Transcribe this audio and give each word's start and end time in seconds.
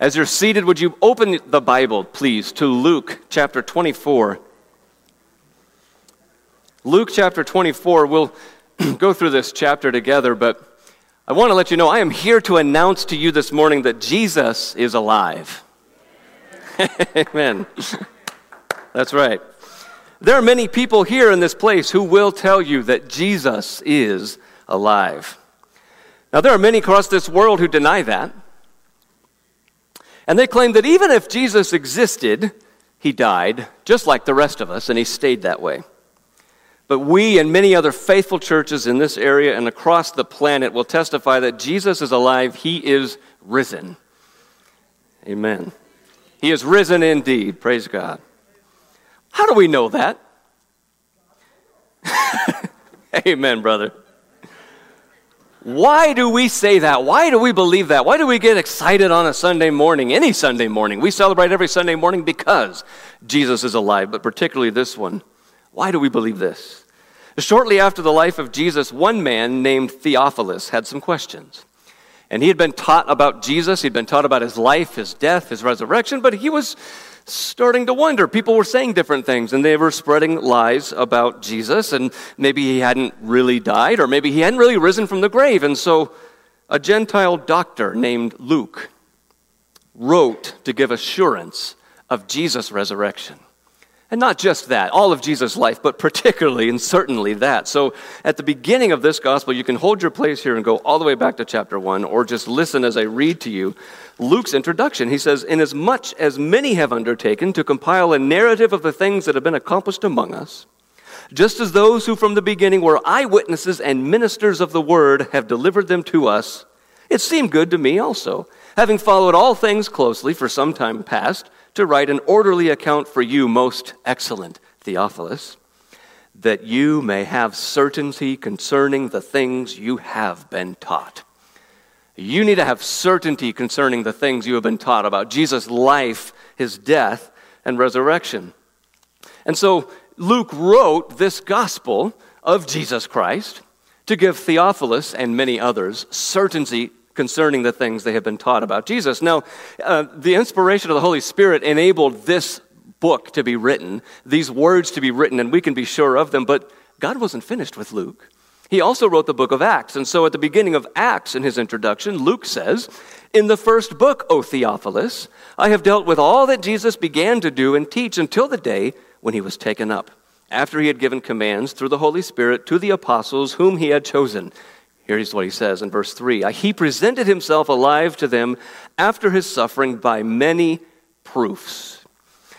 As 0.00 0.14
you're 0.14 0.26
seated, 0.26 0.64
would 0.64 0.78
you 0.78 0.96
open 1.02 1.40
the 1.48 1.60
Bible, 1.60 2.04
please, 2.04 2.52
to 2.52 2.66
Luke 2.66 3.18
chapter 3.30 3.62
24? 3.62 4.38
Luke 6.84 7.10
chapter 7.12 7.42
24, 7.42 8.06
we'll 8.06 8.32
go 8.98 9.12
through 9.12 9.30
this 9.30 9.50
chapter 9.50 9.90
together, 9.90 10.36
but 10.36 10.78
I 11.26 11.32
want 11.32 11.50
to 11.50 11.54
let 11.54 11.72
you 11.72 11.76
know 11.76 11.88
I 11.88 11.98
am 11.98 12.10
here 12.10 12.40
to 12.42 12.58
announce 12.58 13.06
to 13.06 13.16
you 13.16 13.32
this 13.32 13.50
morning 13.50 13.82
that 13.82 14.00
Jesus 14.00 14.76
is 14.76 14.94
alive. 14.94 15.64
Amen. 17.16 17.66
That's 18.92 19.12
right. 19.12 19.42
There 20.20 20.36
are 20.36 20.42
many 20.42 20.68
people 20.68 21.02
here 21.02 21.32
in 21.32 21.40
this 21.40 21.56
place 21.56 21.90
who 21.90 22.04
will 22.04 22.30
tell 22.30 22.62
you 22.62 22.84
that 22.84 23.08
Jesus 23.08 23.82
is 23.82 24.38
alive. 24.68 25.36
Now, 26.32 26.40
there 26.40 26.52
are 26.52 26.58
many 26.58 26.78
across 26.78 27.08
this 27.08 27.28
world 27.28 27.58
who 27.58 27.66
deny 27.66 28.02
that. 28.02 28.32
And 30.28 30.38
they 30.38 30.46
claim 30.46 30.72
that 30.72 30.84
even 30.84 31.10
if 31.10 31.26
Jesus 31.28 31.72
existed, 31.72 32.52
he 32.98 33.12
died, 33.12 33.66
just 33.86 34.06
like 34.06 34.26
the 34.26 34.34
rest 34.34 34.60
of 34.60 34.70
us, 34.70 34.90
and 34.90 34.98
he 34.98 35.04
stayed 35.04 35.40
that 35.42 35.62
way. 35.62 35.82
But 36.86 36.98
we 36.98 37.38
and 37.38 37.50
many 37.50 37.74
other 37.74 37.92
faithful 37.92 38.38
churches 38.38 38.86
in 38.86 38.98
this 38.98 39.16
area 39.16 39.56
and 39.56 39.66
across 39.66 40.10
the 40.10 40.26
planet 40.26 40.74
will 40.74 40.84
testify 40.84 41.40
that 41.40 41.58
Jesus 41.58 42.02
is 42.02 42.12
alive, 42.12 42.56
he 42.56 42.86
is 42.86 43.16
risen. 43.40 43.96
Amen. 45.26 45.72
He 46.42 46.50
is 46.50 46.62
risen 46.62 47.02
indeed. 47.02 47.58
Praise 47.58 47.88
God. 47.88 48.20
How 49.30 49.46
do 49.46 49.54
we 49.54 49.66
know 49.66 49.88
that? 49.88 50.20
Amen, 53.26 53.62
brother. 53.62 53.92
Why 55.62 56.12
do 56.12 56.28
we 56.28 56.48
say 56.48 56.78
that? 56.80 57.04
Why 57.04 57.30
do 57.30 57.38
we 57.38 57.52
believe 57.52 57.88
that? 57.88 58.04
Why 58.04 58.16
do 58.16 58.26
we 58.26 58.38
get 58.38 58.56
excited 58.56 59.10
on 59.10 59.26
a 59.26 59.34
Sunday 59.34 59.70
morning, 59.70 60.12
any 60.12 60.32
Sunday 60.32 60.68
morning? 60.68 61.00
We 61.00 61.10
celebrate 61.10 61.50
every 61.50 61.68
Sunday 61.68 61.96
morning 61.96 62.22
because 62.22 62.84
Jesus 63.26 63.64
is 63.64 63.74
alive, 63.74 64.10
but 64.10 64.22
particularly 64.22 64.70
this 64.70 64.96
one. 64.96 65.22
Why 65.72 65.90
do 65.90 65.98
we 65.98 66.08
believe 66.08 66.38
this? 66.38 66.84
Shortly 67.38 67.80
after 67.80 68.02
the 68.02 68.12
life 68.12 68.38
of 68.38 68.52
Jesus, 68.52 68.92
one 68.92 69.22
man 69.22 69.62
named 69.62 69.90
Theophilus 69.90 70.70
had 70.70 70.86
some 70.86 71.00
questions. 71.00 71.64
And 72.30 72.42
he 72.42 72.48
had 72.48 72.58
been 72.58 72.72
taught 72.72 73.10
about 73.10 73.42
Jesus, 73.42 73.82
he'd 73.82 73.92
been 73.92 74.06
taught 74.06 74.24
about 74.24 74.42
his 74.42 74.58
life, 74.58 74.96
his 74.96 75.14
death, 75.14 75.48
his 75.48 75.64
resurrection, 75.64 76.20
but 76.20 76.34
he 76.34 76.50
was 76.50 76.76
starting 77.28 77.86
to 77.86 77.94
wonder. 77.94 78.26
People 78.28 78.54
were 78.54 78.64
saying 78.64 78.94
different 78.94 79.26
things 79.26 79.52
and 79.52 79.64
they 79.64 79.76
were 79.76 79.90
spreading 79.90 80.40
lies 80.40 80.92
about 80.92 81.42
Jesus, 81.42 81.92
and 81.92 82.12
maybe 82.36 82.62
he 82.62 82.78
hadn't 82.80 83.14
really 83.20 83.60
died, 83.60 84.00
or 84.00 84.06
maybe 84.06 84.32
he 84.32 84.40
hadn't 84.40 84.58
really 84.58 84.78
risen 84.78 85.06
from 85.06 85.20
the 85.20 85.28
grave. 85.28 85.62
And 85.62 85.76
so 85.76 86.12
a 86.68 86.78
Gentile 86.78 87.36
doctor 87.36 87.94
named 87.94 88.34
Luke 88.38 88.90
wrote 89.94 90.54
to 90.64 90.72
give 90.72 90.90
assurance 90.90 91.74
of 92.10 92.26
Jesus' 92.26 92.70
resurrection. 92.70 93.38
And 94.10 94.18
not 94.18 94.38
just 94.38 94.68
that, 94.68 94.90
all 94.90 95.12
of 95.12 95.20
Jesus' 95.20 95.54
life, 95.54 95.82
but 95.82 95.98
particularly 95.98 96.70
and 96.70 96.80
certainly 96.80 97.34
that. 97.34 97.68
So 97.68 97.92
at 98.24 98.38
the 98.38 98.42
beginning 98.42 98.90
of 98.90 99.02
this 99.02 99.20
gospel, 99.20 99.52
you 99.52 99.64
can 99.64 99.76
hold 99.76 100.00
your 100.00 100.10
place 100.10 100.42
here 100.42 100.56
and 100.56 100.64
go 100.64 100.78
all 100.78 100.98
the 100.98 101.04
way 101.04 101.14
back 101.14 101.36
to 101.36 101.44
chapter 101.44 101.78
1, 101.78 102.04
or 102.04 102.24
just 102.24 102.48
listen 102.48 102.84
as 102.84 102.96
I 102.96 103.02
read 103.02 103.38
to 103.42 103.50
you 103.50 103.76
Luke's 104.18 104.54
introduction. 104.54 105.10
He 105.10 105.18
says, 105.18 105.44
Inasmuch 105.44 106.14
as 106.18 106.38
many 106.38 106.74
have 106.74 106.90
undertaken 106.90 107.52
to 107.52 107.62
compile 107.62 108.14
a 108.14 108.18
narrative 108.18 108.72
of 108.72 108.82
the 108.82 108.92
things 108.92 109.26
that 109.26 109.34
have 109.34 109.44
been 109.44 109.54
accomplished 109.54 110.04
among 110.04 110.32
us, 110.34 110.64
just 111.30 111.60
as 111.60 111.72
those 111.72 112.06
who 112.06 112.16
from 112.16 112.34
the 112.34 112.40
beginning 112.40 112.80
were 112.80 113.00
eyewitnesses 113.04 113.78
and 113.78 114.10
ministers 114.10 114.62
of 114.62 114.72
the 114.72 114.80
word 114.80 115.28
have 115.32 115.46
delivered 115.46 115.88
them 115.88 116.02
to 116.04 116.26
us, 116.26 116.64
it 117.10 117.20
seemed 117.20 117.52
good 117.52 117.70
to 117.70 117.78
me 117.78 117.98
also, 117.98 118.48
having 118.76 118.96
followed 118.96 119.34
all 119.34 119.54
things 119.54 119.88
closely 119.88 120.32
for 120.32 120.48
some 120.48 120.72
time 120.72 121.02
past, 121.02 121.50
to 121.78 121.86
write 121.86 122.10
an 122.10 122.20
orderly 122.26 122.68
account 122.68 123.08
for 123.08 123.22
you, 123.22 123.48
most 123.48 123.94
excellent 124.04 124.60
Theophilus, 124.80 125.56
that 126.34 126.62
you 126.62 127.02
may 127.02 127.24
have 127.24 127.56
certainty 127.56 128.36
concerning 128.36 129.08
the 129.08 129.22
things 129.22 129.78
you 129.78 129.96
have 129.96 130.48
been 130.50 130.76
taught 130.76 131.24
you 132.18 132.44
need 132.44 132.56
to 132.56 132.64
have 132.64 132.82
certainty 132.82 133.52
concerning 133.52 134.02
the 134.02 134.12
things 134.12 134.44
you 134.44 134.54
have 134.54 134.62
been 134.64 134.76
taught 134.76 135.06
about 135.06 135.30
Jesus' 135.30 135.70
life, 135.70 136.32
his 136.56 136.76
death, 136.76 137.30
and 137.64 137.78
resurrection. 137.78 138.54
And 139.46 139.56
so 139.56 139.88
Luke 140.16 140.50
wrote 140.52 141.18
this 141.18 141.38
gospel 141.38 142.12
of 142.42 142.66
Jesus 142.66 143.06
Christ 143.06 143.62
to 144.06 144.16
give 144.16 144.36
Theophilus 144.36 145.14
and 145.14 145.36
many 145.36 145.60
others 145.60 146.06
certainty 146.10 146.90
concerning 147.18 147.64
the 147.64 147.72
things 147.72 148.04
they 148.04 148.12
have 148.12 148.22
been 148.22 148.38
taught 148.38 148.62
about 148.62 148.86
Jesus. 148.86 149.20
Now, 149.20 149.42
uh, 149.82 150.04
the 150.14 150.36
inspiration 150.36 150.88
of 150.88 150.94
the 150.94 151.00
Holy 151.00 151.18
Spirit 151.20 151.64
enabled 151.64 152.26
this 152.26 152.60
book 153.00 153.32
to 153.32 153.42
be 153.42 153.56
written, 153.56 154.02
these 154.24 154.52
words 154.52 154.92
to 154.92 155.00
be 155.00 155.10
written, 155.10 155.40
and 155.40 155.50
we 155.50 155.60
can 155.60 155.74
be 155.74 155.84
sure 155.84 156.16
of 156.16 156.30
them, 156.30 156.44
but 156.44 156.70
God 157.00 157.20
wasn't 157.20 157.42
finished 157.42 157.76
with 157.76 157.90
Luke. 157.90 158.28
He 158.70 158.80
also 158.80 159.08
wrote 159.08 159.26
the 159.26 159.34
book 159.34 159.50
of 159.50 159.60
Acts. 159.60 159.96
And 159.96 160.06
so 160.06 160.26
at 160.26 160.30
the 160.30 160.38
beginning 160.38 160.76
of 160.76 160.86
Acts, 160.94 161.34
in 161.34 161.42
his 161.42 161.58
introduction, 161.58 162.18
Luke 162.18 162.46
says, 162.46 162.88
In 163.34 163.48
the 163.48 163.56
first 163.56 163.98
book, 163.98 164.24
O 164.30 164.40
Theophilus, 164.40 165.26
I 165.58 165.70
have 165.70 165.82
dealt 165.82 166.06
with 166.06 166.20
all 166.20 166.46
that 166.46 166.62
Jesus 166.62 166.94
began 166.94 167.40
to 167.40 167.50
do 167.50 167.74
and 167.74 167.90
teach 167.90 168.16
until 168.16 168.46
the 168.46 168.58
day 168.58 168.92
when 169.20 169.34
he 169.34 169.40
was 169.40 169.56
taken 169.56 169.90
up, 169.90 170.12
after 170.52 170.78
he 170.78 170.86
had 170.86 171.00
given 171.00 171.20
commands 171.20 171.72
through 171.72 171.88
the 171.88 171.98
Holy 171.98 172.22
Spirit 172.22 172.64
to 172.66 172.78
the 172.78 172.90
apostles 172.90 173.54
whom 173.54 173.78
he 173.78 173.88
had 173.88 174.04
chosen. 174.04 174.52
Here's 175.08 175.32
what 175.32 175.44
he 175.44 175.50
says 175.50 175.80
in 175.80 175.90
verse 175.90 176.12
3 176.12 176.52
He 176.52 176.74
presented 176.74 177.26
himself 177.26 177.70
alive 177.70 178.16
to 178.18 178.28
them 178.28 178.58
after 178.98 179.30
his 179.30 179.50
suffering 179.50 179.96
by 179.96 180.22
many 180.22 180.80
proofs, 181.24 182.04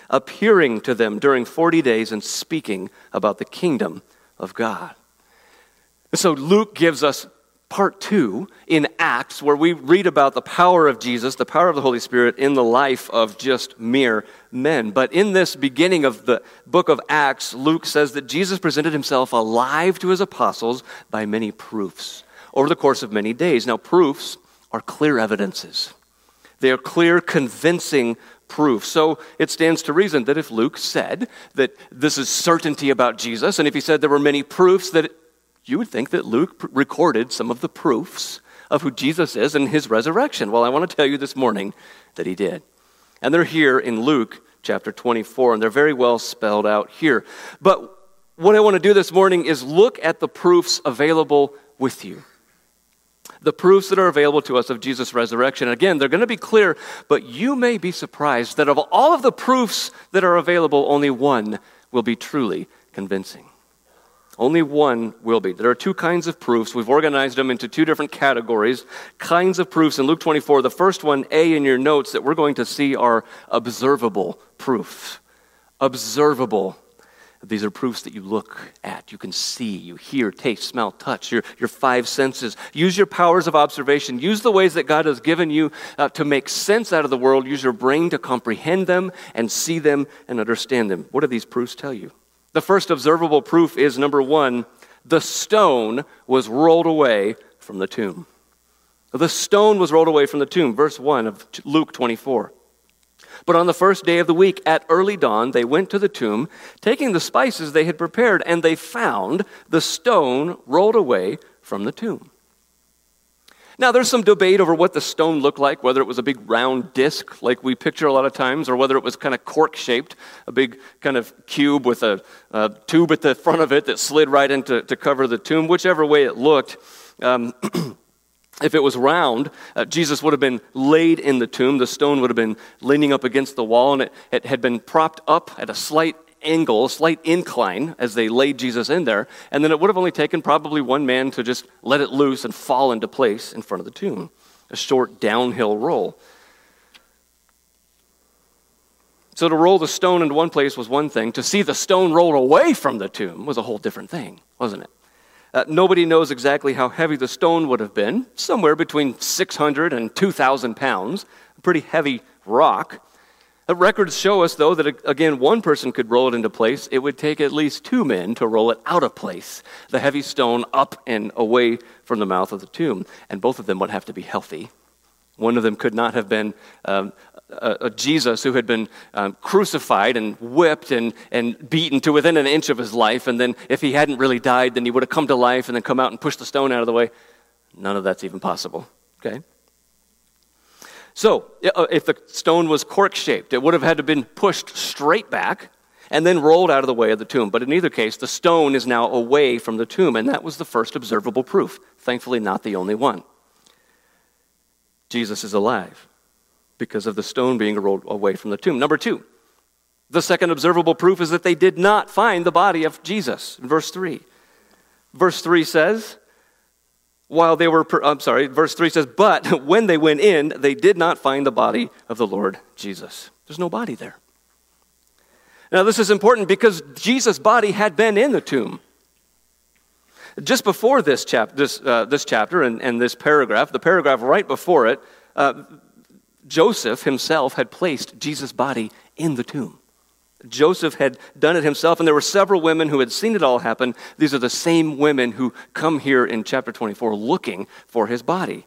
appearing 0.09 0.81
to 0.81 0.95
them 0.95 1.19
during 1.19 1.45
40 1.45 1.83
days 1.83 2.11
and 2.11 2.23
speaking 2.23 2.89
about 3.13 3.37
the 3.37 3.45
kingdom 3.45 4.01
of 4.39 4.55
God. 4.55 4.95
So 6.15 6.31
Luke 6.31 6.73
gives 6.73 7.03
us 7.03 7.27
part 7.69 8.01
two 8.01 8.47
in 8.65 8.87
Acts, 8.97 9.43
where 9.43 9.55
we 9.55 9.73
read 9.73 10.07
about 10.07 10.33
the 10.33 10.41
power 10.41 10.87
of 10.87 10.99
Jesus, 10.99 11.35
the 11.35 11.45
power 11.45 11.69
of 11.69 11.75
the 11.75 11.83
Holy 11.83 11.99
Spirit 11.99 12.39
in 12.39 12.55
the 12.55 12.63
life 12.63 13.11
of 13.11 13.37
just 13.37 13.79
mere 13.79 14.25
men. 14.51 14.89
But 14.89 15.13
in 15.13 15.33
this 15.33 15.55
beginning 15.55 16.03
of 16.03 16.25
the 16.25 16.41
book 16.65 16.89
of 16.89 16.99
Acts, 17.09 17.53
Luke 17.53 17.85
says 17.85 18.13
that 18.13 18.25
Jesus 18.25 18.57
presented 18.57 18.91
himself 18.91 19.33
alive 19.33 19.99
to 19.99 20.07
his 20.07 20.19
apostles 20.19 20.81
by 21.11 21.27
many 21.27 21.51
proofs 21.51 22.23
over 22.59 22.69
the 22.69 22.75
course 22.75 23.01
of 23.03 23.11
many 23.11 23.33
days. 23.33 23.65
Now, 23.65 23.77
proofs 23.77 24.37
are 24.71 24.81
clear 24.81 25.17
evidences, 25.17 25.93
they 26.59 26.71
are 26.71 26.77
clear, 26.77 27.21
convincing 27.21 28.17
proof. 28.47 28.83
So 28.83 29.19
it 29.37 29.49
stands 29.49 29.81
to 29.83 29.93
reason 29.93 30.25
that 30.25 30.37
if 30.37 30.51
Luke 30.51 30.77
said 30.77 31.29
that 31.53 31.71
this 31.91 32.17
is 32.17 32.27
certainty 32.27 32.89
about 32.89 33.17
Jesus, 33.17 33.59
and 33.59 33.67
if 33.67 33.73
he 33.73 33.79
said 33.79 34.01
there 34.01 34.09
were 34.09 34.19
many 34.19 34.43
proofs 34.43 34.89
that 34.89 35.11
you 35.63 35.77
would 35.77 35.87
think 35.87 36.09
that 36.09 36.25
Luke 36.25 36.67
recorded 36.71 37.31
some 37.31 37.51
of 37.51 37.61
the 37.61 37.69
proofs 37.69 38.41
of 38.71 38.81
who 38.81 38.91
Jesus 38.91 39.35
is 39.35 39.55
and 39.55 39.69
his 39.69 39.89
resurrection. 39.89 40.51
Well, 40.51 40.63
I 40.63 40.69
want 40.69 40.89
to 40.89 40.95
tell 40.95 41.05
you 41.05 41.17
this 41.17 41.35
morning 41.35 41.73
that 42.15 42.25
he 42.25 42.35
did. 42.35 42.63
And 43.21 43.33
they're 43.33 43.43
here 43.43 43.79
in 43.79 44.01
Luke 44.01 44.41
chapter 44.63 44.91
24, 44.91 45.53
and 45.53 45.63
they're 45.63 45.69
very 45.69 45.93
well 45.93 46.19
spelled 46.19 46.65
out 46.65 46.89
here. 46.89 47.25
But 47.61 47.95
what 48.35 48.55
I 48.55 48.59
want 48.59 48.75
to 48.75 48.79
do 48.79 48.93
this 48.93 49.11
morning 49.11 49.45
is 49.45 49.63
look 49.63 49.99
at 50.03 50.19
the 50.19 50.27
proofs 50.27 50.81
available 50.85 51.53
with 51.77 52.03
you. 52.03 52.23
The 53.41 53.53
proofs 53.53 53.89
that 53.89 53.99
are 53.99 54.07
available 54.07 54.41
to 54.43 54.57
us 54.57 54.69
of 54.69 54.81
Jesus' 54.81 55.13
resurrection. 55.13 55.69
Again, 55.69 55.97
they're 55.97 56.09
going 56.09 56.19
to 56.21 56.27
be 56.27 56.35
clear, 56.35 56.75
but 57.07 57.23
you 57.23 57.55
may 57.55 57.77
be 57.77 57.91
surprised 57.91 58.57
that 58.57 58.67
of 58.67 58.77
all 58.77 59.13
of 59.13 59.21
the 59.21 59.31
proofs 59.31 59.91
that 60.11 60.23
are 60.23 60.35
available, 60.35 60.85
only 60.89 61.09
one 61.09 61.59
will 61.91 62.03
be 62.03 62.15
truly 62.15 62.67
convincing. 62.91 63.45
Only 64.39 64.61
one 64.61 65.13
will 65.21 65.41
be. 65.41 65.51
There 65.51 65.69
are 65.69 65.75
two 65.75 65.93
kinds 65.93 66.25
of 66.25 66.39
proofs. 66.39 66.73
We've 66.73 66.87
organized 66.87 67.37
them 67.37 67.51
into 67.51 67.67
two 67.67 67.83
different 67.83 68.13
categories. 68.13 68.85
Kinds 69.17 69.59
of 69.59 69.69
proofs 69.69 69.99
in 69.99 70.05
Luke 70.05 70.21
24. 70.21 70.61
The 70.61 70.71
first 70.71 71.03
one, 71.03 71.25
A, 71.29 71.55
in 71.55 71.65
your 71.65 71.77
notes, 71.77 72.13
that 72.13 72.23
we're 72.23 72.35
going 72.35 72.55
to 72.55 72.65
see 72.65 72.95
are 72.95 73.25
observable 73.49 74.39
proofs. 74.57 75.19
Observable. 75.81 76.77
These 77.41 77.63
are 77.63 77.71
proofs 77.71 78.01
that 78.01 78.13
you 78.13 78.21
look 78.21 78.73
at, 78.83 79.13
you 79.13 79.17
can 79.17 79.31
see, 79.31 79.77
you 79.77 79.95
hear, 79.95 80.29
taste, 80.29 80.63
smell, 80.63 80.91
touch, 80.91 81.31
your, 81.31 81.41
your 81.57 81.69
five 81.69 82.05
senses. 82.05 82.57
Use 82.73 82.97
your 82.97 83.05
powers 83.05 83.47
of 83.47 83.55
observation. 83.55 84.19
Use 84.19 84.41
the 84.41 84.51
ways 84.51 84.73
that 84.73 84.83
God 84.83 85.05
has 85.05 85.21
given 85.21 85.49
you 85.49 85.71
uh, 85.97 86.09
to 86.09 86.25
make 86.25 86.49
sense 86.49 86.91
out 86.91 87.05
of 87.05 87.09
the 87.09 87.17
world. 87.17 87.47
Use 87.47 87.63
your 87.63 87.71
brain 87.71 88.09
to 88.09 88.19
comprehend 88.19 88.87
them 88.87 89.13
and 89.33 89.49
see 89.49 89.79
them 89.79 90.05
and 90.27 90.39
understand 90.39 90.91
them. 90.91 91.05
What 91.11 91.21
do 91.21 91.27
these 91.27 91.45
proofs 91.45 91.75
tell 91.75 91.93
you? 91.93 92.11
The 92.51 92.61
first 92.61 92.91
observable 92.91 93.41
proof 93.41 93.77
is 93.77 93.97
number 93.97 94.21
one, 94.21 94.65
the 95.05 95.21
stone 95.21 96.03
was 96.27 96.49
rolled 96.49 96.87
away 96.87 97.35
from 97.57 97.77
the 97.77 97.87
tomb. 97.87 98.27
The 99.11 99.29
stone 99.29 99.79
was 99.79 99.93
rolled 99.93 100.09
away 100.09 100.25
from 100.25 100.39
the 100.39 100.45
tomb. 100.45 100.75
Verse 100.75 100.99
1 100.99 101.25
of 101.25 101.47
Luke 101.63 101.93
24. 101.93 102.53
But 103.45 103.55
on 103.55 103.67
the 103.67 103.73
first 103.73 104.05
day 104.05 104.19
of 104.19 104.27
the 104.27 104.33
week, 104.33 104.61
at 104.65 104.85
early 104.89 105.17
dawn, 105.17 105.51
they 105.51 105.63
went 105.63 105.89
to 105.91 105.99
the 105.99 106.09
tomb, 106.09 106.49
taking 106.81 107.13
the 107.13 107.19
spices 107.19 107.71
they 107.71 107.85
had 107.85 107.97
prepared, 107.97 108.43
and 108.45 108.63
they 108.63 108.75
found 108.75 109.45
the 109.69 109.81
stone 109.81 110.57
rolled 110.65 110.95
away 110.95 111.37
from 111.61 111.83
the 111.83 111.91
tomb. 111.91 112.31
Now, 113.79 113.93
there's 113.93 114.09
some 114.09 114.23
debate 114.23 114.59
over 114.59 114.75
what 114.75 114.91
the 114.91 114.99
stone 114.99 115.39
looked 115.39 115.57
like, 115.57 115.83
whether 115.83 116.01
it 116.01 116.05
was 116.05 116.17
a 116.17 116.23
big 116.23 116.37
round 116.49 116.93
disc 116.93 117.41
like 117.41 117.63
we 117.63 117.75
picture 117.75 118.07
a 118.07 118.13
lot 118.13 118.25
of 118.25 118.33
times, 118.33 118.67
or 118.67 118.75
whether 118.75 118.97
it 118.97 119.03
was 119.05 119.15
kind 119.15 119.33
of 119.33 119.45
cork 119.45 119.77
shaped, 119.77 120.17
a 120.47 120.51
big 120.51 120.77
kind 120.99 121.15
of 121.15 121.33
cube 121.45 121.85
with 121.85 122.03
a, 122.03 122.21
a, 122.51 122.75
tube 122.87 123.09
at 123.13 123.21
the 123.21 123.33
front 123.33 123.61
of 123.61 123.71
it 123.71 123.85
that 123.85 123.97
slid 123.97 124.27
right 124.27 124.51
into 124.51 124.81
to 124.81 124.97
cover 124.97 125.27
the 125.27 125.37
tomb. 125.37 125.69
Whichever 125.69 126.05
way 126.05 126.25
it 126.25 126.35
looked, 126.35 126.75
um, 127.21 127.53
if 128.61 128.75
it 128.75 128.83
was 128.83 128.97
round, 128.97 129.49
uh, 129.75 129.85
Jesus 129.85 130.21
would 130.21 130.33
have 130.33 130.39
been 130.39 130.61
laid 130.73 131.19
in 131.19 131.39
the 131.39 131.47
tomb. 131.47 131.77
The 131.77 131.87
stone 131.87 132.21
would 132.21 132.29
have 132.29 132.35
been 132.35 132.57
leaning 132.81 133.13
up 133.13 133.23
against 133.23 133.55
the 133.55 133.63
wall, 133.63 133.93
and 133.93 134.03
it, 134.03 134.13
it 134.31 134.45
had 134.45 134.61
been 134.61 134.79
propped 134.79 135.21
up 135.27 135.51
at 135.57 135.69
a 135.69 135.75
slight 135.75 136.15
angle, 136.41 136.85
a 136.85 136.89
slight 136.89 137.19
incline 137.23 137.95
as 137.97 138.13
they 138.15 138.29
laid 138.29 138.57
Jesus 138.57 138.89
in 138.89 139.03
there. 139.03 139.27
And 139.51 139.63
then 139.63 139.71
it 139.71 139.79
would 139.79 139.89
have 139.89 139.97
only 139.97 140.11
taken 140.11 140.41
probably 140.41 140.81
one 140.81 141.05
man 141.05 141.31
to 141.31 141.43
just 141.43 141.65
let 141.81 142.01
it 142.01 142.09
loose 142.09 142.45
and 142.45 142.53
fall 142.53 142.91
into 142.91 143.07
place 143.07 143.53
in 143.53 143.61
front 143.61 143.79
of 143.79 143.85
the 143.85 143.91
tomb. 143.91 144.29
A 144.69 144.75
short 144.75 145.19
downhill 145.19 145.77
roll. 145.77 146.17
So 149.35 149.47
to 149.47 149.55
roll 149.55 149.79
the 149.79 149.87
stone 149.87 150.21
into 150.21 150.33
one 150.33 150.49
place 150.49 150.75
was 150.75 150.89
one 150.89 151.09
thing. 151.09 151.31
To 151.31 151.43
see 151.43 151.61
the 151.61 151.73
stone 151.73 152.11
rolled 152.11 152.35
away 152.35 152.73
from 152.73 152.97
the 152.97 153.07
tomb 153.07 153.45
was 153.45 153.57
a 153.57 153.61
whole 153.61 153.77
different 153.77 154.09
thing, 154.09 154.41
wasn't 154.57 154.83
it? 154.83 154.89
Uh, 155.53 155.65
nobody 155.67 156.05
knows 156.05 156.29
exactly 156.31 156.73
how 156.73 156.89
heavy 156.89 157.15
the 157.15 157.27
stone 157.27 157.67
would 157.67 157.79
have 157.79 157.93
been, 157.93 158.25
somewhere 158.35 158.75
between 158.75 159.19
600 159.19 159.93
and 159.93 160.15
2,000 160.15 160.75
pounds, 160.75 161.25
a 161.57 161.61
pretty 161.61 161.79
heavy 161.79 162.21
rock. 162.45 163.05
The 163.65 163.75
records 163.75 164.17
show 164.17 164.43
us, 164.43 164.55
though, 164.55 164.73
that 164.75 165.05
again, 165.05 165.37
one 165.37 165.61
person 165.61 165.91
could 165.91 166.09
roll 166.09 166.27
it 166.27 166.33
into 166.33 166.49
place. 166.49 166.87
It 166.87 166.99
would 166.99 167.17
take 167.17 167.39
at 167.39 167.51
least 167.51 167.83
two 167.83 168.03
men 168.03 168.33
to 168.35 168.47
roll 168.47 168.71
it 168.71 168.79
out 168.85 169.03
of 169.03 169.13
place, 169.13 169.61
the 169.89 169.99
heavy 169.99 170.23
stone 170.23 170.65
up 170.73 171.01
and 171.05 171.31
away 171.35 171.77
from 172.03 172.19
the 172.19 172.25
mouth 172.25 172.51
of 172.51 172.61
the 172.61 172.67
tomb. 172.67 173.05
And 173.29 173.41
both 173.41 173.59
of 173.59 173.67
them 173.67 173.77
would 173.79 173.91
have 173.91 174.05
to 174.05 174.13
be 174.13 174.23
healthy. 174.23 174.69
One 175.35 175.55
of 175.55 175.63
them 175.63 175.75
could 175.75 175.93
not 175.93 176.15
have 176.15 176.27
been 176.27 176.53
um, 176.85 177.13
a, 177.49 177.77
a, 177.81 177.89
Jesus 177.89 178.43
who 178.43 178.53
had 178.53 178.65
been 178.65 178.87
um, 179.13 179.35
crucified 179.41 180.17
and 180.17 180.35
whipped 180.39 180.91
and, 180.91 181.13
and 181.31 181.69
beaten 181.69 181.99
to 182.01 182.11
within 182.11 182.37
an 182.37 182.47
inch 182.47 182.69
of 182.69 182.77
his 182.77 182.93
life. 182.93 183.27
And 183.27 183.39
then, 183.39 183.55
if 183.69 183.81
he 183.81 183.93
hadn't 183.93 184.17
really 184.17 184.39
died, 184.39 184.75
then 184.75 184.85
he 184.85 184.91
would 184.91 185.03
have 185.03 185.09
come 185.09 185.27
to 185.27 185.35
life 185.35 185.67
and 185.67 185.75
then 185.75 185.81
come 185.81 185.99
out 185.99 186.11
and 186.11 186.19
pushed 186.19 186.39
the 186.39 186.45
stone 186.45 186.71
out 186.71 186.81
of 186.81 186.85
the 186.85 186.93
way. 186.93 187.09
None 187.75 187.95
of 187.95 188.03
that's 188.03 188.23
even 188.23 188.39
possible. 188.39 188.87
Okay? 189.19 189.41
So, 191.13 191.51
uh, 191.75 191.87
if 191.91 192.05
the 192.05 192.15
stone 192.27 192.69
was 192.69 192.83
cork 192.83 193.15
shaped, 193.15 193.53
it 193.53 193.61
would 193.61 193.73
have 193.73 193.83
had 193.83 193.97
to 193.97 194.01
have 194.01 194.05
been 194.05 194.23
pushed 194.23 194.75
straight 194.75 195.29
back 195.29 195.71
and 196.11 196.25
then 196.25 196.39
rolled 196.39 196.71
out 196.71 196.79
of 196.79 196.87
the 196.87 196.93
way 196.93 197.11
of 197.11 197.19
the 197.19 197.25
tomb. 197.25 197.49
But 197.49 197.61
in 197.61 197.73
either 197.73 197.89
case, 197.89 198.17
the 198.17 198.27
stone 198.27 198.73
is 198.73 198.87
now 198.87 199.11
away 199.11 199.59
from 199.59 199.77
the 199.77 199.85
tomb, 199.85 200.15
and 200.15 200.27
that 200.29 200.43
was 200.43 200.57
the 200.57 200.65
first 200.65 200.95
observable 200.95 201.43
proof. 201.43 201.79
Thankfully, 201.97 202.39
not 202.39 202.63
the 202.63 202.75
only 202.75 202.95
one. 202.95 203.23
Jesus 205.09 205.43
is 205.43 205.53
alive 205.53 206.08
because 206.79 207.05
of 207.05 207.15
the 207.15 207.21
stone 207.21 207.59
being 207.59 207.75
rolled 207.75 208.03
away 208.07 208.35
from 208.35 208.49
the 208.49 208.57
tomb. 208.57 208.79
Number 208.79 208.97
two, 208.97 209.23
the 210.09 210.23
second 210.23 210.49
observable 210.49 210.95
proof 210.95 211.21
is 211.21 211.29
that 211.29 211.43
they 211.43 211.53
did 211.53 211.77
not 211.77 212.09
find 212.09 212.43
the 212.43 212.51
body 212.51 212.83
of 212.83 213.03
Jesus. 213.03 213.57
Verse 213.61 213.91
3. 213.91 214.21
Verse 215.13 215.41
3 215.41 215.63
says, 215.63 216.17
while 217.27 217.55
they 217.55 217.67
were, 217.67 217.83
per- 217.83 218.01
I'm 218.03 218.19
sorry, 218.19 218.47
verse 218.47 218.73
3 218.73 218.89
says, 218.89 219.05
but 219.05 219.63
when 219.63 219.85
they 219.85 219.97
went 219.97 220.19
in, 220.19 220.53
they 220.57 220.73
did 220.73 220.97
not 220.97 221.19
find 221.19 221.45
the 221.45 221.51
body 221.51 221.89
of 222.07 222.17
the 222.17 222.25
Lord 222.25 222.57
Jesus. 222.75 223.29
There's 223.47 223.59
no 223.59 223.69
body 223.69 223.93
there. 223.93 224.17
Now, 225.71 225.83
this 225.83 225.99
is 225.99 226.09
important 226.09 226.47
because 226.47 226.81
Jesus' 226.95 227.37
body 227.37 227.71
had 227.71 227.95
been 227.95 228.17
in 228.17 228.31
the 228.31 228.41
tomb. 228.41 228.79
Just 230.41 230.63
before 230.63 231.03
this, 231.03 231.25
chap- 231.25 231.55
this, 231.55 231.79
uh, 231.81 232.05
this 232.05 232.25
chapter 232.25 232.63
and, 232.63 232.81
and 232.81 232.99
this 232.99 233.13
paragraph, 233.13 233.71
the 233.71 233.79
paragraph 233.79 234.21
right 234.23 234.47
before 234.47 234.87
it, 234.87 234.99
uh, 235.35 235.63
Joseph 236.49 237.03
himself 237.03 237.53
had 237.53 237.71
placed 237.71 238.19
Jesus' 238.19 238.51
body 238.51 238.91
in 239.15 239.35
the 239.35 239.43
tomb. 239.43 239.79
Joseph 240.47 240.95
had 240.95 241.17
done 241.37 241.57
it 241.57 241.63
himself, 241.63 241.99
and 241.99 242.07
there 242.07 242.13
were 242.13 242.21
several 242.21 242.61
women 242.61 242.89
who 242.89 242.99
had 242.99 243.11
seen 243.11 243.35
it 243.35 243.43
all 243.43 243.59
happen. 243.59 243.93
These 244.17 244.33
are 244.33 244.39
the 244.39 244.49
same 244.49 244.97
women 244.97 245.33
who 245.33 245.53
come 245.73 245.99
here 245.99 246.25
in 246.25 246.43
chapter 246.43 246.71
24 246.71 247.15
looking 247.15 247.67
for 247.87 248.07
his 248.07 248.21
body. 248.21 248.65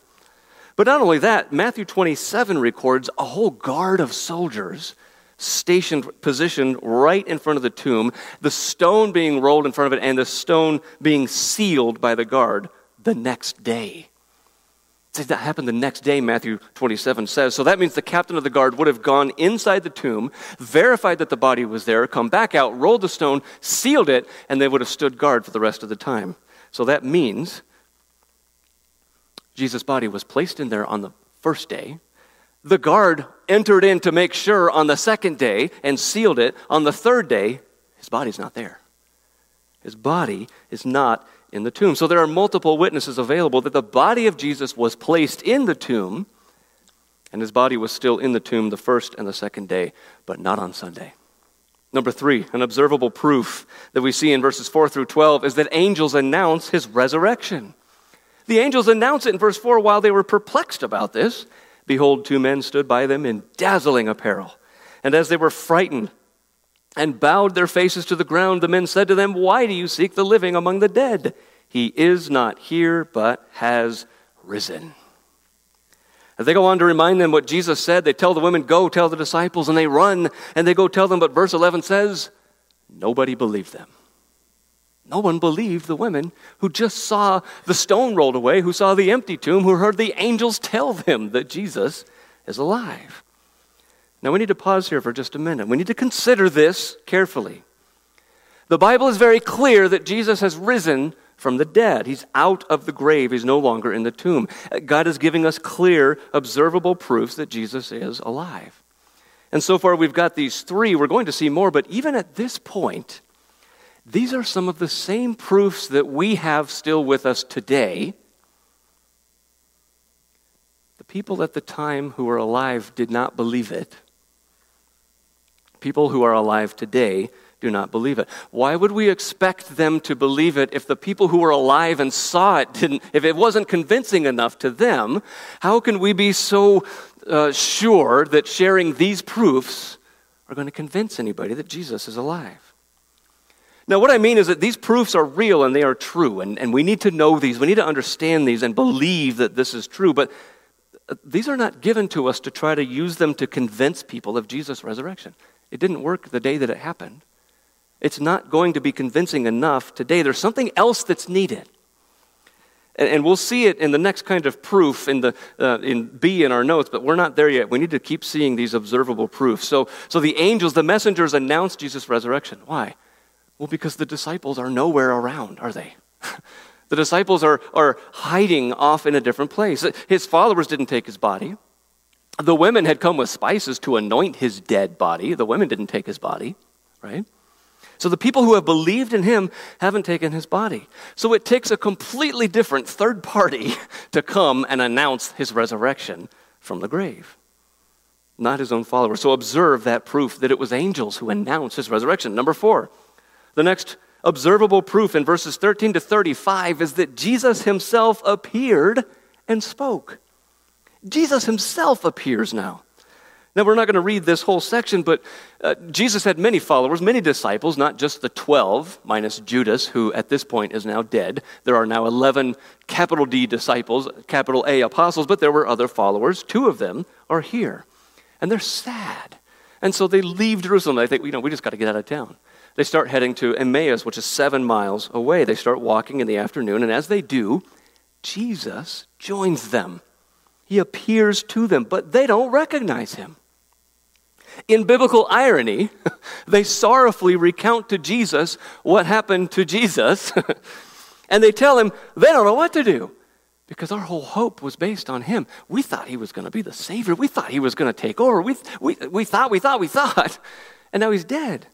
But 0.76 0.86
not 0.86 1.00
only 1.00 1.18
that, 1.18 1.52
Matthew 1.52 1.84
27 1.84 2.58
records 2.58 3.10
a 3.18 3.24
whole 3.24 3.50
guard 3.50 4.00
of 4.00 4.12
soldiers 4.12 4.94
stationed, 5.38 6.08
positioned 6.20 6.78
right 6.82 7.26
in 7.26 7.38
front 7.38 7.56
of 7.56 7.62
the 7.62 7.70
tomb, 7.70 8.12
the 8.40 8.50
stone 8.50 9.12
being 9.12 9.40
rolled 9.40 9.66
in 9.66 9.72
front 9.72 9.92
of 9.92 9.98
it, 9.98 10.04
and 10.04 10.16
the 10.16 10.24
stone 10.24 10.80
being 11.00 11.26
sealed 11.26 12.00
by 12.00 12.14
the 12.14 12.24
guard 12.24 12.68
the 13.02 13.14
next 13.14 13.62
day. 13.62 14.08
That 15.14 15.40
happened 15.40 15.68
the 15.68 15.72
next 15.72 16.00
day, 16.00 16.22
Matthew 16.22 16.58
27 16.74 17.26
says. 17.26 17.54
So 17.54 17.64
that 17.64 17.78
means 17.78 17.94
the 17.94 18.00
captain 18.00 18.36
of 18.36 18.44
the 18.44 18.50
guard 18.50 18.78
would 18.78 18.86
have 18.86 19.02
gone 19.02 19.30
inside 19.36 19.82
the 19.82 19.90
tomb, 19.90 20.32
verified 20.58 21.18
that 21.18 21.28
the 21.28 21.36
body 21.36 21.66
was 21.66 21.84
there, 21.84 22.06
come 22.06 22.30
back 22.30 22.54
out, 22.54 22.78
rolled 22.78 23.02
the 23.02 23.10
stone, 23.10 23.42
sealed 23.60 24.08
it, 24.08 24.26
and 24.48 24.58
they 24.58 24.68
would 24.68 24.80
have 24.80 24.88
stood 24.88 25.18
guard 25.18 25.44
for 25.44 25.50
the 25.50 25.60
rest 25.60 25.82
of 25.82 25.90
the 25.90 25.96
time. 25.96 26.34
So 26.70 26.86
that 26.86 27.04
means 27.04 27.60
Jesus' 29.54 29.82
body 29.82 30.08
was 30.08 30.24
placed 30.24 30.58
in 30.58 30.70
there 30.70 30.86
on 30.86 31.02
the 31.02 31.10
first 31.40 31.68
day. 31.68 31.98
The 32.64 32.78
guard 32.78 33.26
entered 33.48 33.84
in 33.84 34.00
to 34.00 34.12
make 34.12 34.32
sure 34.32 34.70
on 34.70 34.86
the 34.86 34.96
second 34.96 35.36
day 35.36 35.70
and 35.82 36.00
sealed 36.00 36.38
it. 36.38 36.56
On 36.70 36.84
the 36.84 36.92
third 36.92 37.28
day, 37.28 37.60
his 37.96 38.08
body's 38.08 38.38
not 38.38 38.54
there. 38.54 38.80
His 39.82 39.94
body 39.94 40.48
is 40.70 40.86
not 40.86 41.28
in 41.52 41.62
the 41.62 41.70
tomb. 41.70 41.94
So 41.94 42.06
there 42.06 42.18
are 42.18 42.26
multiple 42.26 42.78
witnesses 42.78 43.18
available 43.18 43.60
that 43.60 43.72
the 43.72 43.82
body 43.82 44.26
of 44.26 44.36
Jesus 44.36 44.76
was 44.76 44.96
placed 44.96 45.42
in 45.42 45.66
the 45.66 45.74
tomb, 45.74 46.26
and 47.30 47.40
his 47.40 47.52
body 47.52 47.76
was 47.76 47.92
still 47.92 48.18
in 48.18 48.32
the 48.32 48.40
tomb 48.40 48.70
the 48.70 48.76
first 48.76 49.14
and 49.16 49.28
the 49.28 49.32
second 49.32 49.68
day, 49.68 49.92
but 50.26 50.40
not 50.40 50.58
on 50.58 50.72
Sunday. 50.72 51.12
Number 51.92 52.10
three, 52.10 52.46
an 52.54 52.62
observable 52.62 53.10
proof 53.10 53.66
that 53.92 54.00
we 54.00 54.12
see 54.12 54.32
in 54.32 54.40
verses 54.40 54.66
4 54.66 54.88
through 54.88 55.04
12 55.06 55.44
is 55.44 55.54
that 55.56 55.68
angels 55.72 56.14
announce 56.14 56.70
his 56.70 56.88
resurrection. 56.88 57.74
The 58.46 58.60
angels 58.60 58.88
announce 58.88 59.26
it 59.26 59.34
in 59.34 59.38
verse 59.38 59.58
4 59.58 59.78
while 59.78 60.00
they 60.00 60.10
were 60.10 60.24
perplexed 60.24 60.82
about 60.82 61.12
this. 61.12 61.46
Behold, 61.86 62.24
two 62.24 62.38
men 62.38 62.62
stood 62.62 62.88
by 62.88 63.06
them 63.06 63.26
in 63.26 63.42
dazzling 63.58 64.08
apparel. 64.08 64.54
And 65.04 65.14
as 65.14 65.28
they 65.28 65.36
were 65.36 65.50
frightened, 65.50 66.10
and 66.96 67.18
bowed 67.18 67.54
their 67.54 67.66
faces 67.66 68.04
to 68.06 68.16
the 68.16 68.24
ground, 68.24 68.60
the 68.60 68.68
men 68.68 68.86
said 68.86 69.08
to 69.08 69.14
them, 69.14 69.34
Why 69.34 69.66
do 69.66 69.72
you 69.72 69.88
seek 69.88 70.14
the 70.14 70.24
living 70.24 70.54
among 70.54 70.80
the 70.80 70.88
dead? 70.88 71.34
He 71.68 71.86
is 71.96 72.30
not 72.30 72.58
here, 72.58 73.04
but 73.04 73.48
has 73.54 74.06
risen. 74.42 74.94
As 76.38 76.46
they 76.46 76.54
go 76.54 76.66
on 76.66 76.78
to 76.78 76.84
remind 76.84 77.20
them 77.20 77.32
what 77.32 77.46
Jesus 77.46 77.80
said, 77.80 78.04
they 78.04 78.12
tell 78.12 78.34
the 78.34 78.40
women, 78.40 78.62
Go 78.62 78.88
tell 78.88 79.08
the 79.08 79.16
disciples, 79.16 79.68
and 79.68 79.78
they 79.78 79.86
run 79.86 80.28
and 80.54 80.66
they 80.66 80.74
go 80.74 80.88
tell 80.88 81.08
them. 81.08 81.20
But 81.20 81.32
verse 81.32 81.52
11 81.52 81.82
says, 81.82 82.30
Nobody 82.88 83.34
believed 83.34 83.72
them. 83.72 83.88
No 85.04 85.18
one 85.18 85.38
believed 85.38 85.86
the 85.86 85.96
women 85.96 86.32
who 86.58 86.68
just 86.68 86.98
saw 86.98 87.40
the 87.64 87.74
stone 87.74 88.14
rolled 88.14 88.36
away, 88.36 88.60
who 88.60 88.72
saw 88.72 88.94
the 88.94 89.10
empty 89.10 89.36
tomb, 89.36 89.64
who 89.64 89.76
heard 89.76 89.96
the 89.96 90.14
angels 90.16 90.58
tell 90.58 90.92
them 90.92 91.30
that 91.30 91.48
Jesus 91.48 92.04
is 92.46 92.58
alive. 92.58 93.21
Now, 94.22 94.30
we 94.30 94.38
need 94.38 94.48
to 94.48 94.54
pause 94.54 94.88
here 94.88 95.00
for 95.00 95.12
just 95.12 95.34
a 95.34 95.38
minute. 95.38 95.66
We 95.66 95.76
need 95.76 95.88
to 95.88 95.94
consider 95.94 96.48
this 96.48 96.96
carefully. 97.06 97.64
The 98.68 98.78
Bible 98.78 99.08
is 99.08 99.16
very 99.16 99.40
clear 99.40 99.88
that 99.88 100.06
Jesus 100.06 100.40
has 100.40 100.56
risen 100.56 101.14
from 101.36 101.56
the 101.56 101.64
dead. 101.64 102.06
He's 102.06 102.24
out 102.34 102.62
of 102.70 102.86
the 102.86 102.92
grave, 102.92 103.32
he's 103.32 103.44
no 103.44 103.58
longer 103.58 103.92
in 103.92 104.04
the 104.04 104.12
tomb. 104.12 104.46
God 104.86 105.08
is 105.08 105.18
giving 105.18 105.44
us 105.44 105.58
clear, 105.58 106.20
observable 106.32 106.94
proofs 106.94 107.34
that 107.34 107.48
Jesus 107.48 107.90
is 107.90 108.20
alive. 108.20 108.80
And 109.50 109.62
so 109.62 109.76
far, 109.76 109.96
we've 109.96 110.12
got 110.12 110.36
these 110.36 110.62
three. 110.62 110.94
We're 110.94 111.08
going 111.08 111.26
to 111.26 111.32
see 111.32 111.48
more, 111.48 111.70
but 111.70 111.86
even 111.88 112.14
at 112.14 112.36
this 112.36 112.58
point, 112.58 113.20
these 114.06 114.32
are 114.32 114.44
some 114.44 114.68
of 114.68 114.78
the 114.78 114.88
same 114.88 115.34
proofs 115.34 115.88
that 115.88 116.06
we 116.06 116.36
have 116.36 116.70
still 116.70 117.04
with 117.04 117.26
us 117.26 117.42
today 117.42 118.14
the 121.02 121.06
people 121.06 121.42
at 121.42 121.52
the 121.52 121.60
time 121.60 122.12
who 122.12 122.26
were 122.26 122.36
alive 122.36 122.92
did 122.94 123.10
not 123.10 123.34
believe 123.34 123.72
it. 123.72 123.96
People 125.82 126.08
who 126.10 126.22
are 126.22 126.32
alive 126.32 126.74
today 126.76 127.28
do 127.60 127.70
not 127.70 127.90
believe 127.90 128.18
it. 128.18 128.28
Why 128.50 128.76
would 128.76 128.92
we 128.92 129.10
expect 129.10 129.76
them 129.76 130.00
to 130.00 130.16
believe 130.16 130.56
it 130.56 130.70
if 130.72 130.86
the 130.86 130.96
people 130.96 131.28
who 131.28 131.38
were 131.38 131.50
alive 131.50 132.00
and 132.00 132.12
saw 132.12 132.58
it 132.58 132.72
didn't, 132.72 133.02
if 133.12 133.24
it 133.24 133.36
wasn't 133.36 133.68
convincing 133.68 134.24
enough 134.24 134.58
to 134.60 134.70
them? 134.70 135.22
How 135.60 135.80
can 135.80 135.98
we 135.98 136.12
be 136.12 136.32
so 136.32 136.86
uh, 137.26 137.52
sure 137.52 138.24
that 138.26 138.46
sharing 138.46 138.94
these 138.94 139.22
proofs 139.22 139.98
are 140.48 140.54
going 140.54 140.68
to 140.68 140.72
convince 140.72 141.18
anybody 141.18 141.52
that 141.54 141.68
Jesus 141.68 142.08
is 142.08 142.16
alive? 142.16 142.74
Now, 143.88 143.98
what 143.98 144.12
I 144.12 144.18
mean 144.18 144.38
is 144.38 144.46
that 144.46 144.60
these 144.60 144.76
proofs 144.76 145.16
are 145.16 145.24
real 145.24 145.64
and 145.64 145.74
they 145.74 145.82
are 145.82 145.96
true, 145.96 146.40
and, 146.40 146.58
and 146.58 146.72
we 146.72 146.84
need 146.84 147.00
to 147.00 147.10
know 147.10 147.40
these. 147.40 147.58
We 147.58 147.66
need 147.66 147.74
to 147.76 147.84
understand 147.84 148.46
these 148.46 148.62
and 148.62 148.74
believe 148.74 149.38
that 149.38 149.56
this 149.56 149.74
is 149.74 149.88
true, 149.88 150.14
but 150.14 150.30
uh, 151.08 151.16
these 151.24 151.48
are 151.48 151.56
not 151.56 151.80
given 151.80 152.06
to 152.08 152.28
us 152.28 152.38
to 152.40 152.50
try 152.52 152.76
to 152.76 152.84
use 152.84 153.16
them 153.16 153.34
to 153.34 153.46
convince 153.48 154.04
people 154.04 154.38
of 154.38 154.46
Jesus' 154.46 154.84
resurrection. 154.84 155.34
It 155.72 155.80
didn't 155.80 156.02
work 156.02 156.28
the 156.28 156.38
day 156.38 156.58
that 156.58 156.68
it 156.68 156.76
happened. 156.76 157.22
It's 157.98 158.20
not 158.20 158.50
going 158.50 158.74
to 158.74 158.80
be 158.80 158.92
convincing 158.92 159.46
enough 159.46 159.94
today. 159.94 160.20
There's 160.20 160.38
something 160.38 160.70
else 160.76 161.02
that's 161.02 161.30
needed. 161.30 161.66
And, 162.96 163.08
and 163.08 163.24
we'll 163.24 163.36
see 163.36 163.64
it 163.64 163.78
in 163.78 163.90
the 163.90 163.98
next 163.98 164.22
kind 164.22 164.44
of 164.44 164.62
proof 164.62 165.08
in, 165.08 165.22
the, 165.22 165.34
uh, 165.58 165.78
in 165.78 166.08
B 166.08 166.44
in 166.44 166.52
our 166.52 166.62
notes, 166.62 166.90
but 166.92 167.02
we're 167.02 167.16
not 167.16 167.36
there 167.36 167.48
yet. 167.48 167.70
We 167.70 167.78
need 167.78 167.90
to 167.92 167.98
keep 167.98 168.22
seeing 168.22 168.54
these 168.54 168.74
observable 168.74 169.28
proofs. 169.28 169.66
So, 169.66 169.88
so 170.08 170.20
the 170.20 170.36
angels, 170.36 170.74
the 170.74 170.82
messengers, 170.82 171.32
announced 171.32 171.78
Jesus' 171.78 172.06
resurrection. 172.06 172.60
Why? 172.66 172.94
Well, 173.56 173.66
because 173.66 173.96
the 173.96 174.04
disciples 174.04 174.58
are 174.58 174.68
nowhere 174.68 175.12
around, 175.12 175.58
are 175.58 175.72
they? 175.72 175.94
the 176.90 176.96
disciples 176.96 177.42
are, 177.42 177.62
are 177.72 177.96
hiding 178.12 178.74
off 178.74 179.06
in 179.06 179.14
a 179.14 179.22
different 179.22 179.50
place. 179.50 179.86
His 180.06 180.26
followers 180.26 180.66
didn't 180.66 180.86
take 180.86 181.06
his 181.06 181.16
body. 181.16 181.56
The 182.38 182.54
women 182.54 182.84
had 182.84 183.00
come 183.00 183.16
with 183.16 183.28
spices 183.28 183.78
to 183.80 183.96
anoint 183.96 184.36
his 184.36 184.60
dead 184.60 184.96
body. 184.96 185.34
The 185.34 185.44
women 185.44 185.68
didn't 185.68 185.88
take 185.88 186.06
his 186.06 186.18
body, 186.18 186.54
right? 187.02 187.26
So 187.98 188.08
the 188.08 188.16
people 188.16 188.42
who 188.42 188.54
have 188.54 188.64
believed 188.64 189.12
in 189.12 189.22
him 189.22 189.50
haven't 189.78 190.04
taken 190.04 190.32
his 190.32 190.46
body. 190.46 190.88
So 191.14 191.34
it 191.34 191.44
takes 191.44 191.70
a 191.70 191.76
completely 191.76 192.48
different 192.48 192.88
third 192.88 193.22
party 193.22 193.74
to 194.12 194.22
come 194.22 194.66
and 194.68 194.80
announce 194.80 195.32
his 195.32 195.52
resurrection 195.52 196.28
from 196.58 196.80
the 196.80 196.88
grave, 196.88 197.36
not 198.38 198.60
his 198.60 198.72
own 198.72 198.84
followers. 198.84 199.20
So 199.20 199.32
observe 199.32 199.84
that 199.84 200.04
proof 200.04 200.40
that 200.40 200.50
it 200.50 200.58
was 200.58 200.72
angels 200.72 201.18
who 201.18 201.30
announced 201.30 201.76
his 201.76 201.90
resurrection. 201.90 202.34
Number 202.34 202.54
four, 202.54 202.90
the 203.54 203.62
next 203.62 203.96
observable 204.24 204.82
proof 204.82 205.14
in 205.14 205.24
verses 205.24 205.56
13 205.56 205.92
to 205.92 206.00
35 206.00 206.80
is 206.80 206.94
that 206.94 207.16
Jesus 207.16 207.62
himself 207.62 208.22
appeared 208.24 209.04
and 209.46 209.62
spoke. 209.62 210.18
Jesus 211.08 211.44
himself 211.44 212.04
appears 212.04 212.54
now. 212.54 212.82
Now, 213.54 213.64
we're 213.64 213.74
not 213.74 213.86
going 213.86 213.94
to 213.94 214.00
read 214.00 214.24
this 214.24 214.40
whole 214.40 214.60
section, 214.60 215.02
but 215.02 215.22
uh, 215.62 215.74
Jesus 215.90 216.24
had 216.24 216.38
many 216.38 216.58
followers, 216.58 217.02
many 217.02 217.20
disciples, 217.20 217.76
not 217.76 217.98
just 217.98 218.22
the 218.22 218.30
12, 218.30 219.00
minus 219.04 219.40
Judas, 219.40 219.88
who 219.88 220.10
at 220.14 220.30
this 220.30 220.42
point 220.42 220.72
is 220.72 220.86
now 220.86 221.02
dead. 221.02 221.42
There 221.64 221.76
are 221.76 221.84
now 221.84 222.06
11 222.06 222.56
capital 222.86 223.26
D 223.26 223.46
disciples, 223.46 224.08
capital 224.26 224.64
A 224.66 224.80
apostles, 224.80 225.26
but 225.26 225.40
there 225.40 225.52
were 225.52 225.66
other 225.66 225.86
followers. 225.86 226.42
Two 226.42 226.66
of 226.66 226.78
them 226.78 227.04
are 227.28 227.42
here. 227.42 227.84
And 228.40 228.50
they're 228.50 228.58
sad. 228.58 229.36
And 229.82 229.94
so 229.94 230.06
they 230.06 230.22
leave 230.22 230.62
Jerusalem. 230.62 230.96
They 230.96 231.06
think, 231.06 231.22
you 231.22 231.32
know, 231.32 231.40
we 231.40 231.50
just 231.50 231.62
got 231.62 231.70
to 231.70 231.76
get 231.76 231.88
out 231.88 231.96
of 231.96 232.06
town. 232.06 232.36
They 232.76 232.84
start 232.84 233.08
heading 233.08 233.34
to 233.34 233.54
Emmaus, 233.54 234.06
which 234.06 234.16
is 234.16 234.24
seven 234.24 234.64
miles 234.64 235.10
away. 235.12 235.44
They 235.44 235.56
start 235.56 235.78
walking 235.78 236.20
in 236.20 236.26
the 236.26 236.38
afternoon, 236.38 236.82
and 236.82 236.90
as 236.90 237.08
they 237.08 237.20
do, 237.20 237.62
Jesus 238.22 239.06
joins 239.18 239.70
them. 239.70 240.00
He 240.72 240.78
appears 240.78 241.42
to 241.48 241.66
them, 241.66 241.84
but 241.84 242.12
they 242.12 242.26
don't 242.26 242.50
recognize 242.50 243.16
him. 243.16 243.36
In 244.68 244.84
biblical 244.84 245.26
irony, 245.28 245.90
they 246.48 246.64
sorrowfully 246.64 247.36
recount 247.36 247.90
to 247.90 247.98
Jesus 247.98 248.54
what 248.82 249.04
happened 249.04 249.50
to 249.50 249.66
Jesus, 249.66 250.32
and 251.28 251.42
they 251.42 251.52
tell 251.52 251.78
him 251.78 251.92
they 252.16 252.28
don't 252.28 252.46
know 252.46 252.54
what 252.54 252.72
to 252.72 252.82
do 252.82 253.10
because 253.66 253.92
our 253.92 254.00
whole 254.00 254.22
hope 254.22 254.62
was 254.62 254.74
based 254.76 255.10
on 255.10 255.20
him. 255.20 255.46
We 255.68 255.82
thought 255.82 256.08
he 256.08 256.16
was 256.16 256.32
going 256.32 256.46
to 256.46 256.50
be 256.50 256.62
the 256.62 256.72
Savior, 256.72 257.14
we 257.14 257.28
thought 257.28 257.50
he 257.50 257.60
was 257.60 257.74
going 257.74 257.92
to 257.92 258.00
take 258.00 258.18
over. 258.18 258.40
We, 258.40 258.56
we, 258.80 258.94
we 259.10 259.26
thought, 259.26 259.50
we 259.50 259.58
thought, 259.58 259.78
we 259.78 259.88
thought, 259.88 260.38
and 260.94 261.02
now 261.02 261.10
he's 261.10 261.24
dead. 261.24 261.66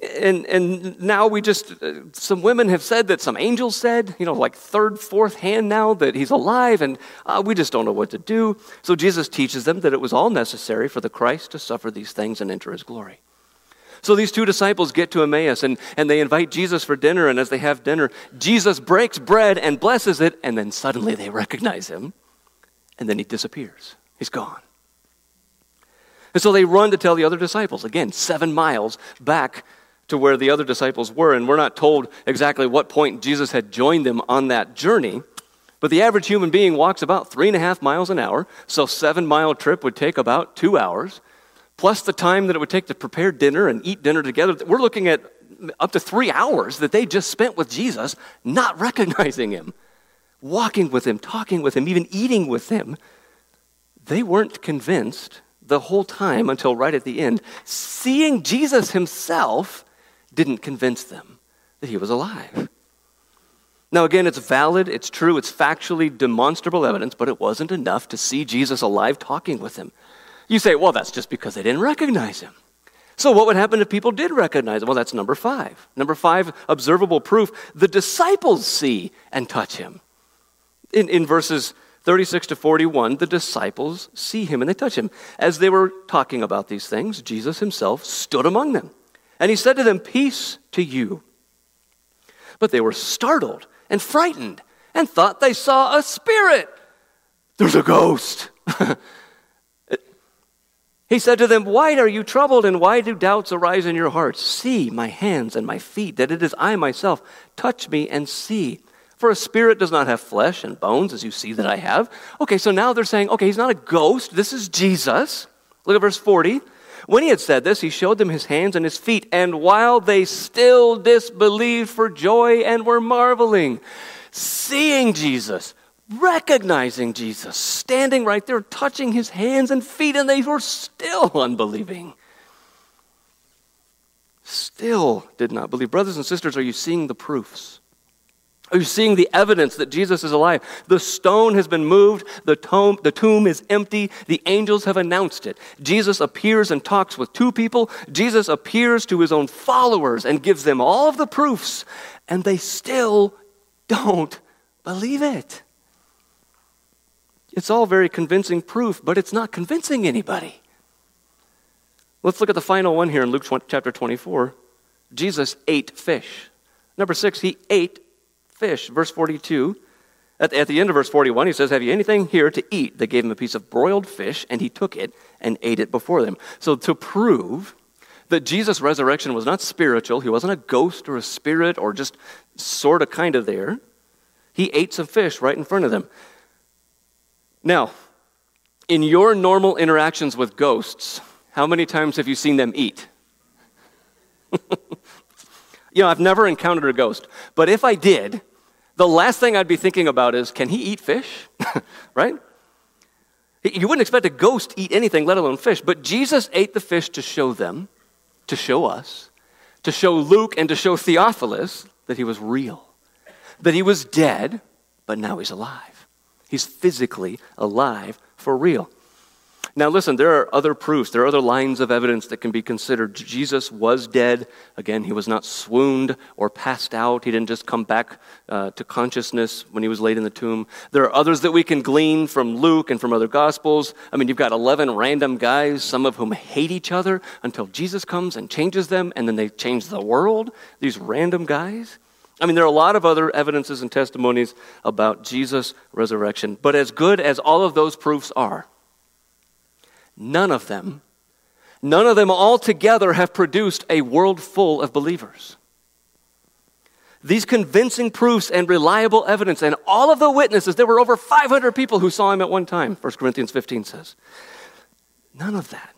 And, 0.00 0.46
and 0.46 1.00
now 1.00 1.26
we 1.26 1.40
just, 1.40 1.82
uh, 1.82 2.02
some 2.12 2.40
women 2.40 2.68
have 2.68 2.82
said 2.82 3.08
that 3.08 3.20
some 3.20 3.36
angels 3.36 3.74
said, 3.74 4.14
you 4.20 4.26
know, 4.26 4.32
like 4.32 4.54
third, 4.54 5.00
fourth 5.00 5.34
hand 5.36 5.68
now 5.68 5.92
that 5.94 6.14
he's 6.14 6.30
alive, 6.30 6.82
and 6.82 6.98
uh, 7.26 7.42
we 7.44 7.56
just 7.56 7.72
don't 7.72 7.84
know 7.84 7.92
what 7.92 8.10
to 8.10 8.18
do. 8.18 8.56
So 8.82 8.94
Jesus 8.94 9.28
teaches 9.28 9.64
them 9.64 9.80
that 9.80 9.92
it 9.92 10.00
was 10.00 10.12
all 10.12 10.30
necessary 10.30 10.88
for 10.88 11.00
the 11.00 11.08
Christ 11.08 11.50
to 11.50 11.58
suffer 11.58 11.90
these 11.90 12.12
things 12.12 12.40
and 12.40 12.48
enter 12.48 12.70
his 12.70 12.84
glory. 12.84 13.18
So 14.00 14.14
these 14.14 14.30
two 14.30 14.44
disciples 14.44 14.92
get 14.92 15.10
to 15.10 15.22
Emmaus 15.24 15.64
and, 15.64 15.76
and 15.96 16.08
they 16.08 16.20
invite 16.20 16.52
Jesus 16.52 16.84
for 16.84 16.94
dinner, 16.94 17.26
and 17.26 17.36
as 17.40 17.48
they 17.48 17.58
have 17.58 17.82
dinner, 17.82 18.08
Jesus 18.38 18.78
breaks 18.78 19.18
bread 19.18 19.58
and 19.58 19.80
blesses 19.80 20.20
it, 20.20 20.38
and 20.44 20.56
then 20.56 20.70
suddenly 20.70 21.16
they 21.16 21.30
recognize 21.30 21.88
him, 21.88 22.12
and 23.00 23.08
then 23.08 23.18
he 23.18 23.24
disappears. 23.24 23.96
He's 24.16 24.28
gone. 24.28 24.62
And 26.34 26.40
so 26.40 26.52
they 26.52 26.64
run 26.64 26.92
to 26.92 26.96
tell 26.96 27.16
the 27.16 27.24
other 27.24 27.36
disciples, 27.36 27.84
again, 27.84 28.12
seven 28.12 28.52
miles 28.52 28.96
back 29.20 29.64
to 30.08 30.18
where 30.18 30.36
the 30.36 30.50
other 30.50 30.64
disciples 30.64 31.12
were. 31.12 31.34
And 31.34 31.46
we're 31.46 31.56
not 31.56 31.76
told 31.76 32.08
exactly 32.26 32.66
what 32.66 32.88
point 32.88 33.22
Jesus 33.22 33.52
had 33.52 33.70
joined 33.70 34.04
them 34.04 34.20
on 34.28 34.48
that 34.48 34.74
journey. 34.74 35.22
But 35.80 35.90
the 35.90 36.02
average 36.02 36.26
human 36.26 36.50
being 36.50 36.74
walks 36.76 37.02
about 37.02 37.30
three 37.30 37.46
and 37.46 37.56
a 37.56 37.60
half 37.60 37.80
miles 37.80 38.10
an 38.10 38.18
hour, 38.18 38.48
so 38.66 38.86
seven 38.86 39.26
mile 39.26 39.54
trip 39.54 39.84
would 39.84 39.94
take 39.94 40.18
about 40.18 40.56
two 40.56 40.76
hours, 40.76 41.20
plus 41.76 42.02
the 42.02 42.12
time 42.12 42.48
that 42.48 42.56
it 42.56 42.58
would 42.58 42.70
take 42.70 42.86
to 42.86 42.94
prepare 42.94 43.30
dinner 43.30 43.68
and 43.68 43.86
eat 43.86 44.02
dinner 44.02 44.22
together. 44.22 44.56
We're 44.66 44.80
looking 44.80 45.06
at 45.06 45.22
up 45.78 45.92
to 45.92 46.00
three 46.00 46.30
hours 46.30 46.78
that 46.78 46.92
they 46.92 47.06
just 47.06 47.30
spent 47.30 47.56
with 47.56 47.70
Jesus, 47.70 48.16
not 48.44 48.78
recognizing 48.80 49.52
him, 49.52 49.72
walking 50.40 50.90
with 50.90 51.06
him, 51.06 51.18
talking 51.18 51.62
with 51.62 51.76
him, 51.76 51.86
even 51.86 52.06
eating 52.10 52.48
with 52.48 52.70
him. 52.70 52.96
They 54.04 54.22
weren't 54.22 54.62
convinced 54.62 55.42
the 55.62 55.80
whole 55.80 56.04
time 56.04 56.48
until 56.48 56.74
right 56.74 56.94
at 56.94 57.04
the 57.04 57.20
end. 57.20 57.42
Seeing 57.64 58.42
Jesus 58.42 58.92
himself 58.92 59.84
didn't 60.38 60.58
convince 60.58 61.02
them 61.02 61.40
that 61.80 61.90
he 61.90 61.96
was 61.96 62.10
alive. 62.10 62.68
Now, 63.90 64.04
again, 64.04 64.24
it's 64.24 64.38
valid, 64.38 64.88
it's 64.88 65.10
true, 65.10 65.36
it's 65.36 65.50
factually 65.50 66.16
demonstrable 66.16 66.86
evidence, 66.86 67.16
but 67.16 67.28
it 67.28 67.40
wasn't 67.40 67.72
enough 67.72 68.06
to 68.10 68.16
see 68.16 68.44
Jesus 68.44 68.80
alive 68.80 69.18
talking 69.18 69.58
with 69.58 69.74
him. 69.74 69.90
You 70.46 70.60
say, 70.60 70.76
well, 70.76 70.92
that's 70.92 71.10
just 71.10 71.28
because 71.28 71.56
they 71.56 71.64
didn't 71.64 71.80
recognize 71.80 72.38
him. 72.38 72.54
So, 73.16 73.32
what 73.32 73.46
would 73.46 73.56
happen 73.56 73.80
if 73.80 73.88
people 73.88 74.12
did 74.12 74.30
recognize 74.30 74.80
him? 74.80 74.86
Well, 74.86 74.94
that's 74.94 75.12
number 75.12 75.34
five. 75.34 75.88
Number 75.96 76.14
five, 76.14 76.52
observable 76.68 77.20
proof 77.20 77.72
the 77.74 77.88
disciples 77.88 78.64
see 78.64 79.10
and 79.32 79.48
touch 79.48 79.78
him. 79.78 80.00
In, 80.92 81.08
in 81.08 81.26
verses 81.26 81.74
36 82.04 82.46
to 82.46 82.56
41, 82.56 83.16
the 83.16 83.26
disciples 83.26 84.08
see 84.14 84.44
him 84.44 84.62
and 84.62 84.68
they 84.68 84.74
touch 84.74 84.96
him. 84.96 85.10
As 85.36 85.58
they 85.58 85.68
were 85.68 85.92
talking 86.06 86.44
about 86.44 86.68
these 86.68 86.86
things, 86.86 87.22
Jesus 87.22 87.58
himself 87.58 88.04
stood 88.04 88.46
among 88.46 88.72
them. 88.72 88.90
And 89.40 89.50
he 89.50 89.56
said 89.56 89.76
to 89.76 89.84
them, 89.84 90.00
Peace 90.00 90.58
to 90.72 90.82
you. 90.82 91.22
But 92.58 92.70
they 92.70 92.80
were 92.80 92.92
startled 92.92 93.66
and 93.88 94.02
frightened 94.02 94.62
and 94.94 95.08
thought 95.08 95.40
they 95.40 95.52
saw 95.52 95.96
a 95.96 96.02
spirit. 96.02 96.68
There's 97.56 97.74
a 97.74 97.82
ghost. 97.82 98.50
he 101.08 101.18
said 101.18 101.38
to 101.38 101.46
them, 101.46 101.64
Why 101.64 101.94
are 101.98 102.08
you 102.08 102.24
troubled 102.24 102.64
and 102.64 102.80
why 102.80 103.00
do 103.00 103.14
doubts 103.14 103.52
arise 103.52 103.86
in 103.86 103.96
your 103.96 104.10
hearts? 104.10 104.40
See 104.40 104.90
my 104.90 105.08
hands 105.08 105.56
and 105.56 105.66
my 105.66 105.78
feet, 105.78 106.16
that 106.16 106.30
it 106.30 106.42
is 106.42 106.54
I 106.58 106.76
myself. 106.76 107.22
Touch 107.56 107.88
me 107.88 108.08
and 108.08 108.28
see. 108.28 108.80
For 109.16 109.30
a 109.30 109.36
spirit 109.36 109.80
does 109.80 109.90
not 109.90 110.06
have 110.06 110.20
flesh 110.20 110.62
and 110.62 110.78
bones, 110.78 111.12
as 111.12 111.24
you 111.24 111.32
see 111.32 111.52
that 111.54 111.66
I 111.66 111.76
have. 111.76 112.08
Okay, 112.40 112.56
so 112.56 112.70
now 112.70 112.92
they're 112.92 113.02
saying, 113.02 113.28
okay, 113.30 113.46
he's 113.46 113.56
not 113.56 113.70
a 113.70 113.74
ghost. 113.74 114.34
This 114.34 114.52
is 114.52 114.68
Jesus. 114.68 115.48
Look 115.86 115.96
at 115.96 116.00
verse 116.00 116.16
40. 116.16 116.60
When 117.08 117.22
he 117.22 117.30
had 117.30 117.40
said 117.40 117.64
this, 117.64 117.80
he 117.80 117.88
showed 117.88 118.18
them 118.18 118.28
his 118.28 118.44
hands 118.44 118.76
and 118.76 118.84
his 118.84 118.98
feet, 118.98 119.30
and 119.32 119.62
while 119.62 119.98
they 119.98 120.26
still 120.26 120.96
disbelieved 120.96 121.88
for 121.88 122.10
joy 122.10 122.60
and 122.60 122.84
were 122.84 123.00
marveling, 123.00 123.80
seeing 124.30 125.14
Jesus, 125.14 125.72
recognizing 126.10 127.14
Jesus, 127.14 127.56
standing 127.56 128.26
right 128.26 128.44
there, 128.44 128.60
touching 128.60 129.12
his 129.12 129.30
hands 129.30 129.70
and 129.70 129.82
feet, 129.82 130.16
and 130.16 130.28
they 130.28 130.42
were 130.42 130.60
still 130.60 131.30
unbelieving. 131.34 132.12
Still 134.42 135.26
did 135.38 135.50
not 135.50 135.70
believe. 135.70 135.90
Brothers 135.90 136.16
and 136.16 136.26
sisters, 136.26 136.58
are 136.58 136.62
you 136.62 136.74
seeing 136.74 137.06
the 137.06 137.14
proofs? 137.14 137.77
Are 138.70 138.78
you 138.78 138.84
seeing 138.84 139.14
the 139.14 139.28
evidence 139.32 139.76
that 139.76 139.90
Jesus 139.90 140.22
is 140.24 140.32
alive? 140.32 140.62
The 140.88 141.00
stone 141.00 141.54
has 141.54 141.66
been 141.66 141.86
moved, 141.86 142.26
the 142.44 142.56
tomb, 142.56 142.98
the 143.02 143.12
tomb 143.12 143.46
is 143.46 143.62
empty, 143.70 144.10
the 144.26 144.42
angels 144.46 144.84
have 144.84 144.96
announced 144.96 145.46
it. 145.46 145.56
Jesus 145.82 146.20
appears 146.20 146.70
and 146.70 146.84
talks 146.84 147.16
with 147.16 147.32
two 147.32 147.50
people. 147.50 147.90
Jesus 148.12 148.48
appears 148.48 149.06
to 149.06 149.20
his 149.20 149.32
own 149.32 149.46
followers 149.46 150.26
and 150.26 150.42
gives 150.42 150.64
them 150.64 150.80
all 150.80 151.08
of 151.08 151.16
the 151.16 151.26
proofs, 151.26 151.86
and 152.28 152.44
they 152.44 152.58
still 152.58 153.34
don't 153.86 154.38
believe 154.84 155.22
it. 155.22 155.62
It's 157.52 157.70
all 157.70 157.86
very 157.86 158.10
convincing 158.10 158.60
proof, 158.60 159.00
but 159.02 159.16
it's 159.16 159.32
not 159.32 159.50
convincing 159.50 160.06
anybody. 160.06 160.60
Let's 162.22 162.40
look 162.40 162.50
at 162.50 162.54
the 162.54 162.60
final 162.60 162.94
one 162.94 163.08
here 163.08 163.22
in 163.22 163.30
Luke 163.30 163.46
chapter 163.66 163.90
24. 163.90 164.54
Jesus 165.14 165.56
ate 165.66 165.96
fish. 165.96 166.50
Number 166.98 167.14
six, 167.14 167.40
he 167.40 167.56
ate 167.70 168.00
fish. 168.58 168.88
Verse 168.88 169.10
42. 169.10 169.76
At 170.40 170.50
the, 170.50 170.58
at 170.58 170.68
the 170.68 170.78
end 170.78 170.88
of 170.88 170.94
verse 170.94 171.08
41, 171.08 171.48
he 171.48 171.52
says, 171.52 171.70
Have 171.70 171.82
you 171.82 171.92
anything 171.92 172.28
here 172.28 172.50
to 172.50 172.62
eat? 172.70 172.98
They 172.98 173.06
gave 173.06 173.24
him 173.24 173.30
a 173.30 173.36
piece 173.36 173.54
of 173.54 173.70
broiled 173.70 174.06
fish, 174.06 174.46
and 174.48 174.60
he 174.60 174.68
took 174.68 174.96
it 174.96 175.12
and 175.40 175.58
ate 175.62 175.80
it 175.80 175.90
before 175.90 176.24
them. 176.24 176.36
So, 176.60 176.76
to 176.76 176.94
prove 176.94 177.74
that 178.28 178.44
Jesus' 178.44 178.80
resurrection 178.80 179.34
was 179.34 179.46
not 179.46 179.60
spiritual, 179.60 180.20
he 180.20 180.28
wasn't 180.28 180.52
a 180.52 180.56
ghost 180.56 181.08
or 181.08 181.16
a 181.16 181.22
spirit 181.22 181.78
or 181.78 181.92
just 181.92 182.16
sort 182.56 183.02
of 183.02 183.10
kind 183.10 183.34
of 183.34 183.46
there, 183.46 183.80
he 184.52 184.66
ate 184.74 184.92
some 184.94 185.06
fish 185.06 185.40
right 185.40 185.56
in 185.56 185.64
front 185.64 185.84
of 185.84 185.90
them. 185.90 186.08
Now, 187.64 187.92
in 188.86 189.02
your 189.02 189.34
normal 189.34 189.76
interactions 189.76 190.36
with 190.36 190.56
ghosts, 190.56 191.20
how 191.52 191.66
many 191.66 191.84
times 191.84 192.16
have 192.16 192.28
you 192.28 192.34
seen 192.34 192.56
them 192.56 192.72
eat? 192.74 193.08
you 194.52 196.02
know, 196.02 196.08
I've 196.08 196.20
never 196.20 196.46
encountered 196.46 196.88
a 196.88 196.92
ghost, 196.92 197.26
but 197.54 197.68
if 197.68 197.82
I 197.82 197.94
did, 197.94 198.40
the 198.98 199.08
last 199.08 199.38
thing 199.38 199.56
I'd 199.56 199.68
be 199.68 199.76
thinking 199.76 200.08
about 200.08 200.34
is 200.34 200.50
can 200.50 200.68
he 200.68 200.76
eat 200.76 201.00
fish? 201.00 201.48
right? 202.14 202.34
You 203.62 203.86
wouldn't 203.86 204.02
expect 204.02 204.26
a 204.26 204.30
ghost 204.30 204.70
to 204.70 204.80
eat 204.80 204.92
anything, 204.92 205.24
let 205.24 205.38
alone 205.38 205.56
fish. 205.56 205.80
But 205.80 206.02
Jesus 206.02 206.50
ate 206.52 206.74
the 206.74 206.80
fish 206.80 207.08
to 207.10 207.22
show 207.22 207.52
them, 207.52 207.88
to 208.48 208.56
show 208.56 208.86
us, 208.86 209.30
to 209.84 209.92
show 209.92 210.14
Luke 210.14 210.54
and 210.58 210.68
to 210.68 210.74
show 210.74 210.96
Theophilus 210.96 211.86
that 212.06 212.16
he 212.16 212.24
was 212.24 212.40
real, 212.40 212.88
that 213.60 213.72
he 213.74 213.82
was 213.82 214.04
dead, 214.04 214.60
but 215.06 215.16
now 215.16 215.38
he's 215.38 215.50
alive. 215.50 216.08
He's 216.48 216.66
physically 216.66 217.38
alive 217.56 218.18
for 218.36 218.56
real. 218.56 218.90
Now, 219.78 219.90
listen, 219.90 220.16
there 220.16 220.40
are 220.40 220.52
other 220.52 220.74
proofs, 220.74 221.12
there 221.12 221.22
are 221.22 221.28
other 221.28 221.40
lines 221.40 221.78
of 221.78 221.92
evidence 221.92 222.26
that 222.26 222.38
can 222.38 222.50
be 222.50 222.62
considered. 222.62 223.14
Jesus 223.14 223.70
was 223.70 224.08
dead. 224.08 224.48
Again, 224.76 225.04
he 225.04 225.12
was 225.12 225.28
not 225.28 225.44
swooned 225.44 226.16
or 226.36 226.50
passed 226.50 226.96
out. 226.96 227.24
He 227.24 227.30
didn't 227.30 227.46
just 227.46 227.64
come 227.64 227.84
back 227.84 228.18
uh, 228.48 228.72
to 228.72 228.82
consciousness 228.82 229.64
when 229.70 229.84
he 229.84 229.88
was 229.88 230.00
laid 230.00 230.16
in 230.16 230.24
the 230.24 230.30
tomb. 230.30 230.66
There 230.90 231.04
are 231.04 231.14
others 231.14 231.42
that 231.42 231.52
we 231.52 231.62
can 231.62 231.82
glean 231.82 232.26
from 232.26 232.56
Luke 232.56 232.90
and 232.90 233.00
from 233.00 233.12
other 233.12 233.28
Gospels. 233.28 233.94
I 234.12 234.16
mean, 234.16 234.26
you've 234.26 234.36
got 234.36 234.50
11 234.50 234.90
random 234.90 235.36
guys, 235.36 235.84
some 235.84 236.06
of 236.06 236.16
whom 236.16 236.32
hate 236.32 236.72
each 236.72 236.90
other 236.90 237.22
until 237.44 237.68
Jesus 237.68 238.04
comes 238.04 238.36
and 238.36 238.50
changes 238.50 238.88
them, 238.88 239.12
and 239.14 239.28
then 239.28 239.36
they 239.36 239.48
change 239.48 239.86
the 239.86 240.00
world. 240.02 240.50
These 240.80 240.98
random 240.98 241.46
guys. 241.46 242.00
I 242.40 242.46
mean, 242.46 242.56
there 242.56 242.64
are 242.64 242.66
a 242.66 242.72
lot 242.72 242.96
of 242.96 243.04
other 243.04 243.32
evidences 243.32 243.80
and 243.80 243.92
testimonies 243.92 244.56
about 244.84 245.22
Jesus' 245.22 245.74
resurrection. 245.92 246.58
But 246.60 246.74
as 246.74 246.90
good 246.90 247.20
as 247.20 247.38
all 247.38 247.62
of 247.62 247.74
those 247.74 247.94
proofs 247.94 248.32
are, 248.34 248.66
None 250.18 250.50
of 250.50 250.66
them, 250.66 251.02
none 251.80 252.06
of 252.06 252.16
them 252.16 252.30
all 252.30 252.58
together 252.58 253.12
have 253.12 253.32
produced 253.32 253.84
a 253.88 254.00
world 254.02 254.42
full 254.42 254.82
of 254.82 254.92
believers. 254.92 255.56
These 257.22 257.44
convincing 257.44 258.10
proofs 258.10 258.50
and 258.50 258.68
reliable 258.68 259.24
evidence, 259.26 259.62
and 259.62 259.76
all 259.86 260.10
of 260.10 260.18
the 260.18 260.30
witnesses, 260.30 260.74
there 260.74 260.86
were 260.86 260.98
over 260.98 261.16
500 261.16 261.72
people 261.72 262.00
who 262.00 262.10
saw 262.10 262.32
him 262.32 262.40
at 262.40 262.50
one 262.50 262.66
time, 262.66 262.96
1 263.00 263.12
Corinthians 263.14 263.52
15 263.52 263.84
says. 263.84 264.16
None 265.34 265.54
of 265.54 265.70
that 265.70 265.94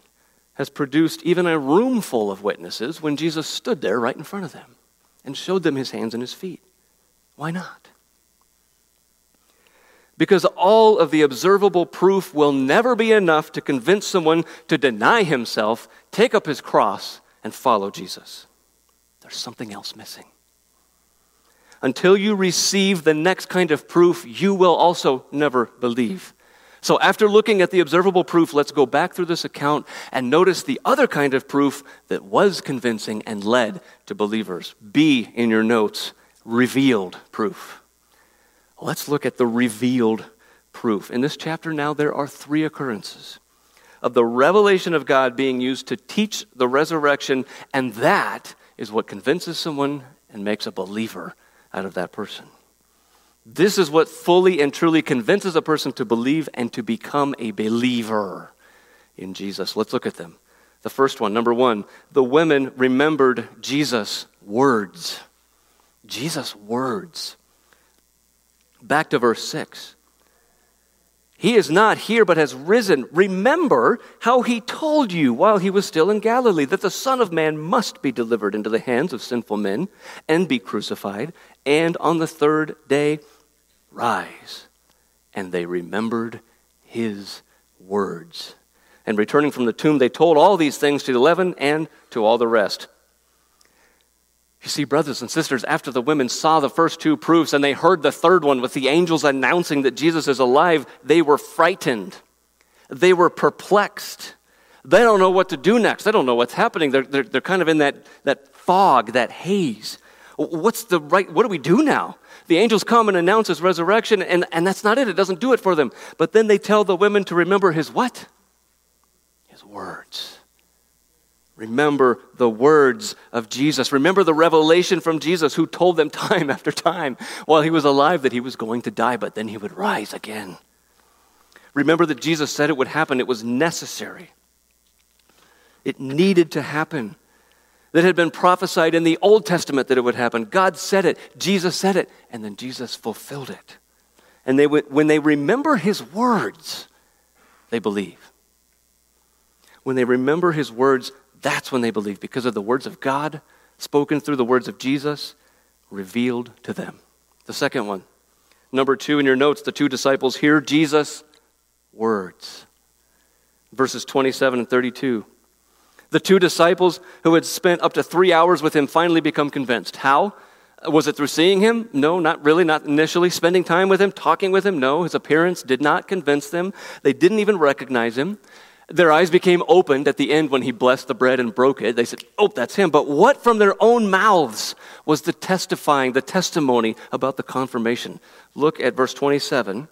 has 0.54 0.68
produced 0.68 1.22
even 1.22 1.46
a 1.46 1.58
room 1.58 2.02
full 2.02 2.30
of 2.30 2.42
witnesses 2.42 3.00
when 3.00 3.16
Jesus 3.16 3.46
stood 3.46 3.80
there 3.80 3.98
right 3.98 4.16
in 4.16 4.24
front 4.24 4.44
of 4.44 4.52
them 4.52 4.76
and 5.24 5.36
showed 5.36 5.62
them 5.62 5.76
his 5.76 5.92
hands 5.92 6.12
and 6.12 6.22
his 6.22 6.34
feet. 6.34 6.62
Why 7.36 7.50
not? 7.50 7.88
Because 10.20 10.44
all 10.44 10.98
of 10.98 11.10
the 11.10 11.22
observable 11.22 11.86
proof 11.86 12.34
will 12.34 12.52
never 12.52 12.94
be 12.94 13.10
enough 13.10 13.50
to 13.50 13.62
convince 13.62 14.06
someone 14.06 14.44
to 14.68 14.76
deny 14.76 15.22
himself, 15.22 15.88
take 16.10 16.34
up 16.34 16.44
his 16.44 16.60
cross, 16.60 17.22
and 17.42 17.54
follow 17.54 17.90
Jesus. 17.90 18.46
There's 19.22 19.38
something 19.38 19.72
else 19.72 19.96
missing. 19.96 20.26
Until 21.80 22.18
you 22.18 22.34
receive 22.34 23.02
the 23.02 23.14
next 23.14 23.46
kind 23.46 23.70
of 23.70 23.88
proof, 23.88 24.26
you 24.26 24.54
will 24.54 24.74
also 24.74 25.24
never 25.32 25.70
believe. 25.80 26.34
So, 26.82 27.00
after 27.00 27.26
looking 27.26 27.62
at 27.62 27.70
the 27.70 27.80
observable 27.80 28.24
proof, 28.24 28.52
let's 28.52 28.72
go 28.72 28.84
back 28.84 29.14
through 29.14 29.24
this 29.24 29.46
account 29.46 29.86
and 30.12 30.28
notice 30.28 30.62
the 30.62 30.82
other 30.84 31.06
kind 31.06 31.32
of 31.32 31.48
proof 31.48 31.82
that 32.08 32.24
was 32.24 32.60
convincing 32.60 33.22
and 33.22 33.42
led 33.42 33.80
to 34.04 34.14
believers. 34.14 34.74
B 34.92 35.30
in 35.34 35.48
your 35.48 35.62
notes, 35.62 36.12
revealed 36.44 37.16
proof. 37.32 37.80
Let's 38.80 39.08
look 39.08 39.26
at 39.26 39.36
the 39.36 39.46
revealed 39.46 40.24
proof. 40.72 41.10
In 41.10 41.20
this 41.20 41.36
chapter 41.36 41.72
now, 41.72 41.92
there 41.92 42.14
are 42.14 42.26
three 42.26 42.64
occurrences 42.64 43.38
of 44.02 44.14
the 44.14 44.24
revelation 44.24 44.94
of 44.94 45.04
God 45.04 45.36
being 45.36 45.60
used 45.60 45.88
to 45.88 45.96
teach 45.96 46.46
the 46.56 46.68
resurrection, 46.68 47.44
and 47.74 47.92
that 47.94 48.54
is 48.78 48.90
what 48.90 49.06
convinces 49.06 49.58
someone 49.58 50.04
and 50.32 50.42
makes 50.42 50.66
a 50.66 50.72
believer 50.72 51.34
out 51.74 51.84
of 51.84 51.94
that 51.94 52.12
person. 52.12 52.46
This 53.44 53.78
is 53.78 53.90
what 53.90 54.08
fully 54.08 54.60
and 54.60 54.72
truly 54.72 55.02
convinces 55.02 55.56
a 55.56 55.62
person 55.62 55.92
to 55.92 56.04
believe 56.04 56.48
and 56.54 56.72
to 56.72 56.82
become 56.82 57.34
a 57.38 57.50
believer 57.50 58.52
in 59.16 59.34
Jesus. 59.34 59.76
Let's 59.76 59.92
look 59.92 60.06
at 60.06 60.14
them. 60.14 60.36
The 60.82 60.90
first 60.90 61.20
one, 61.20 61.34
number 61.34 61.52
one, 61.52 61.84
the 62.10 62.24
women 62.24 62.72
remembered 62.76 63.48
Jesus' 63.60 64.26
words. 64.42 65.20
Jesus' 66.06 66.56
words. 66.56 67.36
Back 68.82 69.10
to 69.10 69.18
verse 69.18 69.46
6. 69.46 69.96
He 71.40 71.54
is 71.54 71.70
not 71.70 71.96
here, 71.96 72.26
but 72.26 72.36
has 72.36 72.54
risen. 72.54 73.06
Remember 73.12 73.98
how 74.20 74.42
he 74.42 74.60
told 74.60 75.10
you 75.10 75.32
while 75.32 75.56
he 75.56 75.70
was 75.70 75.86
still 75.86 76.10
in 76.10 76.20
Galilee 76.20 76.66
that 76.66 76.82
the 76.82 76.90
Son 76.90 77.18
of 77.18 77.32
Man 77.32 77.56
must 77.56 78.02
be 78.02 78.12
delivered 78.12 78.54
into 78.54 78.68
the 78.68 78.78
hands 78.78 79.14
of 79.14 79.22
sinful 79.22 79.56
men 79.56 79.88
and 80.28 80.46
be 80.46 80.58
crucified, 80.58 81.32
and 81.64 81.96
on 81.96 82.18
the 82.18 82.26
third 82.26 82.76
day 82.88 83.20
rise. 83.90 84.66
And 85.32 85.50
they 85.50 85.64
remembered 85.64 86.40
his 86.84 87.40
words. 87.78 88.54
And 89.06 89.16
returning 89.16 89.50
from 89.50 89.64
the 89.64 89.72
tomb, 89.72 89.96
they 89.96 90.10
told 90.10 90.36
all 90.36 90.58
these 90.58 90.76
things 90.76 91.02
to 91.04 91.12
the 91.12 91.18
eleven 91.18 91.54
and 91.56 91.88
to 92.10 92.22
all 92.22 92.36
the 92.36 92.46
rest. 92.46 92.86
You 94.62 94.68
see, 94.68 94.84
brothers 94.84 95.22
and 95.22 95.30
sisters, 95.30 95.64
after 95.64 95.90
the 95.90 96.02
women 96.02 96.28
saw 96.28 96.60
the 96.60 96.68
first 96.68 97.00
two 97.00 97.16
proofs 97.16 97.52
and 97.52 97.64
they 97.64 97.72
heard 97.72 98.02
the 98.02 98.12
third 98.12 98.44
one 98.44 98.60
with 98.60 98.74
the 98.74 98.88
angels 98.88 99.24
announcing 99.24 99.82
that 99.82 99.92
Jesus 99.92 100.28
is 100.28 100.38
alive, 100.38 100.86
they 101.02 101.22
were 101.22 101.38
frightened. 101.38 102.16
They 102.90 103.12
were 103.12 103.30
perplexed. 103.30 104.34
They 104.84 104.98
don't 104.98 105.18
know 105.18 105.30
what 105.30 105.48
to 105.50 105.56
do 105.56 105.78
next. 105.78 106.04
They 106.04 106.12
don't 106.12 106.26
know 106.26 106.34
what's 106.34 106.54
happening. 106.54 106.90
They're, 106.90 107.04
they're, 107.04 107.22
they're 107.22 107.40
kind 107.40 107.62
of 107.62 107.68
in 107.68 107.78
that, 107.78 108.06
that 108.24 108.54
fog, 108.54 109.12
that 109.12 109.30
haze. 109.30 109.98
What's 110.36 110.84
the 110.84 111.00
right, 111.00 111.30
what 111.30 111.42
do 111.42 111.48
we 111.48 111.58
do 111.58 111.82
now? 111.82 112.16
The 112.46 112.58
angels 112.58 112.84
come 112.84 113.08
and 113.08 113.16
announce 113.16 113.48
his 113.48 113.62
resurrection, 113.62 114.22
and, 114.22 114.44
and 114.52 114.66
that's 114.66 114.82
not 114.82 114.98
it. 114.98 115.08
It 115.08 115.14
doesn't 115.14 115.40
do 115.40 115.52
it 115.52 115.60
for 115.60 115.74
them. 115.74 115.92
But 116.18 116.32
then 116.32 116.48
they 116.48 116.58
tell 116.58 116.84
the 116.84 116.96
women 116.96 117.24
to 117.24 117.34
remember 117.34 117.72
his 117.72 117.92
what? 117.92 118.26
His 119.46 119.64
words. 119.64 120.39
Remember 121.60 122.18
the 122.38 122.48
words 122.48 123.14
of 123.32 123.50
Jesus. 123.50 123.92
Remember 123.92 124.24
the 124.24 124.32
revelation 124.32 124.98
from 124.98 125.18
Jesus 125.18 125.52
who 125.54 125.66
told 125.66 125.98
them 125.98 126.08
time 126.28 126.48
after 126.48 126.72
time 126.72 127.18
while 127.44 127.60
he 127.60 127.68
was 127.68 127.84
alive 127.84 128.22
that 128.22 128.32
he 128.32 128.40
was 128.40 128.56
going 128.56 128.80
to 128.82 128.90
die, 128.90 129.18
but 129.18 129.34
then 129.34 129.46
he 129.46 129.58
would 129.58 129.76
rise 129.76 130.14
again. 130.14 130.56
Remember 131.74 132.06
that 132.06 132.18
Jesus 132.18 132.50
said 132.50 132.70
it 132.70 132.78
would 132.78 132.88
happen. 132.88 133.20
It 133.20 133.28
was 133.28 133.44
necessary, 133.44 134.30
it 135.84 136.00
needed 136.00 136.50
to 136.52 136.62
happen. 136.62 137.16
That 137.92 138.04
had 138.04 138.14
been 138.14 138.30
prophesied 138.30 138.94
in 138.94 139.02
the 139.02 139.18
Old 139.20 139.44
Testament 139.44 139.88
that 139.88 139.98
it 139.98 140.02
would 140.02 140.14
happen. 140.14 140.44
God 140.44 140.76
said 140.76 141.04
it, 141.04 141.18
Jesus 141.36 141.74
said 141.74 141.96
it, 141.96 142.08
and 142.30 142.44
then 142.44 142.54
Jesus 142.54 142.94
fulfilled 142.94 143.50
it. 143.50 143.78
And 144.46 144.56
they 144.56 144.68
when 144.68 145.08
they 145.08 145.18
remember 145.18 145.74
his 145.74 146.00
words, 146.00 146.86
they 147.70 147.80
believe. 147.80 148.32
When 149.82 149.96
they 149.96 150.04
remember 150.04 150.52
his 150.52 150.70
words, 150.70 151.10
that's 151.40 151.72
when 151.72 151.80
they 151.80 151.90
believe, 151.90 152.20
because 152.20 152.46
of 152.46 152.54
the 152.54 152.62
words 152.62 152.86
of 152.86 153.00
God 153.00 153.40
spoken 153.78 154.20
through 154.20 154.36
the 154.36 154.44
words 154.44 154.68
of 154.68 154.78
Jesus 154.78 155.34
revealed 155.90 156.52
to 156.62 156.72
them. 156.72 157.00
The 157.46 157.52
second 157.52 157.86
one, 157.86 158.04
number 158.70 158.96
two 158.96 159.18
in 159.18 159.26
your 159.26 159.36
notes, 159.36 159.62
the 159.62 159.72
two 159.72 159.88
disciples 159.88 160.36
hear 160.36 160.60
Jesus' 160.60 161.24
words. 161.92 162.66
Verses 163.72 164.04
27 164.04 164.60
and 164.60 164.68
32. 164.68 165.24
The 166.10 166.20
two 166.20 166.38
disciples 166.38 167.00
who 167.22 167.34
had 167.34 167.44
spent 167.44 167.82
up 167.82 167.92
to 167.94 168.02
three 168.02 168.32
hours 168.32 168.62
with 168.62 168.74
him 168.74 168.86
finally 168.86 169.20
become 169.20 169.48
convinced. 169.48 169.96
How? 169.96 170.34
Was 170.88 171.06
it 171.06 171.16
through 171.16 171.28
seeing 171.28 171.60
him? 171.60 171.88
No, 171.92 172.18
not 172.18 172.44
really, 172.44 172.64
not 172.64 172.84
initially. 172.84 173.30
Spending 173.30 173.64
time 173.64 173.88
with 173.88 174.00
him, 174.00 174.10
talking 174.10 174.50
with 174.50 174.66
him? 174.66 174.80
No, 174.80 175.02
his 175.02 175.14
appearance 175.14 175.62
did 175.62 175.80
not 175.80 176.08
convince 176.08 176.50
them. 176.50 176.72
They 177.02 177.12
didn't 177.12 177.38
even 177.38 177.58
recognize 177.58 178.16
him. 178.16 178.38
Their 178.90 179.12
eyes 179.12 179.30
became 179.30 179.62
opened 179.68 180.08
at 180.08 180.16
the 180.16 180.32
end 180.32 180.50
when 180.50 180.62
he 180.62 180.72
blessed 180.72 181.06
the 181.06 181.14
bread 181.14 181.38
and 181.38 181.54
broke 181.54 181.80
it. 181.80 181.94
They 181.94 182.04
said, 182.04 182.24
Oh, 182.36 182.48
that's 182.48 182.74
him. 182.74 182.90
But 182.90 183.06
what 183.06 183.42
from 183.42 183.58
their 183.58 183.80
own 183.80 184.10
mouths 184.10 184.74
was 185.06 185.22
the 185.22 185.32
testifying, 185.32 186.12
the 186.12 186.22
testimony 186.22 186.96
about 187.12 187.36
the 187.36 187.44
confirmation? 187.44 188.18
Look 188.56 188.80
at 188.80 188.94
verse 188.96 189.14
27, 189.14 189.86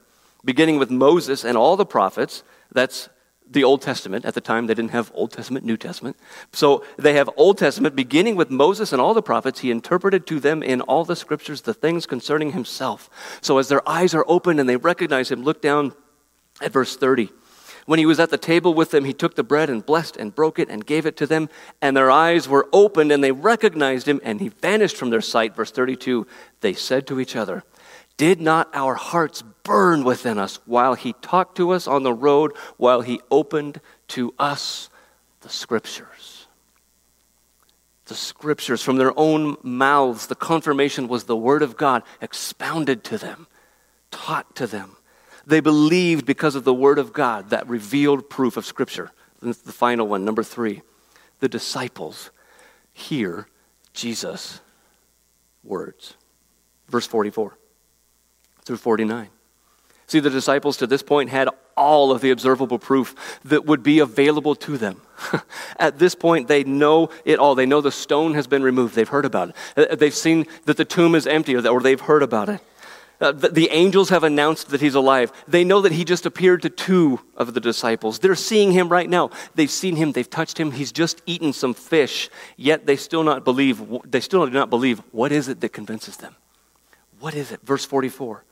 beginning 0.44 0.80
with 0.80 0.90
Moses 0.90 1.44
and 1.44 1.56
all 1.56 1.76
the 1.76 1.87
prophets. 1.87 2.42
That's 2.72 3.08
the 3.50 3.64
Old 3.64 3.82
Testament. 3.82 4.24
At 4.24 4.34
the 4.34 4.40
time, 4.40 4.66
they 4.66 4.74
didn't 4.74 4.90
have 4.90 5.12
Old 5.14 5.30
Testament, 5.30 5.64
New 5.64 5.76
Testament. 5.76 6.16
So 6.52 6.84
they 6.96 7.14
have 7.14 7.30
Old 7.37 7.56
Testament, 7.56 7.94
beginning 7.94 8.34
with 8.34 8.50
Moses 8.50 8.92
and 8.92 9.00
all 9.00 9.14
the 9.14 9.22
prophets. 9.22 9.61
He 9.61 9.70
interpreted 9.70 10.26
to 10.26 10.40
them 10.40 10.62
in 10.62 10.80
all 10.82 11.04
the 11.04 11.16
scriptures 11.16 11.62
the 11.62 11.72
things 11.72 12.04
concerning 12.04 12.52
himself. 12.52 13.08
So 13.40 13.58
as 13.58 13.68
their 13.68 13.88
eyes 13.88 14.12
are 14.12 14.24
open 14.26 14.58
and 14.58 14.68
they 14.68 14.76
recognize 14.76 15.30
him, 15.30 15.44
look 15.44 15.62
down 15.62 15.94
at 16.61 16.72
verse 16.72 16.96
30. 16.96 17.30
When 17.88 17.98
he 17.98 18.05
was 18.05 18.20
at 18.20 18.29
the 18.29 18.37
table 18.37 18.74
with 18.74 18.90
them, 18.90 19.07
he 19.07 19.14
took 19.14 19.35
the 19.35 19.42
bread 19.42 19.70
and 19.70 19.85
blessed 19.85 20.18
and 20.18 20.35
broke 20.35 20.59
it 20.59 20.68
and 20.68 20.85
gave 20.85 21.07
it 21.07 21.16
to 21.16 21.27
them. 21.27 21.48
And 21.81 21.96
their 21.96 22.11
eyes 22.11 22.46
were 22.46 22.68
opened 22.70 23.11
and 23.11 23.24
they 23.24 23.33
recognized 23.33 24.07
him 24.07 24.20
and 24.22 24.42
he 24.42 24.51
vanished 24.51 24.98
from 24.98 25.09
their 25.09 25.22
sight. 25.22 25.57
Verse 25.57 25.70
32 25.70 26.27
They 26.61 26.74
said 26.74 27.07
to 27.07 27.18
each 27.18 27.35
other, 27.35 27.64
Did 28.18 28.42
not 28.42 28.68
our 28.74 28.94
hearts 28.94 29.42
burn 29.62 30.05
within 30.05 30.37
us 30.37 30.61
while 30.66 30.92
he 30.92 31.14
talked 31.22 31.57
to 31.57 31.70
us 31.70 31.88
on 31.88 32.03
the 32.03 32.12
road, 32.12 32.53
while 32.77 33.01
he 33.01 33.22
opened 33.31 33.81
to 34.09 34.35
us 34.38 34.90
the 35.40 35.48
scriptures? 35.48 36.46
the 38.05 38.14
scriptures 38.14 38.83
from 38.83 38.96
their 38.96 39.18
own 39.18 39.57
mouths. 39.62 40.27
The 40.27 40.35
confirmation 40.35 41.09
was 41.09 41.24
the 41.24 41.37
word 41.37 41.62
of 41.62 41.77
God 41.77 42.03
expounded 42.22 43.05
to 43.05 43.18
them, 43.18 43.46
taught 44.11 44.57
to 44.57 44.66
them. 44.66 44.97
They 45.48 45.61
believed 45.61 46.26
because 46.26 46.54
of 46.54 46.64
the 46.64 46.74
word 46.74 46.98
of 46.98 47.14
God, 47.14 47.48
that 47.50 47.66
revealed 47.66 48.28
proof 48.28 48.58
of 48.58 48.66
scripture. 48.66 49.11
the 49.40 49.54
final 49.54 50.06
one, 50.06 50.22
number 50.22 50.42
three. 50.42 50.82
The 51.40 51.48
disciples 51.48 52.30
hear 52.92 53.48
Jesus' 53.94 54.61
words. 55.64 56.14
Verse 56.88 57.06
44 57.06 57.56
through 58.66 58.76
49. 58.76 59.28
See, 60.06 60.20
the 60.20 60.28
disciples 60.28 60.76
to 60.78 60.87
this 60.87 61.02
point 61.02 61.30
had 61.30 61.48
all 61.78 62.12
of 62.12 62.20
the 62.20 62.30
observable 62.30 62.78
proof 62.78 63.38
that 63.44 63.64
would 63.64 63.82
be 63.82 64.00
available 64.00 64.54
to 64.54 64.76
them. 64.76 65.00
At 65.78 65.98
this 65.98 66.14
point, 66.14 66.48
they 66.48 66.62
know 66.62 67.08
it 67.24 67.38
all. 67.38 67.54
They 67.54 67.66
know 67.66 67.80
the 67.80 67.90
stone 67.90 68.34
has 68.34 68.46
been 68.46 68.62
removed. 68.62 68.94
They've 68.94 69.08
heard 69.08 69.24
about 69.24 69.54
it. 69.76 69.98
They've 69.98 70.14
seen 70.14 70.46
that 70.66 70.76
the 70.76 70.84
tomb 70.84 71.14
is 71.14 71.26
empty, 71.26 71.56
or 71.56 71.80
they've 71.80 72.00
heard 72.00 72.22
about 72.22 72.50
it. 72.50 72.61
Uh, 73.20 73.33
the, 73.33 73.48
the 73.48 73.68
angels 73.70 74.11
have 74.11 74.22
announced 74.22 74.68
that 74.68 74.81
he's 74.81 74.94
alive. 74.94 75.33
They 75.48 75.64
know 75.64 75.81
that 75.81 75.92
he 75.92 76.04
just 76.04 76.24
appeared 76.24 76.62
to 76.62 76.70
two 76.70 77.20
of 77.37 77.52
the 77.52 77.61
disciples. 77.61 78.20
They're 78.20 78.37
seeing 78.37 78.70
him 78.70 78.88
right 78.88 79.11
now. 79.11 79.31
They've 79.57 79.70
seen 79.70 79.96
him. 79.96 80.12
They've 80.12 80.28
touched 80.28 80.59
him. 80.59 80.70
He's 80.70 80.92
just 80.92 81.20
eaten 81.26 81.52
some 81.52 81.74
fish. 81.74 82.31
Yet 82.57 82.87
they 82.87 82.96
still 82.96 83.24
not 83.24 83.44
believe. 83.44 83.83
They 84.04 84.20
still 84.20 84.46
do 84.46 84.52
not 84.52 84.70
believe. 84.70 85.02
What 85.11 85.33
is 85.33 85.48
it 85.48 85.61
that 85.61 85.72
convinces 85.72 86.18
them? 86.18 86.37
What 87.18 87.35
is 87.35 87.50
it? 87.50 87.61
Verse 87.62 87.85
44. 87.85 88.44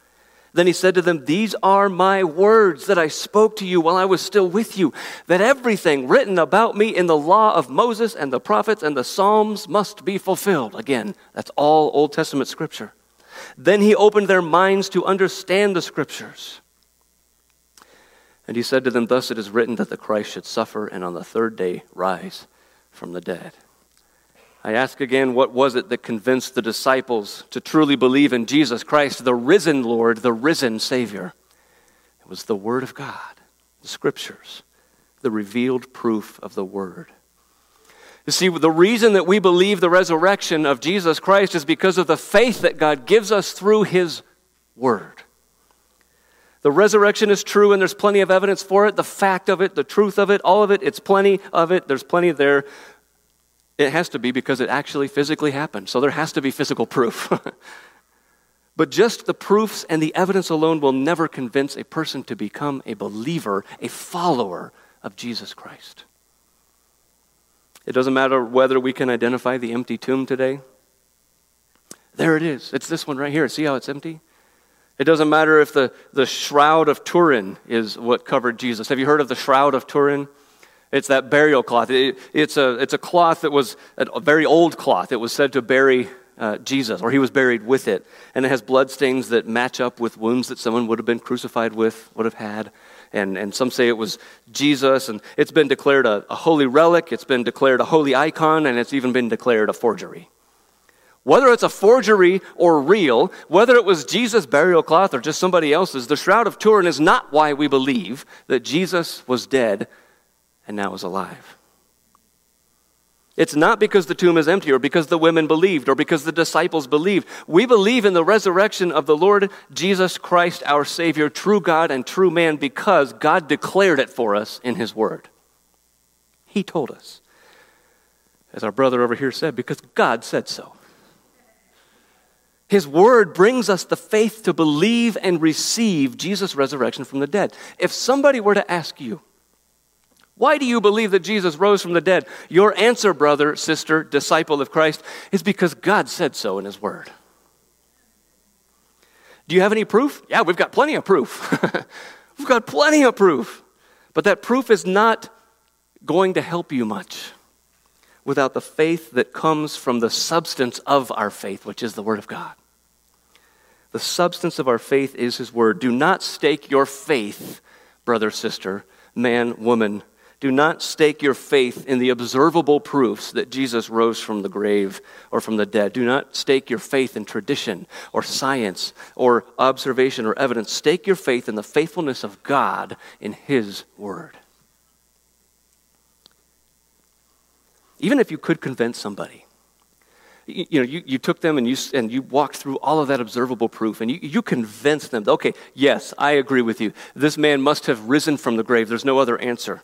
Then 0.52 0.66
he 0.66 0.72
said 0.72 0.94
to 0.94 1.02
them, 1.02 1.26
These 1.26 1.54
are 1.62 1.88
my 1.88 2.24
words 2.24 2.86
that 2.86 2.98
I 2.98 3.08
spoke 3.08 3.56
to 3.56 3.66
you 3.66 3.80
while 3.80 3.96
I 3.96 4.06
was 4.06 4.22
still 4.22 4.48
with 4.48 4.78
you, 4.78 4.92
that 5.26 5.40
everything 5.40 6.08
written 6.08 6.38
about 6.38 6.76
me 6.76 6.88
in 6.88 7.06
the 7.06 7.16
law 7.16 7.54
of 7.54 7.68
Moses 7.68 8.14
and 8.14 8.32
the 8.32 8.40
prophets 8.40 8.82
and 8.82 8.96
the 8.96 9.04
Psalms 9.04 9.68
must 9.68 10.04
be 10.04 10.16
fulfilled. 10.18 10.74
Again, 10.74 11.14
that's 11.34 11.50
all 11.56 11.90
Old 11.92 12.12
Testament 12.14 12.48
scripture. 12.48 12.94
Then 13.56 13.80
he 13.80 13.94
opened 13.94 14.28
their 14.28 14.42
minds 14.42 14.88
to 14.90 15.04
understand 15.04 15.76
the 15.76 15.82
scriptures. 15.82 16.60
And 18.46 18.56
he 18.56 18.62
said 18.62 18.84
to 18.84 18.90
them, 18.90 19.06
Thus 19.06 19.30
it 19.30 19.38
is 19.38 19.50
written 19.50 19.76
that 19.76 19.90
the 19.90 19.96
Christ 19.96 20.30
should 20.30 20.46
suffer 20.46 20.86
and 20.86 21.02
on 21.02 21.14
the 21.14 21.24
third 21.24 21.56
day 21.56 21.82
rise 21.94 22.46
from 22.90 23.12
the 23.12 23.20
dead. 23.20 23.52
I 24.62 24.72
ask 24.72 25.00
again, 25.00 25.34
what 25.34 25.52
was 25.52 25.76
it 25.76 25.90
that 25.90 26.02
convinced 26.02 26.54
the 26.54 26.62
disciples 26.62 27.44
to 27.50 27.60
truly 27.60 27.94
believe 27.94 28.32
in 28.32 28.46
Jesus 28.46 28.82
Christ, 28.82 29.24
the 29.24 29.34
risen 29.34 29.84
Lord, 29.84 30.18
the 30.18 30.32
risen 30.32 30.80
Savior? 30.80 31.34
It 32.20 32.28
was 32.28 32.44
the 32.44 32.56
Word 32.56 32.82
of 32.82 32.94
God, 32.94 33.40
the 33.82 33.88
Scriptures, 33.88 34.64
the 35.20 35.30
revealed 35.30 35.92
proof 35.92 36.40
of 36.42 36.54
the 36.54 36.64
Word. 36.64 37.12
You 38.26 38.32
see, 38.32 38.48
the 38.48 38.70
reason 38.70 39.12
that 39.12 39.26
we 39.26 39.38
believe 39.38 39.80
the 39.80 39.88
resurrection 39.88 40.66
of 40.66 40.80
Jesus 40.80 41.20
Christ 41.20 41.54
is 41.54 41.64
because 41.64 41.96
of 41.96 42.08
the 42.08 42.16
faith 42.16 42.62
that 42.62 42.76
God 42.76 43.06
gives 43.06 43.30
us 43.30 43.52
through 43.52 43.84
His 43.84 44.22
Word. 44.74 45.22
The 46.62 46.72
resurrection 46.72 47.30
is 47.30 47.44
true, 47.44 47.72
and 47.72 47.80
there's 47.80 47.94
plenty 47.94 48.20
of 48.20 48.30
evidence 48.32 48.64
for 48.64 48.88
it. 48.88 48.96
The 48.96 49.04
fact 49.04 49.48
of 49.48 49.60
it, 49.60 49.76
the 49.76 49.84
truth 49.84 50.18
of 50.18 50.30
it, 50.30 50.40
all 50.42 50.64
of 50.64 50.72
it, 50.72 50.82
it's 50.82 50.98
plenty 50.98 51.38
of 51.52 51.70
it. 51.70 51.86
There's 51.86 52.02
plenty 52.02 52.32
there. 52.32 52.64
It 53.78 53.92
has 53.92 54.08
to 54.08 54.18
be 54.18 54.32
because 54.32 54.60
it 54.60 54.68
actually 54.68 55.06
physically 55.06 55.52
happened. 55.52 55.88
So 55.88 56.00
there 56.00 56.10
has 56.10 56.32
to 56.32 56.42
be 56.42 56.50
physical 56.50 56.84
proof. 56.84 57.32
but 58.76 58.90
just 58.90 59.26
the 59.26 59.34
proofs 59.34 59.84
and 59.84 60.02
the 60.02 60.12
evidence 60.16 60.50
alone 60.50 60.80
will 60.80 60.92
never 60.92 61.28
convince 61.28 61.76
a 61.76 61.84
person 61.84 62.24
to 62.24 62.34
become 62.34 62.82
a 62.84 62.94
believer, 62.94 63.64
a 63.80 63.86
follower 63.86 64.72
of 65.04 65.14
Jesus 65.14 65.54
Christ. 65.54 66.05
It 67.86 67.92
doesn't 67.92 68.14
matter 68.14 68.44
whether 68.44 68.78
we 68.78 68.92
can 68.92 69.08
identify 69.08 69.56
the 69.56 69.72
empty 69.72 69.96
tomb 69.96 70.26
today. 70.26 70.60
There 72.16 72.36
it 72.36 72.42
is. 72.42 72.72
It's 72.72 72.88
this 72.88 73.06
one 73.06 73.16
right 73.16 73.32
here. 73.32 73.48
See 73.48 73.64
how 73.64 73.76
it's 73.76 73.88
empty? 73.88 74.20
It 74.98 75.04
doesn't 75.04 75.28
matter 75.28 75.60
if 75.60 75.72
the, 75.72 75.92
the 76.12 76.26
Shroud 76.26 76.88
of 76.88 77.04
Turin 77.04 77.58
is 77.68 77.98
what 77.98 78.24
covered 78.24 78.58
Jesus. 78.58 78.88
Have 78.88 78.98
you 78.98 79.06
heard 79.06 79.20
of 79.20 79.28
the 79.28 79.34
Shroud 79.34 79.74
of 79.74 79.86
Turin? 79.86 80.26
It's 80.90 81.08
that 81.08 81.30
burial 81.30 81.62
cloth. 81.62 81.90
It, 81.90 82.18
it's, 82.32 82.56
a, 82.56 82.80
it's 82.80 82.94
a 82.94 82.98
cloth 82.98 83.42
that 83.42 83.52
was 83.52 83.76
a 83.98 84.20
very 84.20 84.46
old 84.46 84.78
cloth. 84.78 85.12
It 85.12 85.16
was 85.16 85.32
said 85.32 85.52
to 85.52 85.62
bury 85.62 86.08
uh, 86.38 86.58
Jesus, 86.58 87.02
or 87.02 87.10
he 87.10 87.18
was 87.18 87.30
buried 87.30 87.66
with 87.66 87.88
it. 87.88 88.06
And 88.34 88.46
it 88.46 88.48
has 88.48 88.62
bloodstains 88.62 89.28
that 89.28 89.46
match 89.46 89.80
up 89.80 90.00
with 90.00 90.16
wounds 90.16 90.48
that 90.48 90.58
someone 90.58 90.86
would 90.86 90.98
have 90.98 91.06
been 91.06 91.18
crucified 91.18 91.74
with, 91.74 92.10
would 92.14 92.24
have 92.24 92.34
had. 92.34 92.72
And, 93.16 93.38
and 93.38 93.54
some 93.54 93.70
say 93.70 93.88
it 93.88 93.96
was 93.96 94.18
Jesus. 94.52 95.08
And 95.08 95.22
it's 95.36 95.50
been 95.50 95.68
declared 95.68 96.06
a, 96.06 96.26
a 96.28 96.34
holy 96.34 96.66
relic, 96.66 97.12
it's 97.12 97.24
been 97.24 97.44
declared 97.44 97.80
a 97.80 97.84
holy 97.84 98.14
icon, 98.14 98.66
and 98.66 98.78
it's 98.78 98.92
even 98.92 99.12
been 99.12 99.28
declared 99.28 99.70
a 99.70 99.72
forgery. 99.72 100.28
Whether 101.22 101.48
it's 101.48 101.62
a 101.62 101.68
forgery 101.68 102.40
or 102.54 102.80
real, 102.80 103.32
whether 103.48 103.74
it 103.74 103.84
was 103.84 104.04
Jesus' 104.04 104.46
burial 104.46 104.82
cloth 104.82 105.12
or 105.12 105.20
just 105.20 105.40
somebody 105.40 105.72
else's, 105.72 106.06
the 106.06 106.16
Shroud 106.16 106.46
of 106.46 106.58
Turin 106.58 106.86
is 106.86 107.00
not 107.00 107.32
why 107.32 107.52
we 107.52 107.66
believe 107.66 108.24
that 108.46 108.60
Jesus 108.60 109.26
was 109.26 109.46
dead 109.46 109.88
and 110.68 110.76
now 110.76 110.94
is 110.94 111.02
alive. 111.02 111.56
It's 113.36 113.54
not 113.54 113.78
because 113.78 114.06
the 114.06 114.14
tomb 114.14 114.38
is 114.38 114.48
empty 114.48 114.72
or 114.72 114.78
because 114.78 115.08
the 115.08 115.18
women 115.18 115.46
believed 115.46 115.88
or 115.88 115.94
because 115.94 116.24
the 116.24 116.32
disciples 116.32 116.86
believed. 116.86 117.28
We 117.46 117.66
believe 117.66 118.06
in 118.06 118.14
the 118.14 118.24
resurrection 118.24 118.90
of 118.90 119.04
the 119.04 119.16
Lord 119.16 119.50
Jesus 119.72 120.16
Christ, 120.16 120.62
our 120.64 120.86
Savior, 120.86 121.28
true 121.28 121.60
God 121.60 121.90
and 121.90 122.06
true 122.06 122.30
man, 122.30 122.56
because 122.56 123.12
God 123.12 123.46
declared 123.46 124.00
it 124.00 124.08
for 124.08 124.34
us 124.34 124.58
in 124.64 124.76
His 124.76 124.94
Word. 124.96 125.28
He 126.46 126.62
told 126.62 126.90
us. 126.90 127.20
As 128.54 128.64
our 128.64 128.72
brother 128.72 129.02
over 129.02 129.14
here 129.14 129.32
said, 129.32 129.54
because 129.54 129.82
God 129.94 130.24
said 130.24 130.48
so. 130.48 130.72
His 132.68 132.88
word 132.88 133.34
brings 133.34 133.68
us 133.68 133.84
the 133.84 133.96
faith 133.96 134.42
to 134.44 134.52
believe 134.52 135.16
and 135.22 135.40
receive 135.40 136.16
Jesus' 136.16 136.56
resurrection 136.56 137.04
from 137.04 137.20
the 137.20 137.26
dead. 137.26 137.54
If 137.78 137.92
somebody 137.92 138.40
were 138.40 138.54
to 138.54 138.68
ask 138.70 139.00
you, 139.00 139.20
why 140.38 140.58
do 140.58 140.66
you 140.66 140.80
believe 140.80 141.12
that 141.12 141.20
Jesus 141.20 141.56
rose 141.56 141.80
from 141.80 141.94
the 141.94 142.00
dead? 142.00 142.26
Your 142.48 142.78
answer, 142.78 143.14
brother, 143.14 143.56
sister, 143.56 144.04
disciple 144.04 144.60
of 144.60 144.70
Christ, 144.70 145.02
is 145.32 145.42
because 145.42 145.74
God 145.74 146.08
said 146.08 146.36
so 146.36 146.58
in 146.58 146.66
His 146.66 146.80
Word. 146.80 147.10
Do 149.48 149.54
you 149.54 149.62
have 149.62 149.72
any 149.72 149.84
proof? 149.84 150.22
Yeah, 150.28 150.42
we've 150.42 150.56
got 150.56 150.72
plenty 150.72 150.94
of 150.94 151.04
proof. 151.04 151.52
we've 152.38 152.48
got 152.48 152.66
plenty 152.66 153.02
of 153.04 153.16
proof. 153.16 153.62
But 154.12 154.24
that 154.24 154.42
proof 154.42 154.70
is 154.70 154.84
not 154.84 155.30
going 156.04 156.34
to 156.34 156.42
help 156.42 156.70
you 156.70 156.84
much 156.84 157.32
without 158.24 158.52
the 158.52 158.60
faith 158.60 159.12
that 159.12 159.32
comes 159.32 159.76
from 159.76 160.00
the 160.00 160.10
substance 160.10 160.80
of 160.80 161.10
our 161.12 161.30
faith, 161.30 161.64
which 161.64 161.82
is 161.82 161.94
the 161.94 162.02
Word 162.02 162.18
of 162.18 162.26
God. 162.26 162.52
The 163.92 164.00
substance 164.00 164.58
of 164.58 164.68
our 164.68 164.78
faith 164.78 165.14
is 165.14 165.38
His 165.38 165.52
Word. 165.52 165.78
Do 165.78 165.90
not 165.90 166.22
stake 166.22 166.70
your 166.70 166.84
faith, 166.84 167.62
brother, 168.04 168.30
sister, 168.30 168.84
man, 169.14 169.56
woman, 169.56 170.02
do 170.38 170.50
not 170.50 170.82
stake 170.82 171.22
your 171.22 171.34
faith 171.34 171.86
in 171.86 171.98
the 171.98 172.10
observable 172.10 172.78
proofs 172.78 173.32
that 173.32 173.50
Jesus 173.50 173.88
rose 173.88 174.20
from 174.20 174.42
the 174.42 174.50
grave 174.50 175.00
or 175.30 175.40
from 175.40 175.56
the 175.56 175.64
dead. 175.64 175.94
Do 175.94 176.04
not 176.04 176.36
stake 176.36 176.68
your 176.68 176.78
faith 176.78 177.16
in 177.16 177.24
tradition 177.24 177.86
or 178.12 178.22
science 178.22 178.92
or 179.14 179.46
observation 179.58 180.26
or 180.26 180.38
evidence. 180.38 180.70
Stake 180.70 181.06
your 181.06 181.16
faith 181.16 181.48
in 181.48 181.54
the 181.54 181.62
faithfulness 181.62 182.22
of 182.22 182.42
God 182.42 182.96
in 183.18 183.32
His 183.32 183.84
Word. 183.96 184.36
Even 187.98 188.20
if 188.20 188.30
you 188.30 188.36
could 188.36 188.60
convince 188.60 188.98
somebody, 188.98 189.46
you, 190.44 190.80
know, 190.80 190.86
you, 190.86 191.02
you 191.06 191.16
took 191.16 191.40
them 191.40 191.56
and 191.56 191.66
you, 191.66 191.76
and 191.94 192.12
you 192.12 192.20
walked 192.20 192.58
through 192.58 192.76
all 192.80 193.00
of 193.00 193.08
that 193.08 193.20
observable 193.20 193.70
proof 193.70 194.02
and 194.02 194.10
you, 194.10 194.18
you 194.20 194.42
convinced 194.42 195.12
them, 195.12 195.24
okay, 195.26 195.54
yes, 195.72 196.12
I 196.18 196.32
agree 196.32 196.60
with 196.60 196.78
you. 196.78 196.92
This 197.14 197.38
man 197.38 197.62
must 197.62 197.86
have 197.86 198.10
risen 198.10 198.36
from 198.36 198.58
the 198.58 198.62
grave. 198.62 198.90
There's 198.90 199.04
no 199.04 199.18
other 199.18 199.38
answer. 199.38 199.82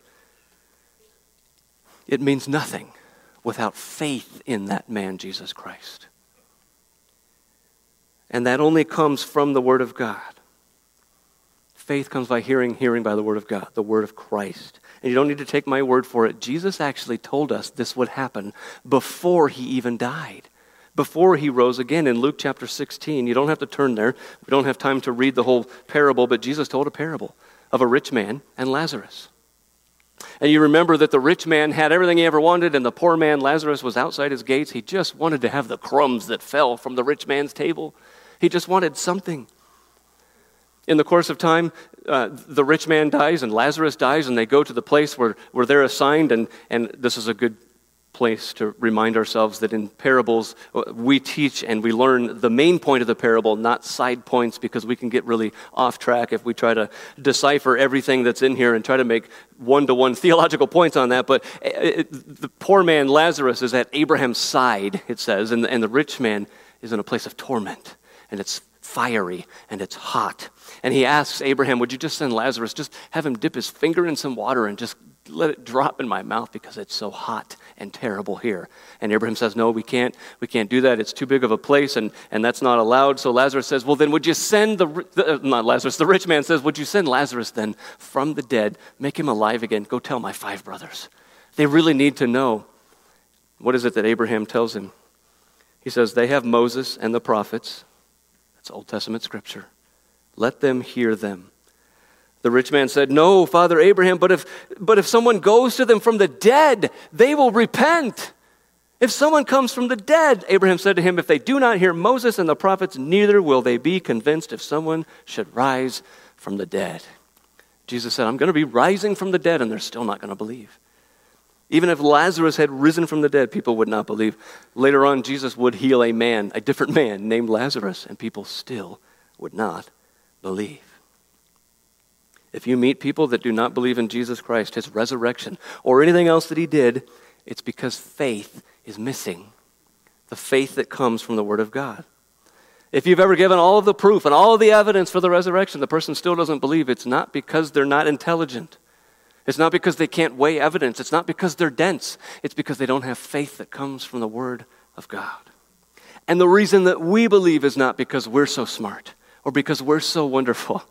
It 2.12 2.20
means 2.20 2.46
nothing 2.46 2.92
without 3.42 3.74
faith 3.74 4.42
in 4.44 4.66
that 4.66 4.86
man, 4.86 5.16
Jesus 5.16 5.54
Christ. 5.54 6.08
And 8.30 8.46
that 8.46 8.60
only 8.60 8.84
comes 8.84 9.22
from 9.22 9.54
the 9.54 9.62
Word 9.62 9.80
of 9.80 9.94
God. 9.94 10.20
Faith 11.72 12.10
comes 12.10 12.28
by 12.28 12.42
hearing, 12.42 12.74
hearing 12.74 13.02
by 13.02 13.14
the 13.14 13.22
Word 13.22 13.38
of 13.38 13.48
God, 13.48 13.68
the 13.72 13.82
Word 13.82 14.04
of 14.04 14.14
Christ. 14.14 14.78
And 15.02 15.08
you 15.08 15.14
don't 15.14 15.26
need 15.26 15.38
to 15.38 15.46
take 15.46 15.66
my 15.66 15.82
word 15.82 16.06
for 16.06 16.26
it. 16.26 16.38
Jesus 16.38 16.82
actually 16.82 17.16
told 17.16 17.50
us 17.50 17.70
this 17.70 17.96
would 17.96 18.08
happen 18.08 18.52
before 18.86 19.48
he 19.48 19.64
even 19.64 19.96
died, 19.96 20.50
before 20.94 21.38
he 21.38 21.48
rose 21.48 21.78
again 21.78 22.06
in 22.06 22.20
Luke 22.20 22.36
chapter 22.36 22.66
16. 22.66 23.26
You 23.26 23.32
don't 23.32 23.48
have 23.48 23.60
to 23.60 23.66
turn 23.66 23.94
there. 23.94 24.14
We 24.46 24.50
don't 24.50 24.66
have 24.66 24.76
time 24.76 25.00
to 25.00 25.12
read 25.12 25.34
the 25.34 25.44
whole 25.44 25.64
parable, 25.88 26.26
but 26.26 26.42
Jesus 26.42 26.68
told 26.68 26.86
a 26.86 26.90
parable 26.90 27.34
of 27.70 27.80
a 27.80 27.86
rich 27.86 28.12
man 28.12 28.42
and 28.58 28.70
Lazarus. 28.70 29.30
And 30.40 30.50
you 30.50 30.60
remember 30.60 30.96
that 30.96 31.10
the 31.10 31.20
rich 31.20 31.46
man 31.46 31.72
had 31.72 31.92
everything 31.92 32.18
he 32.18 32.24
ever 32.24 32.40
wanted, 32.40 32.74
and 32.74 32.84
the 32.84 32.92
poor 32.92 33.16
man, 33.16 33.40
Lazarus, 33.40 33.82
was 33.82 33.96
outside 33.96 34.30
his 34.30 34.42
gates. 34.42 34.72
He 34.72 34.82
just 34.82 35.16
wanted 35.16 35.40
to 35.42 35.48
have 35.48 35.68
the 35.68 35.78
crumbs 35.78 36.26
that 36.26 36.42
fell 36.42 36.76
from 36.76 36.96
the 36.96 37.04
rich 37.04 37.26
man's 37.26 37.52
table. 37.52 37.94
He 38.40 38.48
just 38.48 38.68
wanted 38.68 38.96
something. 38.96 39.46
In 40.88 40.96
the 40.96 41.04
course 41.04 41.30
of 41.30 41.38
time, 41.38 41.72
uh, 42.08 42.30
the 42.32 42.64
rich 42.64 42.88
man 42.88 43.08
dies 43.08 43.42
and 43.42 43.52
Lazarus 43.52 43.94
dies, 43.94 44.26
and 44.26 44.36
they 44.36 44.46
go 44.46 44.64
to 44.64 44.72
the 44.72 44.82
place 44.82 45.16
where, 45.16 45.36
where 45.52 45.64
they're 45.64 45.84
assigned. 45.84 46.32
And, 46.32 46.48
and 46.70 46.90
this 46.98 47.16
is 47.16 47.28
a 47.28 47.34
good 47.34 47.56
place 48.12 48.52
to 48.54 48.74
remind 48.78 49.16
ourselves 49.16 49.60
that 49.60 49.72
in 49.72 49.88
parables, 49.88 50.54
uh, 50.74 50.82
we 50.94 51.18
teach 51.18 51.64
and 51.64 51.82
we 51.82 51.92
learn 51.92 52.40
the 52.40 52.50
main 52.50 52.78
point 52.78 53.00
of 53.00 53.06
the 53.06 53.14
parable, 53.14 53.56
not 53.56 53.84
side 53.84 54.24
points, 54.26 54.58
because 54.58 54.84
we 54.84 54.96
can 54.96 55.08
get 55.08 55.24
really 55.24 55.52
off 55.72 55.98
track 55.98 56.32
if 56.32 56.44
we 56.44 56.52
try 56.52 56.74
to 56.74 56.90
decipher 57.20 57.76
everything 57.76 58.22
that's 58.22 58.42
in 58.42 58.54
here 58.54 58.74
and 58.74 58.84
try 58.84 58.96
to 58.96 59.04
make 59.04 59.28
one 59.56 59.86
to 59.86 59.94
one 59.94 60.14
theological 60.14 60.66
points 60.66 60.96
on 60.96 61.08
that. 61.08 61.26
But 61.26 61.44
uh, 61.64 61.70
it, 61.72 62.08
the 62.12 62.48
poor 62.48 62.82
man, 62.82 63.08
Lazarus, 63.08 63.62
is 63.62 63.72
at 63.72 63.88
Abraham's 63.92 64.38
side, 64.38 65.02
it 65.08 65.18
says, 65.18 65.50
and, 65.50 65.66
and 65.66 65.82
the 65.82 65.88
rich 65.88 66.20
man 66.20 66.46
is 66.82 66.92
in 66.92 67.00
a 67.00 67.04
place 67.04 67.26
of 67.26 67.36
torment, 67.36 67.96
and 68.30 68.40
it's 68.40 68.60
fiery 68.82 69.46
and 69.70 69.80
it's 69.80 69.94
hot. 69.94 70.50
And 70.82 70.92
he 70.92 71.06
asks 71.06 71.40
Abraham, 71.40 71.78
Would 71.78 71.92
you 71.92 71.98
just 71.98 72.18
send 72.18 72.32
Lazarus, 72.32 72.74
just 72.74 72.92
have 73.12 73.24
him 73.24 73.38
dip 73.38 73.54
his 73.54 73.70
finger 73.70 74.06
in 74.06 74.16
some 74.16 74.34
water 74.34 74.66
and 74.66 74.76
just 74.76 74.96
let 75.28 75.50
it 75.50 75.64
drop 75.64 76.00
in 76.00 76.08
my 76.08 76.22
mouth 76.22 76.52
because 76.52 76.76
it's 76.76 76.94
so 76.94 77.10
hot 77.10 77.56
and 77.82 77.92
terrible 77.92 78.36
here. 78.36 78.68
And 79.00 79.12
Abraham 79.12 79.36
says, 79.36 79.56
No, 79.56 79.70
we 79.70 79.82
can't, 79.82 80.14
we 80.40 80.46
can't 80.46 80.70
do 80.70 80.80
that. 80.82 81.00
It's 81.00 81.12
too 81.12 81.26
big 81.26 81.44
of 81.44 81.50
a 81.50 81.58
place, 81.58 81.96
and, 81.96 82.12
and 82.30 82.42
that's 82.42 82.62
not 82.62 82.78
allowed. 82.78 83.18
So 83.20 83.30
Lazarus 83.30 83.66
says, 83.66 83.84
Well, 83.84 83.96
then 83.96 84.12
would 84.12 84.26
you 84.26 84.32
send 84.32 84.78
the, 84.78 84.86
the, 84.86 85.34
uh, 85.34 85.38
not 85.42 85.66
Lazarus, 85.66 85.96
the 85.96 86.06
rich 86.06 86.26
man 86.26 86.44
says, 86.44 86.62
Would 86.62 86.78
you 86.78 86.86
send 86.86 87.08
Lazarus 87.08 87.50
then 87.50 87.74
from 87.98 88.34
the 88.34 88.42
dead, 88.42 88.78
make 88.98 89.18
him 89.18 89.28
alive 89.28 89.62
again? 89.62 89.82
Go 89.82 89.98
tell 89.98 90.20
my 90.20 90.32
five 90.32 90.64
brothers. 90.64 91.10
They 91.56 91.66
really 91.66 91.92
need 91.92 92.16
to 92.18 92.26
know. 92.26 92.64
What 93.58 93.74
is 93.74 93.84
it 93.84 93.94
that 93.94 94.06
Abraham 94.06 94.46
tells 94.46 94.74
him? 94.74 94.92
He 95.80 95.90
says, 95.90 96.14
They 96.14 96.28
have 96.28 96.44
Moses 96.44 96.96
and 96.96 97.14
the 97.14 97.20
prophets. 97.20 97.84
That's 98.54 98.70
Old 98.70 98.88
Testament 98.88 99.22
scripture. 99.22 99.66
Let 100.36 100.60
them 100.60 100.80
hear 100.80 101.14
them. 101.14 101.51
The 102.42 102.50
rich 102.50 102.72
man 102.72 102.88
said, 102.88 103.10
No, 103.10 103.46
Father 103.46 103.80
Abraham, 103.80 104.18
but 104.18 104.32
if, 104.32 104.44
but 104.78 104.98
if 104.98 105.06
someone 105.06 105.38
goes 105.40 105.76
to 105.76 105.84
them 105.84 106.00
from 106.00 106.18
the 106.18 106.28
dead, 106.28 106.90
they 107.12 107.34
will 107.34 107.50
repent. 107.50 108.32
If 109.00 109.10
someone 109.10 109.44
comes 109.44 109.72
from 109.72 109.88
the 109.88 109.96
dead, 109.96 110.44
Abraham 110.48 110.78
said 110.78 110.96
to 110.96 111.02
him, 111.02 111.18
If 111.18 111.26
they 111.26 111.38
do 111.38 111.58
not 111.58 111.78
hear 111.78 111.92
Moses 111.92 112.38
and 112.38 112.48
the 112.48 112.54
prophets, 112.54 112.98
neither 112.98 113.40
will 113.40 113.62
they 113.62 113.76
be 113.76 113.98
convinced 114.00 114.52
if 114.52 114.62
someone 114.62 115.06
should 115.24 115.54
rise 115.56 116.02
from 116.36 116.56
the 116.56 116.66
dead. 116.66 117.02
Jesus 117.86 118.14
said, 118.14 118.26
I'm 118.26 118.36
going 118.36 118.48
to 118.48 118.52
be 118.52 118.64
rising 118.64 119.14
from 119.14 119.32
the 119.32 119.38
dead, 119.38 119.60
and 119.60 119.70
they're 119.70 119.78
still 119.78 120.04
not 120.04 120.20
going 120.20 120.28
to 120.28 120.36
believe. 120.36 120.78
Even 121.68 121.88
if 121.88 122.00
Lazarus 122.00 122.56
had 122.56 122.70
risen 122.70 123.06
from 123.06 123.22
the 123.22 123.28
dead, 123.28 123.50
people 123.50 123.76
would 123.76 123.88
not 123.88 124.06
believe. 124.06 124.36
Later 124.74 125.06
on, 125.06 125.22
Jesus 125.22 125.56
would 125.56 125.76
heal 125.76 126.04
a 126.04 126.12
man, 126.12 126.52
a 126.54 126.60
different 126.60 126.92
man 126.94 127.28
named 127.28 127.48
Lazarus, 127.48 128.06
and 128.06 128.18
people 128.18 128.44
still 128.44 129.00
would 129.38 129.54
not 129.54 129.90
believe. 130.42 130.91
If 132.52 132.66
you 132.66 132.76
meet 132.76 133.00
people 133.00 133.26
that 133.28 133.42
do 133.42 133.52
not 133.52 133.74
believe 133.74 133.98
in 133.98 134.08
Jesus 134.08 134.40
Christ, 134.40 134.74
his 134.74 134.90
resurrection, 134.90 135.58
or 135.82 136.02
anything 136.02 136.28
else 136.28 136.48
that 136.48 136.58
he 136.58 136.66
did, 136.66 137.02
it's 137.46 137.62
because 137.62 137.96
faith 137.96 138.62
is 138.84 138.98
missing. 138.98 139.52
The 140.28 140.36
faith 140.36 140.74
that 140.74 140.90
comes 140.90 141.22
from 141.22 141.36
the 141.36 141.44
Word 141.44 141.60
of 141.60 141.70
God. 141.70 142.04
If 142.90 143.06
you've 143.06 143.20
ever 143.20 143.36
given 143.36 143.58
all 143.58 143.78
of 143.78 143.86
the 143.86 143.94
proof 143.94 144.26
and 144.26 144.34
all 144.34 144.52
of 144.52 144.60
the 144.60 144.70
evidence 144.70 145.10
for 145.10 145.20
the 145.20 145.30
resurrection, 145.30 145.80
the 145.80 145.86
person 145.86 146.14
still 146.14 146.36
doesn't 146.36 146.58
believe, 146.58 146.90
it's 146.90 147.06
not 147.06 147.32
because 147.32 147.72
they're 147.72 147.86
not 147.86 148.06
intelligent. 148.06 148.76
It's 149.46 149.58
not 149.58 149.72
because 149.72 149.96
they 149.96 150.06
can't 150.06 150.36
weigh 150.36 150.60
evidence. 150.60 151.00
It's 151.00 151.10
not 151.10 151.26
because 151.26 151.54
they're 151.54 151.70
dense. 151.70 152.18
It's 152.42 152.54
because 152.54 152.78
they 152.78 152.86
don't 152.86 153.02
have 153.02 153.18
faith 153.18 153.58
that 153.58 153.70
comes 153.70 154.04
from 154.04 154.20
the 154.20 154.28
Word 154.28 154.66
of 154.96 155.08
God. 155.08 155.40
And 156.28 156.40
the 156.40 156.48
reason 156.48 156.84
that 156.84 157.00
we 157.00 157.26
believe 157.26 157.64
is 157.64 157.76
not 157.76 157.96
because 157.96 158.28
we're 158.28 158.46
so 158.46 158.66
smart 158.66 159.14
or 159.42 159.50
because 159.50 159.82
we're 159.82 160.00
so 160.00 160.26
wonderful 160.26 160.82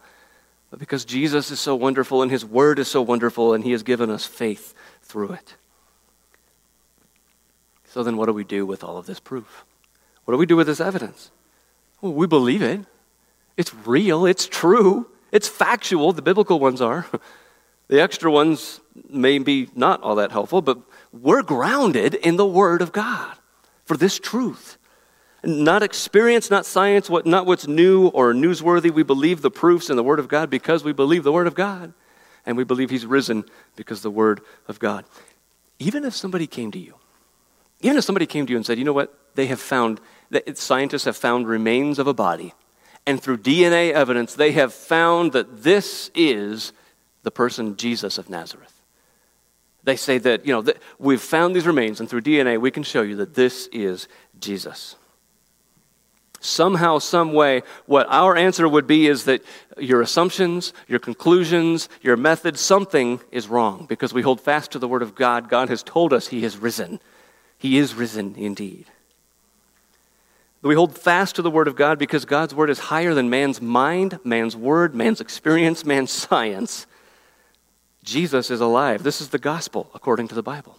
but 0.72 0.80
because 0.80 1.06
Jesus 1.06 1.52
is 1.52 1.60
so 1.60 1.76
wonderful 1.76 2.24
and 2.24 2.32
His 2.32 2.44
Word 2.44 2.80
is 2.80 2.88
so 2.88 3.02
wonderful 3.02 3.54
and 3.54 3.64
He 3.64 3.74
has 3.74 3.84
given 3.84 4.10
us 4.10 4.26
faith 4.26 4.74
through 5.04 5.34
it. 5.34 5.56
So 7.90 8.04
then, 8.04 8.16
what 8.16 8.28
do 8.28 8.34
we 8.34 8.46
do 8.46 8.66
with 8.66 8.84
all 8.84 8.98
of 8.98 9.06
this 9.06 9.20
proof? 9.20 9.66
What 10.24 10.34
do 10.34 10.38
we 10.38 10.46
do 10.46 10.56
with 10.56 10.68
this 10.68 10.80
evidence? 10.80 11.30
Well, 12.00 12.14
we 12.14 12.26
believe 12.26 12.62
it. 12.62 12.80
It's 13.58 13.74
real, 13.74 14.26
it's 14.26 14.48
true, 14.48 15.08
it's 15.32 15.48
factual. 15.48 16.14
The 16.14 16.22
biblical 16.22 16.60
ones 16.60 16.82
are. 16.82 17.06
The 17.92 18.02
extra 18.02 18.32
ones 18.32 18.80
may 19.10 19.38
be 19.38 19.68
not 19.76 20.02
all 20.02 20.16
that 20.16 20.32
helpful, 20.32 20.62
but 20.62 20.78
we're 21.12 21.44
grounded 21.44 22.16
in 22.16 22.38
the 22.38 22.46
Word 22.46 22.82
of 22.82 22.94
God 22.94 23.36
for 23.84 23.98
this 23.98 24.18
truth. 24.18 24.78
Not 25.44 25.82
experience, 25.82 26.52
not 26.52 26.66
science, 26.68 27.10
what, 27.10 27.26
not 27.26 27.48
what's 27.48 27.68
new 27.68 28.08
or 28.08 28.34
newsworthy. 28.34 28.92
We 28.92 29.04
believe 29.04 29.42
the 29.42 29.50
proofs 29.50 29.90
in 29.90 29.96
the 29.96 30.04
Word 30.04 30.20
of 30.20 30.28
God 30.28 30.50
because 30.50 30.84
we 30.84 30.94
believe 30.94 31.24
the 31.24 31.32
Word 31.32 31.48
of 31.48 31.56
God. 31.56 31.94
And 32.46 32.58
we 32.58 32.64
believe 32.64 32.92
He's 32.92 33.06
risen 33.06 33.46
because 33.76 34.02
the 34.02 34.12
Word 34.12 34.42
of 34.68 34.78
God. 34.78 35.06
Even 35.80 36.04
if 36.04 36.16
somebody 36.16 36.46
came 36.46 36.72
to 36.72 36.80
you, 36.80 36.96
even 37.82 37.98
if 37.98 38.04
somebody 38.04 38.28
came 38.28 38.46
to 38.46 38.52
you 38.52 38.58
and 38.58 38.66
said, 38.66 38.78
you 38.78 38.84
know 38.84 38.94
what, 38.94 39.18
they 39.34 39.48
have 39.48 39.60
found, 39.60 40.00
that 40.30 40.58
scientists 40.60 41.06
have 41.06 41.18
found 41.18 41.48
remains 41.48 41.98
of 41.98 42.06
a 42.06 42.14
body, 42.14 42.54
and 43.08 43.22
through 43.22 43.38
DNA 43.38 43.92
evidence, 43.92 44.36
they 44.36 44.52
have 44.52 44.74
found 44.74 45.32
that 45.32 45.64
this 45.64 46.12
is 46.14 46.72
the 47.24 47.32
person 47.32 47.78
Jesus 47.78 48.20
of 48.20 48.30
Nazareth. 48.30 48.80
They 49.84 49.96
say 49.96 50.20
that, 50.20 50.46
you 50.46 50.54
know, 50.54 50.62
that 50.62 50.78
we've 51.00 51.22
found 51.22 51.56
these 51.56 51.66
remains, 51.66 52.00
and 52.00 52.08
through 52.08 52.22
DNA, 52.22 52.62
we 52.62 52.70
can 52.70 52.84
show 52.84 53.02
you 53.02 53.16
that 53.16 53.34
this 53.34 53.68
is 53.72 54.08
Jesus 54.40 54.98
somehow, 56.42 57.00
some 57.00 57.34
way, 57.34 57.62
what 57.86 58.08
our 58.10 58.36
answer 58.36 58.68
would 58.68 58.88
be 58.88 59.08
is 59.08 59.26
that 59.26 59.44
your 59.78 60.02
assumptions, 60.02 60.74
your 60.88 61.00
conclusions, 61.00 61.88
your 62.02 62.18
methods, 62.18 62.60
something 62.60 63.22
is 63.32 63.48
wrong 63.48 63.86
because 63.88 64.14
we 64.14 64.22
hold 64.22 64.42
fast 64.42 64.72
to 64.72 64.80
the 64.80 64.88
Word 64.88 65.02
of 65.02 65.16
God. 65.16 65.50
God 65.50 65.70
has 65.70 65.84
told 65.84 66.12
us 66.12 66.28
He 66.28 66.42
has 66.42 66.58
risen. 66.58 67.00
He 67.58 67.78
is 67.78 67.94
risen 67.94 68.36
indeed. 68.36 68.88
We 70.64 70.76
hold 70.76 70.98
fast 70.98 71.36
to 71.36 71.42
the 71.42 71.50
Word 71.50 71.68
of 71.68 71.76
God 71.76 71.98
because 71.98 72.26
God's 72.26 72.54
Word 72.54 72.70
is 72.70 72.80
higher 72.80 73.14
than 73.14 73.30
man's 73.30 73.62
mind, 73.62 74.20
man's 74.24 74.56
word, 74.56 74.94
man's 74.94 75.22
experience, 75.22 75.86
man's 75.86 76.12
science. 76.12 76.86
Jesus 78.04 78.50
is 78.50 78.62
alive. 78.62 79.04
This 79.04 79.22
is 79.22 79.30
the 79.30 79.40
gospel 79.40 79.90
according 79.94 80.28
to 80.30 80.36
the 80.36 80.44
Bible. 80.44 80.78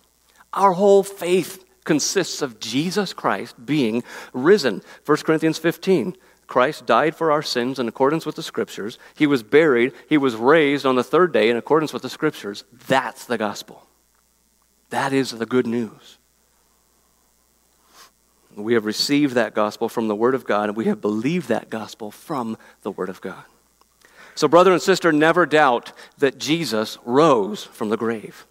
Our 0.52 0.72
whole 0.72 1.02
faith 1.02 1.64
consists 1.84 2.42
of 2.42 2.60
Jesus 2.60 3.12
Christ 3.12 3.64
being 3.64 4.02
risen. 4.32 4.82
1 5.04 5.18
Corinthians 5.18 5.58
15. 5.58 6.16
Christ 6.46 6.84
died 6.84 7.14
for 7.16 7.32
our 7.32 7.42
sins 7.42 7.78
in 7.78 7.88
accordance 7.88 8.26
with 8.26 8.36
the 8.36 8.42
Scriptures. 8.42 8.98
He 9.14 9.26
was 9.26 9.42
buried. 9.42 9.92
He 10.08 10.18
was 10.18 10.36
raised 10.36 10.84
on 10.84 10.96
the 10.96 11.04
third 11.04 11.32
day 11.32 11.48
in 11.48 11.56
accordance 11.56 11.92
with 11.92 12.02
the 12.02 12.10
Scriptures. 12.10 12.64
That's 12.88 13.24
the 13.24 13.38
gospel. 13.38 13.86
That 14.90 15.12
is 15.12 15.30
the 15.30 15.46
good 15.46 15.66
news. 15.66 16.18
We 18.54 18.74
have 18.74 18.84
received 18.84 19.34
that 19.34 19.54
gospel 19.54 19.88
from 19.88 20.08
the 20.08 20.14
Word 20.14 20.34
of 20.34 20.44
God, 20.44 20.68
and 20.68 20.76
we 20.76 20.84
have 20.84 21.00
believed 21.00 21.48
that 21.48 21.70
gospel 21.70 22.10
from 22.10 22.58
the 22.82 22.90
Word 22.90 23.08
of 23.08 23.22
God. 23.22 23.44
So, 24.34 24.46
brother 24.46 24.72
and 24.72 24.82
sister, 24.82 25.10
never 25.10 25.46
doubt 25.46 25.92
that 26.18 26.38
Jesus 26.38 26.98
rose 27.04 27.64
from 27.64 27.88
the 27.88 27.96
grave 27.96 28.46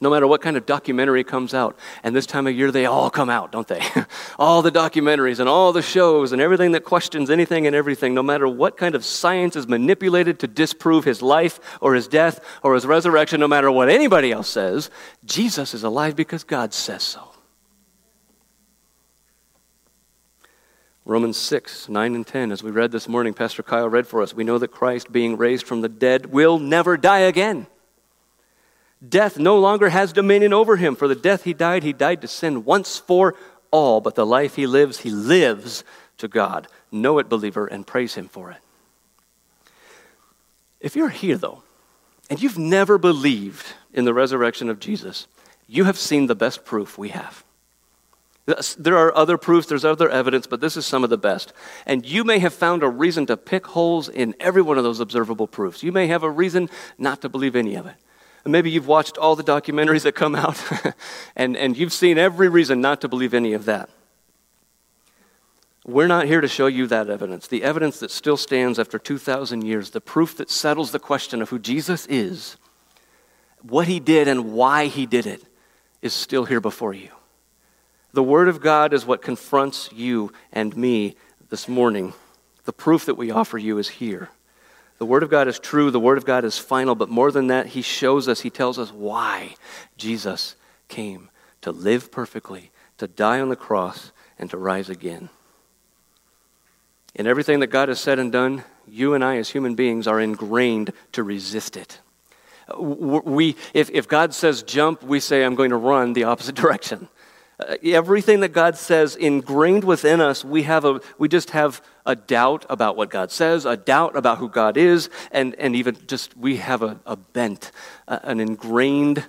no 0.00 0.10
matter 0.10 0.26
what 0.26 0.42
kind 0.42 0.56
of 0.56 0.66
documentary 0.66 1.24
comes 1.24 1.54
out. 1.54 1.78
And 2.02 2.14
this 2.14 2.26
time 2.26 2.46
of 2.46 2.54
year, 2.54 2.70
they 2.70 2.86
all 2.86 3.10
come 3.10 3.30
out, 3.30 3.52
don't 3.52 3.68
they? 3.68 3.82
all 4.38 4.62
the 4.62 4.70
documentaries 4.70 5.38
and 5.38 5.48
all 5.48 5.72
the 5.72 5.82
shows 5.82 6.32
and 6.32 6.40
everything 6.40 6.72
that 6.72 6.84
questions 6.84 7.30
anything 7.30 7.66
and 7.66 7.76
everything, 7.76 8.14
no 8.14 8.22
matter 8.22 8.48
what 8.48 8.76
kind 8.76 8.94
of 8.94 9.04
science 9.04 9.56
is 9.56 9.66
manipulated 9.68 10.38
to 10.40 10.46
disprove 10.46 11.04
his 11.04 11.22
life 11.22 11.60
or 11.80 11.94
his 11.94 12.08
death 12.08 12.40
or 12.62 12.74
his 12.74 12.86
resurrection, 12.86 13.40
no 13.40 13.48
matter 13.48 13.70
what 13.70 13.88
anybody 13.88 14.32
else 14.32 14.48
says, 14.48 14.90
Jesus 15.24 15.74
is 15.74 15.84
alive 15.84 16.16
because 16.16 16.44
God 16.44 16.72
says 16.74 17.02
so. 17.02 17.32
Romans 21.04 21.36
6, 21.36 21.88
9, 21.88 22.14
and 22.14 22.24
10, 22.24 22.52
as 22.52 22.62
we 22.62 22.70
read 22.70 22.92
this 22.92 23.08
morning, 23.08 23.34
Pastor 23.34 23.64
Kyle 23.64 23.88
read 23.88 24.06
for 24.06 24.22
us, 24.22 24.34
we 24.34 24.44
know 24.44 24.58
that 24.58 24.68
Christ, 24.68 25.10
being 25.10 25.36
raised 25.36 25.66
from 25.66 25.80
the 25.80 25.88
dead, 25.88 26.26
will 26.26 26.60
never 26.60 26.96
die 26.96 27.20
again. 27.20 27.66
Death 29.06 29.38
no 29.38 29.58
longer 29.58 29.88
has 29.88 30.12
dominion 30.12 30.52
over 30.52 30.76
him. 30.76 30.94
For 30.94 31.08
the 31.08 31.14
death 31.14 31.44
he 31.44 31.54
died, 31.54 31.82
he 31.82 31.92
died 31.92 32.20
to 32.20 32.28
sin 32.28 32.64
once 32.64 32.98
for 32.98 33.34
all. 33.70 34.00
But 34.00 34.14
the 34.14 34.26
life 34.26 34.54
he 34.54 34.66
lives, 34.66 35.00
he 35.00 35.10
lives 35.10 35.82
to 36.18 36.28
God. 36.28 36.68
Know 36.92 37.18
it, 37.18 37.28
believer, 37.28 37.66
and 37.66 37.86
praise 37.86 38.14
him 38.14 38.28
for 38.28 38.50
it. 38.50 38.58
If 40.80 40.96
you're 40.96 41.08
here, 41.08 41.36
though, 41.36 41.62
and 42.30 42.42
you've 42.42 42.58
never 42.58 42.98
believed 42.98 43.66
in 43.92 44.04
the 44.04 44.14
resurrection 44.14 44.68
of 44.68 44.80
Jesus, 44.80 45.26
you 45.66 45.84
have 45.84 45.98
seen 45.98 46.26
the 46.26 46.34
best 46.34 46.64
proof 46.64 46.98
we 46.98 47.10
have. 47.10 47.44
There 48.76 48.98
are 48.98 49.16
other 49.16 49.38
proofs, 49.38 49.68
there's 49.68 49.84
other 49.84 50.10
evidence, 50.10 50.48
but 50.48 50.60
this 50.60 50.76
is 50.76 50.84
some 50.84 51.04
of 51.04 51.10
the 51.10 51.18
best. 51.18 51.52
And 51.86 52.04
you 52.04 52.24
may 52.24 52.40
have 52.40 52.52
found 52.52 52.82
a 52.82 52.88
reason 52.88 53.26
to 53.26 53.36
pick 53.36 53.68
holes 53.68 54.08
in 54.08 54.34
every 54.40 54.62
one 54.62 54.78
of 54.78 54.84
those 54.84 54.98
observable 54.98 55.46
proofs. 55.46 55.84
You 55.84 55.92
may 55.92 56.08
have 56.08 56.24
a 56.24 56.30
reason 56.30 56.68
not 56.98 57.20
to 57.22 57.28
believe 57.28 57.54
any 57.54 57.76
of 57.76 57.86
it. 57.86 57.94
And 58.44 58.52
maybe 58.52 58.70
you've 58.70 58.88
watched 58.88 59.18
all 59.18 59.36
the 59.36 59.44
documentaries 59.44 60.02
that 60.02 60.12
come 60.12 60.34
out, 60.34 60.60
and, 61.36 61.56
and 61.56 61.76
you've 61.76 61.92
seen 61.92 62.18
every 62.18 62.48
reason 62.48 62.80
not 62.80 63.00
to 63.02 63.08
believe 63.08 63.34
any 63.34 63.52
of 63.52 63.66
that. 63.66 63.88
We're 65.84 66.06
not 66.06 66.26
here 66.26 66.40
to 66.40 66.48
show 66.48 66.66
you 66.66 66.86
that 66.88 67.10
evidence. 67.10 67.48
The 67.48 67.64
evidence 67.64 67.98
that 68.00 68.10
still 68.10 68.36
stands 68.36 68.78
after 68.78 68.98
2,000 68.98 69.64
years, 69.64 69.90
the 69.90 70.00
proof 70.00 70.36
that 70.36 70.50
settles 70.50 70.92
the 70.92 71.00
question 71.00 71.42
of 71.42 71.50
who 71.50 71.58
Jesus 71.58 72.06
is, 72.06 72.56
what 73.62 73.88
he 73.88 73.98
did, 73.98 74.28
and 74.28 74.52
why 74.52 74.86
he 74.86 75.06
did 75.06 75.26
it, 75.26 75.42
is 76.00 76.12
still 76.12 76.44
here 76.44 76.60
before 76.60 76.94
you. 76.94 77.10
The 78.12 78.22
Word 78.22 78.48
of 78.48 78.60
God 78.60 78.92
is 78.92 79.06
what 79.06 79.22
confronts 79.22 79.88
you 79.92 80.32
and 80.52 80.76
me 80.76 81.16
this 81.48 81.68
morning. 81.68 82.12
The 82.64 82.72
proof 82.72 83.06
that 83.06 83.16
we 83.16 83.30
offer 83.30 83.58
you 83.58 83.78
is 83.78 83.88
here. 83.88 84.30
The 84.98 85.06
Word 85.06 85.22
of 85.22 85.30
God 85.30 85.48
is 85.48 85.58
true, 85.58 85.90
the 85.90 86.00
Word 86.00 86.18
of 86.18 86.24
God 86.24 86.44
is 86.44 86.58
final, 86.58 86.94
but 86.94 87.08
more 87.08 87.32
than 87.32 87.48
that, 87.48 87.68
He 87.68 87.82
shows 87.82 88.28
us, 88.28 88.40
He 88.40 88.50
tells 88.50 88.78
us 88.78 88.92
why 88.92 89.56
Jesus 89.96 90.54
came 90.88 91.30
to 91.62 91.72
live 91.72 92.10
perfectly, 92.10 92.70
to 92.98 93.08
die 93.08 93.40
on 93.40 93.48
the 93.48 93.56
cross, 93.56 94.12
and 94.38 94.50
to 94.50 94.56
rise 94.56 94.88
again. 94.88 95.28
In 97.14 97.26
everything 97.26 97.60
that 97.60 97.68
God 97.68 97.88
has 97.88 98.00
said 98.00 98.18
and 98.18 98.32
done, 98.32 98.64
you 98.88 99.14
and 99.14 99.24
I, 99.24 99.36
as 99.36 99.50
human 99.50 99.74
beings, 99.74 100.06
are 100.06 100.20
ingrained 100.20 100.92
to 101.12 101.22
resist 101.22 101.76
it. 101.76 102.00
We, 102.78 103.56
if, 103.74 103.90
if 103.90 104.08
God 104.08 104.34
says 104.34 104.62
jump, 104.62 105.02
we 105.02 105.20
say, 105.20 105.44
I'm 105.44 105.54
going 105.54 105.70
to 105.70 105.76
run 105.76 106.12
the 106.12 106.24
opposite 106.24 106.54
direction. 106.56 107.08
Uh, 107.60 107.76
everything 107.84 108.40
that 108.40 108.50
God 108.50 108.76
says 108.76 109.14
ingrained 109.14 109.84
within 109.84 110.20
us, 110.20 110.44
we, 110.44 110.62
have 110.62 110.84
a, 110.84 111.00
we 111.18 111.28
just 111.28 111.50
have 111.50 111.82
a 112.06 112.16
doubt 112.16 112.64
about 112.70 112.96
what 112.96 113.10
God 113.10 113.30
says, 113.30 113.64
a 113.66 113.76
doubt 113.76 114.16
about 114.16 114.38
who 114.38 114.48
God 114.48 114.76
is, 114.76 115.10
and, 115.30 115.54
and 115.56 115.76
even 115.76 115.96
just 116.06 116.36
we 116.36 116.56
have 116.56 116.82
a, 116.82 116.98
a 117.06 117.16
bent, 117.16 117.70
uh, 118.08 118.18
an 118.22 118.40
ingrained, 118.40 119.26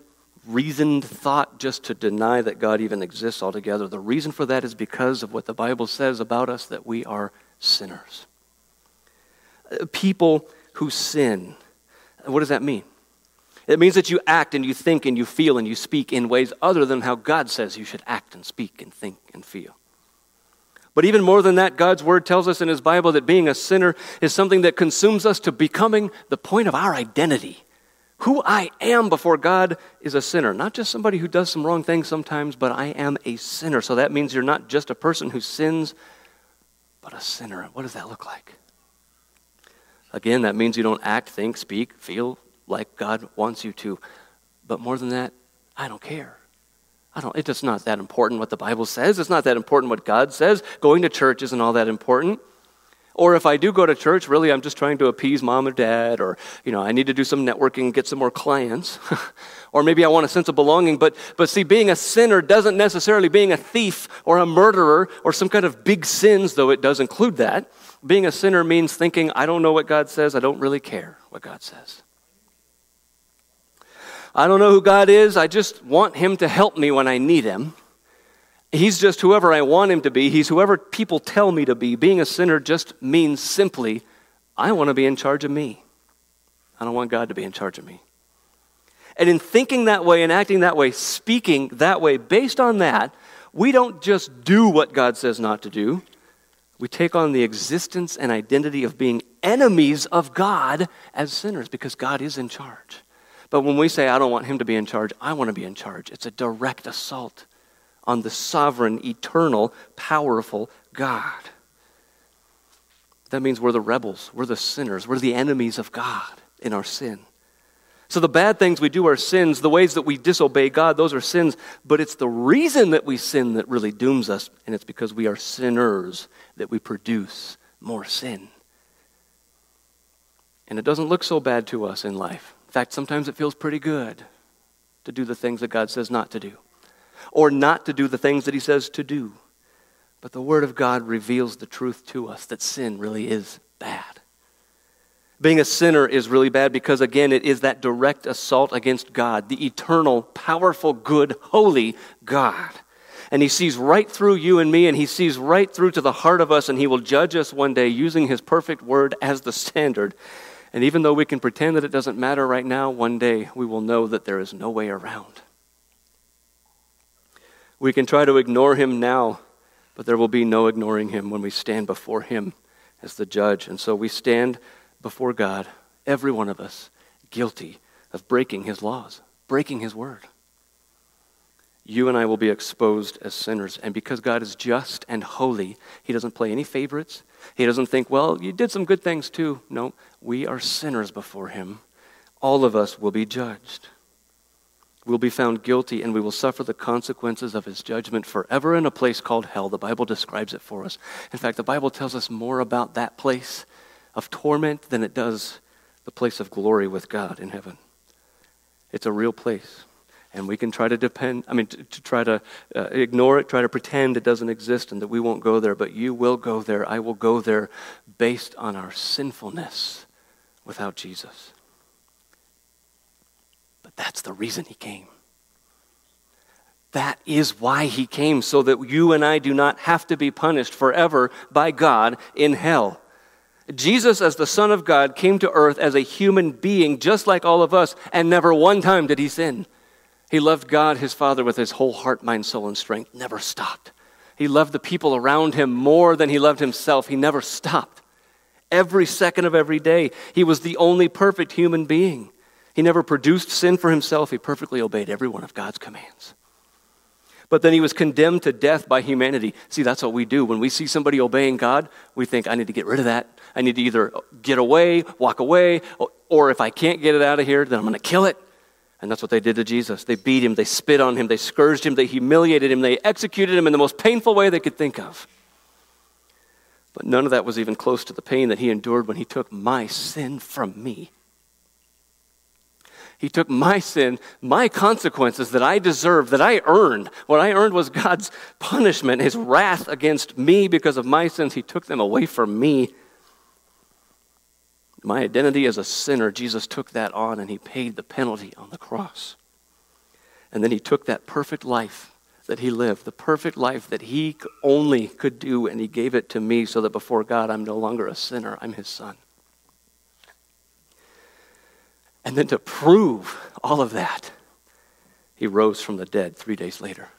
reasoned 0.48 1.06
thought 1.06 1.60
just 1.60 1.84
to 1.86 1.94
deny 1.94 2.42
that 2.42 2.60
God 2.60 2.82
even 2.82 3.02
exists 3.02 3.44
altogether. 3.44 3.88
The 3.88 4.00
reason 4.00 4.32
for 4.32 4.46
that 4.46 4.64
is 4.64 4.76
because 4.76 5.24
of 5.24 5.34
what 5.34 5.46
the 5.46 5.54
Bible 5.54 5.88
says 5.88 6.20
about 6.20 6.50
us 6.50 6.66
that 6.66 6.86
we 6.86 7.06
are 7.06 7.32
sinners. 7.60 8.26
Uh, 9.72 9.86
people 9.92 10.48
who 10.74 10.90
sin. 10.90 11.56
What 12.26 12.40
does 12.40 12.50
that 12.50 12.64
mean? 12.64 12.84
It 13.67 13.80
means 13.80 13.95
that 13.95 14.10
you 14.10 14.19
act 14.28 14.56
and 14.56 14.65
you 14.65 14.73
think 14.73 15.06
and 15.06 15.17
you 15.17 15.26
feel 15.26 15.58
and 15.58 15.67
you 15.67 15.76
speak 15.76 16.12
in 16.12 16.28
ways 16.28 16.52
other 16.62 16.86
than 16.86 17.02
how 17.02 17.15
God 17.15 17.49
says 17.49 17.78
you 17.78 17.86
should 17.86 18.04
act 18.06 18.36
and 18.36 18.45
speak 18.45 18.82
and 18.82 18.93
think 18.93 19.17
and 19.34 19.45
feel. 19.45 19.78
But 20.95 21.06
even 21.06 21.23
more 21.23 21.41
than 21.41 21.56
that, 21.56 21.78
God's 21.78 22.04
word 22.04 22.26
tells 22.26 22.47
us 22.47 22.62
in 22.62 22.67
His 22.67 22.82
Bible 22.82 23.13
that 23.13 23.26
being 23.26 23.47
a 23.47 23.56
sinner 23.56 23.95
is 24.21 24.34
something 24.34 24.62
that 24.62 24.76
consumes 24.76 25.26
us 25.26 25.39
to 25.41 25.52
becoming 25.52 26.12
the 26.30 26.38
point 26.38 26.67
of 26.67 26.76
our 26.76 26.93
identity. 26.93 27.63
Who 28.19 28.43
I 28.45 28.69
am 28.80 29.10
before 29.10 29.38
God 29.38 29.78
is 30.02 30.13
a 30.13 30.21
sinner. 30.21 30.54
Not 30.54 30.73
just 30.73 30.91
somebody 30.91 31.17
who 31.17 31.28
does 31.28 31.49
some 31.49 31.65
wrong 31.65 31.84
things 31.84 32.08
sometimes, 32.08 32.56
but 32.56 32.71
I 32.71 32.88
am 32.88 33.17
a 33.26 33.38
sinner. 33.38 33.82
So 33.82 33.95
that 33.95 34.12
means 34.12 34.34
you're 34.34 34.43
not 34.43 34.69
just 34.69 34.89
a 34.89 34.95
person 34.95 35.32
who 35.32 35.41
sins, 35.41 35.95
but 37.02 37.13
a 37.13 37.19
sinner. 37.19 37.69
What 37.73 37.82
does 37.82 37.93
that 37.93 38.08
look 38.08 38.26
like? 38.26 38.54
Again, 40.12 40.43
that 40.43 40.56
means 40.56 40.78
you 40.78 40.84
don't 40.84 41.02
act, 41.04 41.30
think, 41.30 41.58
speak, 41.58 41.95
feel 41.95 42.38
like 42.67 42.95
God 42.95 43.28
wants 43.36 43.63
you 43.63 43.73
to. 43.73 43.99
But 44.67 44.80
more 44.80 44.97
than 44.97 45.10
that, 45.10 45.34
I 45.76 45.88
don't 45.88 46.02
care. 46.02 46.38
I 47.15 47.21
don't, 47.21 47.36
it's 47.36 47.63
not 47.63 47.86
that 47.86 47.99
important 47.99 48.39
what 48.39 48.49
the 48.49 48.58
Bible 48.58 48.86
says. 48.86 49.19
It's 49.19 49.30
not 49.30 49.43
that 49.43 49.58
important 49.58 49.89
what 49.89 50.06
God 50.06 50.34
says. 50.34 50.63
Going 50.82 51.04
to 51.04 51.10
church 51.10 51.43
isn't 51.43 51.62
all 51.62 51.73
that 51.73 51.88
important. 51.88 52.39
Or 53.15 53.36
if 53.36 53.45
I 53.45 53.58
do 53.58 53.71
go 53.71 53.86
to 53.86 53.93
church, 53.93 54.28
really 54.28 54.52
I'm 54.52 54.62
just 54.62 54.76
trying 54.76 54.97
to 54.97 55.06
appease 55.06 55.43
mom 55.43 55.67
or 55.67 55.71
dad, 55.71 56.19
or 56.19 56.38
you 56.63 56.71
know, 56.71 56.82
I 56.82 56.91
need 56.91 57.08
to 57.08 57.13
do 57.13 57.23
some 57.23 57.45
networking, 57.45 57.93
get 57.93 58.08
some 58.08 58.17
more 58.17 58.32
clients. 58.32 58.97
or 59.71 59.84
maybe 59.84 60.04
I 60.04 60.08
want 60.08 60.26
a 60.26 60.30
sense 60.30 60.49
of 60.49 60.56
belonging. 60.56 60.97
But 60.97 61.15
but 61.38 61.47
see, 61.47 61.63
being 61.63 61.91
a 61.91 61.95
sinner 61.95 62.41
doesn't 62.41 62.76
necessarily 62.76 63.30
being 63.30 63.52
a 63.52 63.58
thief 63.58 64.08
or 64.26 64.39
a 64.39 64.47
murderer 64.47 65.10
or 65.23 65.32
some 65.32 65.47
kind 65.47 65.63
of 65.63 65.84
big 65.84 66.06
sins, 66.06 66.56
though 66.56 66.71
it 66.71 66.82
does 66.82 66.99
include 66.99 67.38
that. 67.38 67.71
Being 68.06 68.26
a 68.26 68.32
sinner 68.32 68.63
means 68.63 68.95
thinking, 68.95 69.32
I 69.32 69.45
don't 69.45 69.62
know 69.62 69.73
what 69.73 69.88
God 69.88 70.10
says, 70.10 70.34
I 70.34 70.39
don't 70.39 70.60
really 70.60 70.80
care 70.80 71.19
what 71.30 71.41
God 71.41 71.62
says. 71.62 72.03
I 74.36 74.48
don't 74.48 74.60
know 74.60 74.72
who 74.72 74.82
God 74.82 75.10
is, 75.10 75.38
I 75.38 75.48
just 75.48 75.84
want 75.86 76.15
Him 76.15 76.38
to 76.38 76.48
help 76.48 76.78
me 76.78 76.91
when 76.91 77.08
I 77.08 77.17
need 77.17 77.43
Him. 77.43 77.74
He's 78.72 78.98
just 78.98 79.22
whoever 79.22 79.54
I 79.54 79.62
want 79.62 79.91
Him 79.91 80.02
to 80.02 80.12
be, 80.12 80.30
He's 80.30 80.48
whoever 80.48 80.78
people 80.78 81.19
tell 81.19 81.52
me 81.52 81.65
to 81.65 81.76
be. 81.76 81.96
Being 81.96 82.19
a 82.19 82.26
sinner 82.26 82.60
just 82.60 83.00
means 83.02 83.39
simply, 83.39 84.02
I 84.58 84.72
want 84.72 84.88
to 84.88 84.93
be 84.93 85.06
in 85.06 85.15
charge 85.15 85.43
of 85.43 85.52
me. 85.52 85.84
I 86.80 86.86
don't 86.86 86.96
want 86.96 87.12
God 87.12 87.30
to 87.30 87.36
be 87.36 87.43
in 87.43 87.52
charge 87.52 87.78
of 87.78 87.86
me. 87.86 88.02
And 89.15 89.30
in 89.30 89.38
thinking 89.38 89.86
that 89.86 90.04
way 90.06 90.24
and 90.24 90.32
acting 90.32 90.62
that 90.62 90.76
way, 90.76 90.91
speaking 90.91 91.67
that 91.74 92.02
way, 92.02 92.17
based 92.17 92.60
on 92.60 92.80
that, 92.80 93.13
we 93.54 93.72
don't 93.72 94.02
just 94.02 94.43
do 94.43 94.67
what 94.67 94.93
God 94.93 95.15
says 95.15 95.39
not 95.39 95.62
to 95.62 95.69
do 95.69 96.02
we 96.84 96.89
take 96.89 97.15
on 97.15 97.32
the 97.32 97.43
existence 97.43 98.17
and 98.17 98.30
identity 98.30 98.84
of 98.84 98.98
being 98.98 99.22
enemies 99.41 100.06
of 100.08 100.34
God 100.34 100.89
as 101.13 101.32
sinners 101.32 101.69
because 101.69 101.96
God 101.96 102.22
is 102.22 102.38
in 102.38 102.50
charge. 102.50 103.03
But 103.54 103.62
when 103.62 103.78
we 103.78 103.88
say, 103.88 104.08
I 104.08 104.18
don't 104.18 104.32
want 104.32 104.48
him 104.48 104.58
to 104.58 104.66
be 104.66 104.76
in 104.76 104.88
charge, 104.88 105.13
I 105.22 105.34
want 105.34 105.50
to 105.50 105.54
be 105.54 105.63
in 105.63 105.76
charge, 105.76 106.10
it's 106.10 106.26
a 106.26 106.32
direct 106.32 106.88
assault 106.88 107.46
on 108.04 108.24
the 108.24 108.32
sovereign, 108.32 109.06
eternal, 109.06 109.76
powerful 109.96 110.72
God. 110.92 111.39
That 113.30 113.42
means 113.42 113.62
we're 113.62 113.72
the 113.72 113.80
rebels, 113.80 114.32
we're 114.34 114.48
the 114.48 114.56
sinners, 114.56 115.08
we're 115.08 115.20
the 115.20 115.36
enemies 115.36 115.78
of 115.78 115.92
God 115.92 116.32
in 116.63 116.74
our 116.74 116.84
sin. 116.84 117.20
So 118.08 118.20
the 118.20 118.28
bad 118.28 118.58
things 118.58 118.82
we 118.82 118.89
do 118.89 119.06
are 119.06 119.16
sins. 119.16 119.62
The 119.62 119.70
ways 119.70 119.94
that 119.94 120.02
we 120.02 120.18
disobey 120.18 120.72
God, 120.72 120.98
those 120.98 121.13
are 121.13 121.22
sins. 121.22 121.56
But 121.86 122.02
it's 122.02 122.16
the 122.16 122.28
reason 122.28 122.89
that 122.89 123.06
we 123.06 123.18
sin 123.18 123.54
that 123.54 123.70
really 123.70 123.92
dooms 123.92 124.32
us. 124.32 124.50
And 124.66 124.74
it's 124.74 124.84
because 124.84 125.13
we 125.13 125.28
are 125.28 125.36
sinners 125.36 126.28
that 126.58 126.72
we 126.72 126.80
produce 126.80 127.58
more 127.80 128.04
sin. 128.04 128.48
And 130.68 130.80
it 130.80 130.86
doesn't 130.86 131.06
look 131.06 131.24
so 131.24 131.39
bad 131.39 131.68
to 131.68 131.86
us 131.86 132.04
in 132.04 132.16
life. 132.16 132.56
In 132.74 132.80
fact, 132.80 132.94
sometimes 132.94 133.28
it 133.28 133.36
feels 133.36 133.54
pretty 133.54 133.78
good 133.78 134.24
to 135.04 135.12
do 135.12 135.26
the 135.26 135.36
things 135.36 135.60
that 135.60 135.68
God 135.68 135.92
says 135.92 136.10
not 136.10 136.32
to 136.32 136.40
do, 136.40 136.58
or 137.32 137.52
not 137.52 137.86
to 137.86 137.94
do 137.94 138.08
the 138.08 138.18
things 138.18 138.46
that 138.46 138.56
He 138.56 138.60
says 138.60 138.90
to 138.90 139.04
do. 139.04 139.34
But 140.22 140.32
the 140.32 140.42
Word 140.42 140.64
of 140.64 140.74
God 140.74 141.04
reveals 141.04 141.58
the 141.58 141.68
truth 141.68 142.04
to 142.08 142.28
us 142.28 142.48
that 142.48 142.64
sin 142.64 142.98
really 142.98 143.30
is 143.30 143.60
bad. 143.78 144.22
Being 145.40 145.60
a 145.60 145.66
sinner 145.66 146.08
is 146.08 146.30
really 146.30 146.50
bad 146.50 146.74
because, 146.74 147.00
again, 147.00 147.32
it 147.32 147.44
is 147.44 147.60
that 147.60 147.80
direct 147.80 148.26
assault 148.26 148.74
against 148.74 149.14
God, 149.14 149.50
the 149.50 149.64
eternal, 149.64 150.24
powerful, 150.24 150.94
good, 150.94 151.36
holy 151.42 151.96
God. 152.26 152.72
And 153.30 153.44
He 153.44 153.50
sees 153.50 153.78
right 153.78 154.10
through 154.10 154.38
you 154.38 154.58
and 154.58 154.72
me, 154.72 154.88
and 154.88 154.98
He 154.98 155.06
sees 155.06 155.38
right 155.38 155.72
through 155.72 155.92
to 155.92 156.02
the 156.02 156.12
heart 156.12 156.42
of 156.42 156.52
us, 156.52 156.70
and 156.70 156.80
He 156.80 156.88
will 156.88 156.98
judge 156.98 157.36
us 157.36 157.54
one 157.54 157.76
day 157.76 157.88
using 157.88 158.30
His 158.30 158.42
perfect 158.42 158.82
word 158.82 159.14
as 159.22 159.42
the 159.42 159.54
standard. 159.54 160.16
And 160.74 160.84
even 160.84 161.04
though 161.04 161.14
we 161.14 161.26
can 161.26 161.40
pretend 161.40 161.76
that 161.76 161.84
it 161.84 161.92
doesn't 161.92 162.18
matter 162.18 162.48
right 162.48 162.66
now, 162.66 162.90
one 162.90 163.20
day 163.20 163.50
we 163.54 163.66
will 163.66 163.82
know 163.82 164.08
that 164.08 164.26
there 164.26 164.40
is 164.40 164.54
no 164.54 164.70
way 164.70 164.90
around. 164.90 165.42
We 167.80 167.94
can 167.94 168.06
try 168.06 168.26
to 168.26 168.38
ignore 168.38 168.76
Him 168.76 169.00
now, 169.00 169.40
but 169.94 170.06
there 170.06 170.18
will 170.18 170.28
be 170.28 170.46
no 170.46 170.68
ignoring 170.68 171.10
Him 171.10 171.30
when 171.30 171.42
we 171.42 171.52
stand 171.52 171.86
before 171.86 172.22
Him 172.22 172.54
as 173.04 173.16
the 173.16 173.26
judge. 173.26 173.68
And 173.68 173.80
so 173.80 173.94
we 173.94 174.08
stand 174.08 174.58
before 175.02 175.34
God, 175.34 175.68
every 176.08 176.32
one 176.32 176.50
of 176.50 176.60
us, 176.60 176.90
guilty 177.30 177.80
of 178.14 178.28
breaking 178.28 178.64
his 178.64 178.82
laws, 178.82 179.22
breaking 179.48 179.82
his 179.82 179.94
word. 179.94 180.22
You 181.86 182.08
and 182.08 182.17
I 182.17 182.26
will 182.26 182.38
be 182.38 182.50
exposed 182.50 183.17
as 183.22 183.34
sinners. 183.34 183.78
And 183.84 183.93
because 183.93 184.22
God 184.22 184.41
is 184.41 184.56
just 184.56 185.06
and 185.10 185.24
holy, 185.24 185.78
he 186.02 186.13
doesn't 186.13 186.36
play 186.36 186.52
any 186.52 186.63
favorites. 186.63 187.24
He 187.56 187.65
doesn't 187.65 187.88
think, 187.88 188.10
well, 188.10 188.41
you 188.41 188.54
did 188.54 188.72
some 188.72 188.86
good 188.86 189.04
things 189.04 189.30
too. 189.30 189.62
No, 189.69 189.93
we 190.22 190.48
are 190.48 190.60
sinners 190.60 191.12
before 191.12 191.50
him. 191.50 191.80
All 192.41 192.63
of 192.63 192.76
us 192.76 193.00
will 193.00 193.12
be 193.12 193.26
judged. 193.26 193.89
We'll 195.06 195.17
be 195.17 195.30
found 195.30 195.63
guilty 195.63 196.02
and 196.02 196.13
we 196.13 196.22
will 196.22 196.32
suffer 196.32 196.63
the 196.63 196.74
consequences 196.74 197.54
of 197.56 197.65
his 197.65 197.84
judgment 197.84 198.26
forever 198.26 198.76
in 198.76 198.86
a 198.86 198.91
place 198.91 199.19
called 199.19 199.48
hell. 199.48 199.67
The 199.67 199.78
Bible 199.78 200.06
describes 200.06 200.54
it 200.54 200.62
for 200.62 200.86
us. 200.86 200.98
In 201.34 201.39
fact, 201.39 201.58
the 201.58 201.63
Bible 201.63 201.89
tells 201.89 202.15
us 202.15 202.30
more 202.30 202.62
about 202.62 202.93
that 202.93 203.17
place 203.17 203.65
of 204.15 204.30
torment 204.30 204.84
than 204.84 205.04
it 205.04 205.13
does 205.13 205.60
the 206.06 206.12
place 206.12 206.39
of 206.39 206.50
glory 206.50 206.88
with 206.88 207.10
God 207.10 207.41
in 207.41 207.50
heaven. 207.50 207.78
It's 208.93 209.06
a 209.06 209.12
real 209.12 209.34
place. 209.34 209.84
And 210.34 210.48
we 210.48 210.58
can 210.58 210.72
try 210.72 210.88
to 210.88 210.98
depend, 210.98 211.43
I 211.48 211.54
mean, 211.54 211.67
to, 211.67 211.84
to 211.84 212.02
try 212.02 212.24
to 212.24 212.41
uh, 212.76 212.82
ignore 212.91 213.39
it, 213.39 213.48
try 213.48 213.62
to 213.62 213.69
pretend 213.69 214.17
it 214.17 214.24
doesn't 214.24 214.50
exist 214.50 214.91
and 214.91 215.02
that 215.02 215.08
we 215.08 215.19
won't 215.19 215.43
go 215.43 215.60
there, 215.60 215.76
but 215.76 215.93
you 215.93 216.13
will 216.13 216.38
go 216.38 216.62
there. 216.63 216.89
I 216.89 217.00
will 217.00 217.13
go 217.13 217.39
there 217.39 217.69
based 218.17 218.56
on 218.56 218.76
our 218.76 218.92
sinfulness 218.92 220.08
without 220.65 220.96
Jesus. 220.96 221.54
But 223.84 223.96
that's 223.96 224.21
the 224.21 224.34
reason 224.34 224.65
he 224.65 224.73
came. 224.73 225.08
That 226.94 227.19
is 227.25 227.60
why 227.60 227.86
he 227.86 228.06
came, 228.06 228.42
so 228.42 228.62
that 228.63 228.90
you 228.90 229.13
and 229.13 229.25
I 229.25 229.40
do 229.40 229.54
not 229.54 229.79
have 229.79 230.06
to 230.08 230.17
be 230.17 230.31
punished 230.31 230.73
forever 230.73 231.31
by 231.52 231.71
God 231.71 232.17
in 232.36 232.54
hell. 232.54 233.02
Jesus, 233.73 234.21
as 234.21 234.36
the 234.36 234.46
Son 234.46 234.71
of 234.71 234.86
God, 234.86 235.15
came 235.15 235.40
to 235.40 235.52
earth 235.52 235.77
as 235.79 235.96
a 235.96 236.02
human 236.02 236.52
being, 236.52 237.00
just 237.00 237.25
like 237.27 237.46
all 237.46 237.63
of 237.63 237.73
us, 237.73 237.96
and 238.12 238.29
never 238.29 238.54
one 238.54 238.81
time 238.81 239.08
did 239.08 239.19
he 239.19 239.27
sin. 239.27 239.65
He 240.34 240.40
loved 240.40 240.67
God, 240.67 240.98
his 240.98 241.13
Father, 241.13 241.44
with 241.44 241.58
his 241.58 241.69
whole 241.69 241.94
heart, 241.94 242.23
mind, 242.23 242.48
soul, 242.48 242.67
and 242.67 242.75
strength, 242.75 243.13
never 243.13 243.38
stopped. 243.38 243.92
He 244.36 244.48
loved 244.48 244.71
the 244.71 244.79
people 244.79 245.15
around 245.15 245.54
him 245.54 245.71
more 245.71 246.15
than 246.15 246.27
he 246.27 246.40
loved 246.40 246.60
himself. 246.60 247.08
He 247.08 247.15
never 247.15 247.40
stopped. 247.40 248.02
Every 248.71 249.06
second 249.06 249.46
of 249.46 249.54
every 249.54 249.79
day, 249.79 250.10
he 250.34 250.44
was 250.44 250.62
the 250.62 250.75
only 250.77 251.08
perfect 251.08 251.52
human 251.52 251.86
being. 251.86 252.31
He 252.73 252.81
never 252.81 253.04
produced 253.04 253.52
sin 253.52 253.77
for 253.77 253.92
himself. 253.92 254.31
He 254.31 254.40
perfectly 254.40 254.81
obeyed 254.81 255.08
every 255.08 255.27
one 255.27 255.44
of 255.44 255.54
God's 255.54 255.77
commands. 255.77 256.34
But 257.50 257.62
then 257.62 257.71
he 257.71 257.79
was 257.79 257.94
condemned 257.94 258.42
to 258.42 258.52
death 258.52 258.90
by 258.90 259.02
humanity. 259.02 259.54
See, 259.69 259.84
that's 259.84 260.02
what 260.02 260.13
we 260.13 260.25
do. 260.25 260.46
When 260.46 260.58
we 260.58 260.69
see 260.69 260.88
somebody 260.88 261.21
obeying 261.21 261.58
God, 261.58 261.90
we 262.15 262.25
think, 262.25 262.48
I 262.48 262.56
need 262.56 262.65
to 262.65 262.73
get 262.73 262.88
rid 262.88 262.98
of 262.98 263.06
that. 263.06 263.27
I 263.56 263.62
need 263.62 263.75
to 263.75 263.84
either 263.84 264.12
get 264.42 264.58
away, 264.58 265.04
walk 265.19 265.42
away, 265.42 265.81
or 266.27 266.50
if 266.50 266.60
I 266.60 266.71
can't 266.71 267.04
get 267.04 267.13
it 267.13 267.21
out 267.21 267.40
of 267.40 267.46
here, 267.46 267.65
then 267.65 267.77
I'm 267.77 267.86
going 267.86 267.94
to 267.94 268.00
kill 268.00 268.25
it. 268.25 268.36
And 269.04 269.12
that's 269.12 269.21
what 269.21 269.31
they 269.31 269.41
did 269.41 269.58
to 269.58 269.65
Jesus. 269.65 270.06
They 270.06 270.15
beat 270.15 270.45
him, 270.45 270.56
they 270.56 270.63
spit 270.63 271.01
on 271.01 271.17
him, 271.17 271.27
they 271.27 271.35
scourged 271.35 271.85
him, 271.85 271.95
they 271.95 272.06
humiliated 272.06 272.71
him, 272.71 272.79
they 272.79 272.97
executed 272.99 273.54
him 273.54 273.67
in 273.67 273.73
the 273.73 273.77
most 273.77 273.97
painful 273.97 274.33
way 274.33 274.49
they 274.49 274.62
could 274.62 274.77
think 274.77 274.97
of. 274.97 275.27
But 276.93 277.06
none 277.06 277.25
of 277.25 277.31
that 277.31 277.43
was 277.43 277.60
even 277.60 277.75
close 277.75 278.06
to 278.06 278.13
the 278.13 278.21
pain 278.21 278.47
that 278.47 278.60
he 278.60 278.69
endured 278.69 279.06
when 279.06 279.17
he 279.17 279.25
took 279.25 279.51
my 279.51 279.87
sin 279.87 280.39
from 280.39 280.81
me. 280.81 281.12
He 283.17 283.27
took 283.27 283.49
my 283.49 283.79
sin, 283.79 284.19
my 284.41 284.69
consequences 284.69 285.51
that 285.51 285.62
I 285.62 285.79
deserved, 285.79 286.29
that 286.31 286.39
I 286.39 286.62
earned. 286.65 287.10
What 287.27 287.41
I 287.41 287.51
earned 287.51 287.73
was 287.73 287.89
God's 287.89 288.31
punishment, 288.60 289.21
his 289.21 289.35
wrath 289.35 289.89
against 289.89 290.37
me 290.37 290.69
because 290.69 290.95
of 290.95 291.06
my 291.06 291.27
sins. 291.27 291.56
He 291.56 291.62
took 291.62 291.87
them 291.87 291.99
away 291.99 292.25
from 292.25 292.58
me. 292.58 292.93
My 295.04 295.19
identity 295.19 295.65
as 295.65 295.77
a 295.77 295.83
sinner, 295.83 296.31
Jesus 296.31 296.65
took 296.65 296.91
that 296.91 297.13
on 297.13 297.39
and 297.39 297.49
he 297.49 297.58
paid 297.58 297.97
the 297.97 298.04
penalty 298.04 298.54
on 298.58 298.69
the 298.69 298.77
cross. 298.77 299.35
And 300.51 300.63
then 300.63 300.71
he 300.71 300.79
took 300.79 301.06
that 301.06 301.25
perfect 301.25 301.65
life 301.65 302.12
that 302.45 302.60
he 302.60 302.69
lived, 302.69 303.06
the 303.06 303.12
perfect 303.12 303.58
life 303.58 303.89
that 303.89 304.04
he 304.04 304.37
only 304.63 305.08
could 305.08 305.39
do, 305.39 305.67
and 305.67 305.79
he 305.79 305.87
gave 305.87 306.15
it 306.15 306.29
to 306.29 306.39
me 306.39 306.65
so 306.65 306.81
that 306.81 306.91
before 306.91 307.23
God 307.23 307.49
I'm 307.49 307.63
no 307.63 307.77
longer 307.77 308.08
a 308.08 308.15
sinner, 308.15 308.58
I'm 308.62 308.73
his 308.73 308.87
son. 308.87 309.17
And 312.25 312.37
then 312.37 312.47
to 312.47 312.60
prove 312.60 313.51
all 313.63 313.81
of 313.81 313.91
that, 313.91 314.31
he 315.35 315.47
rose 315.47 315.81
from 315.81 315.97
the 315.97 316.06
dead 316.06 316.37
three 316.37 316.56
days 316.56 316.79
later. 316.79 317.10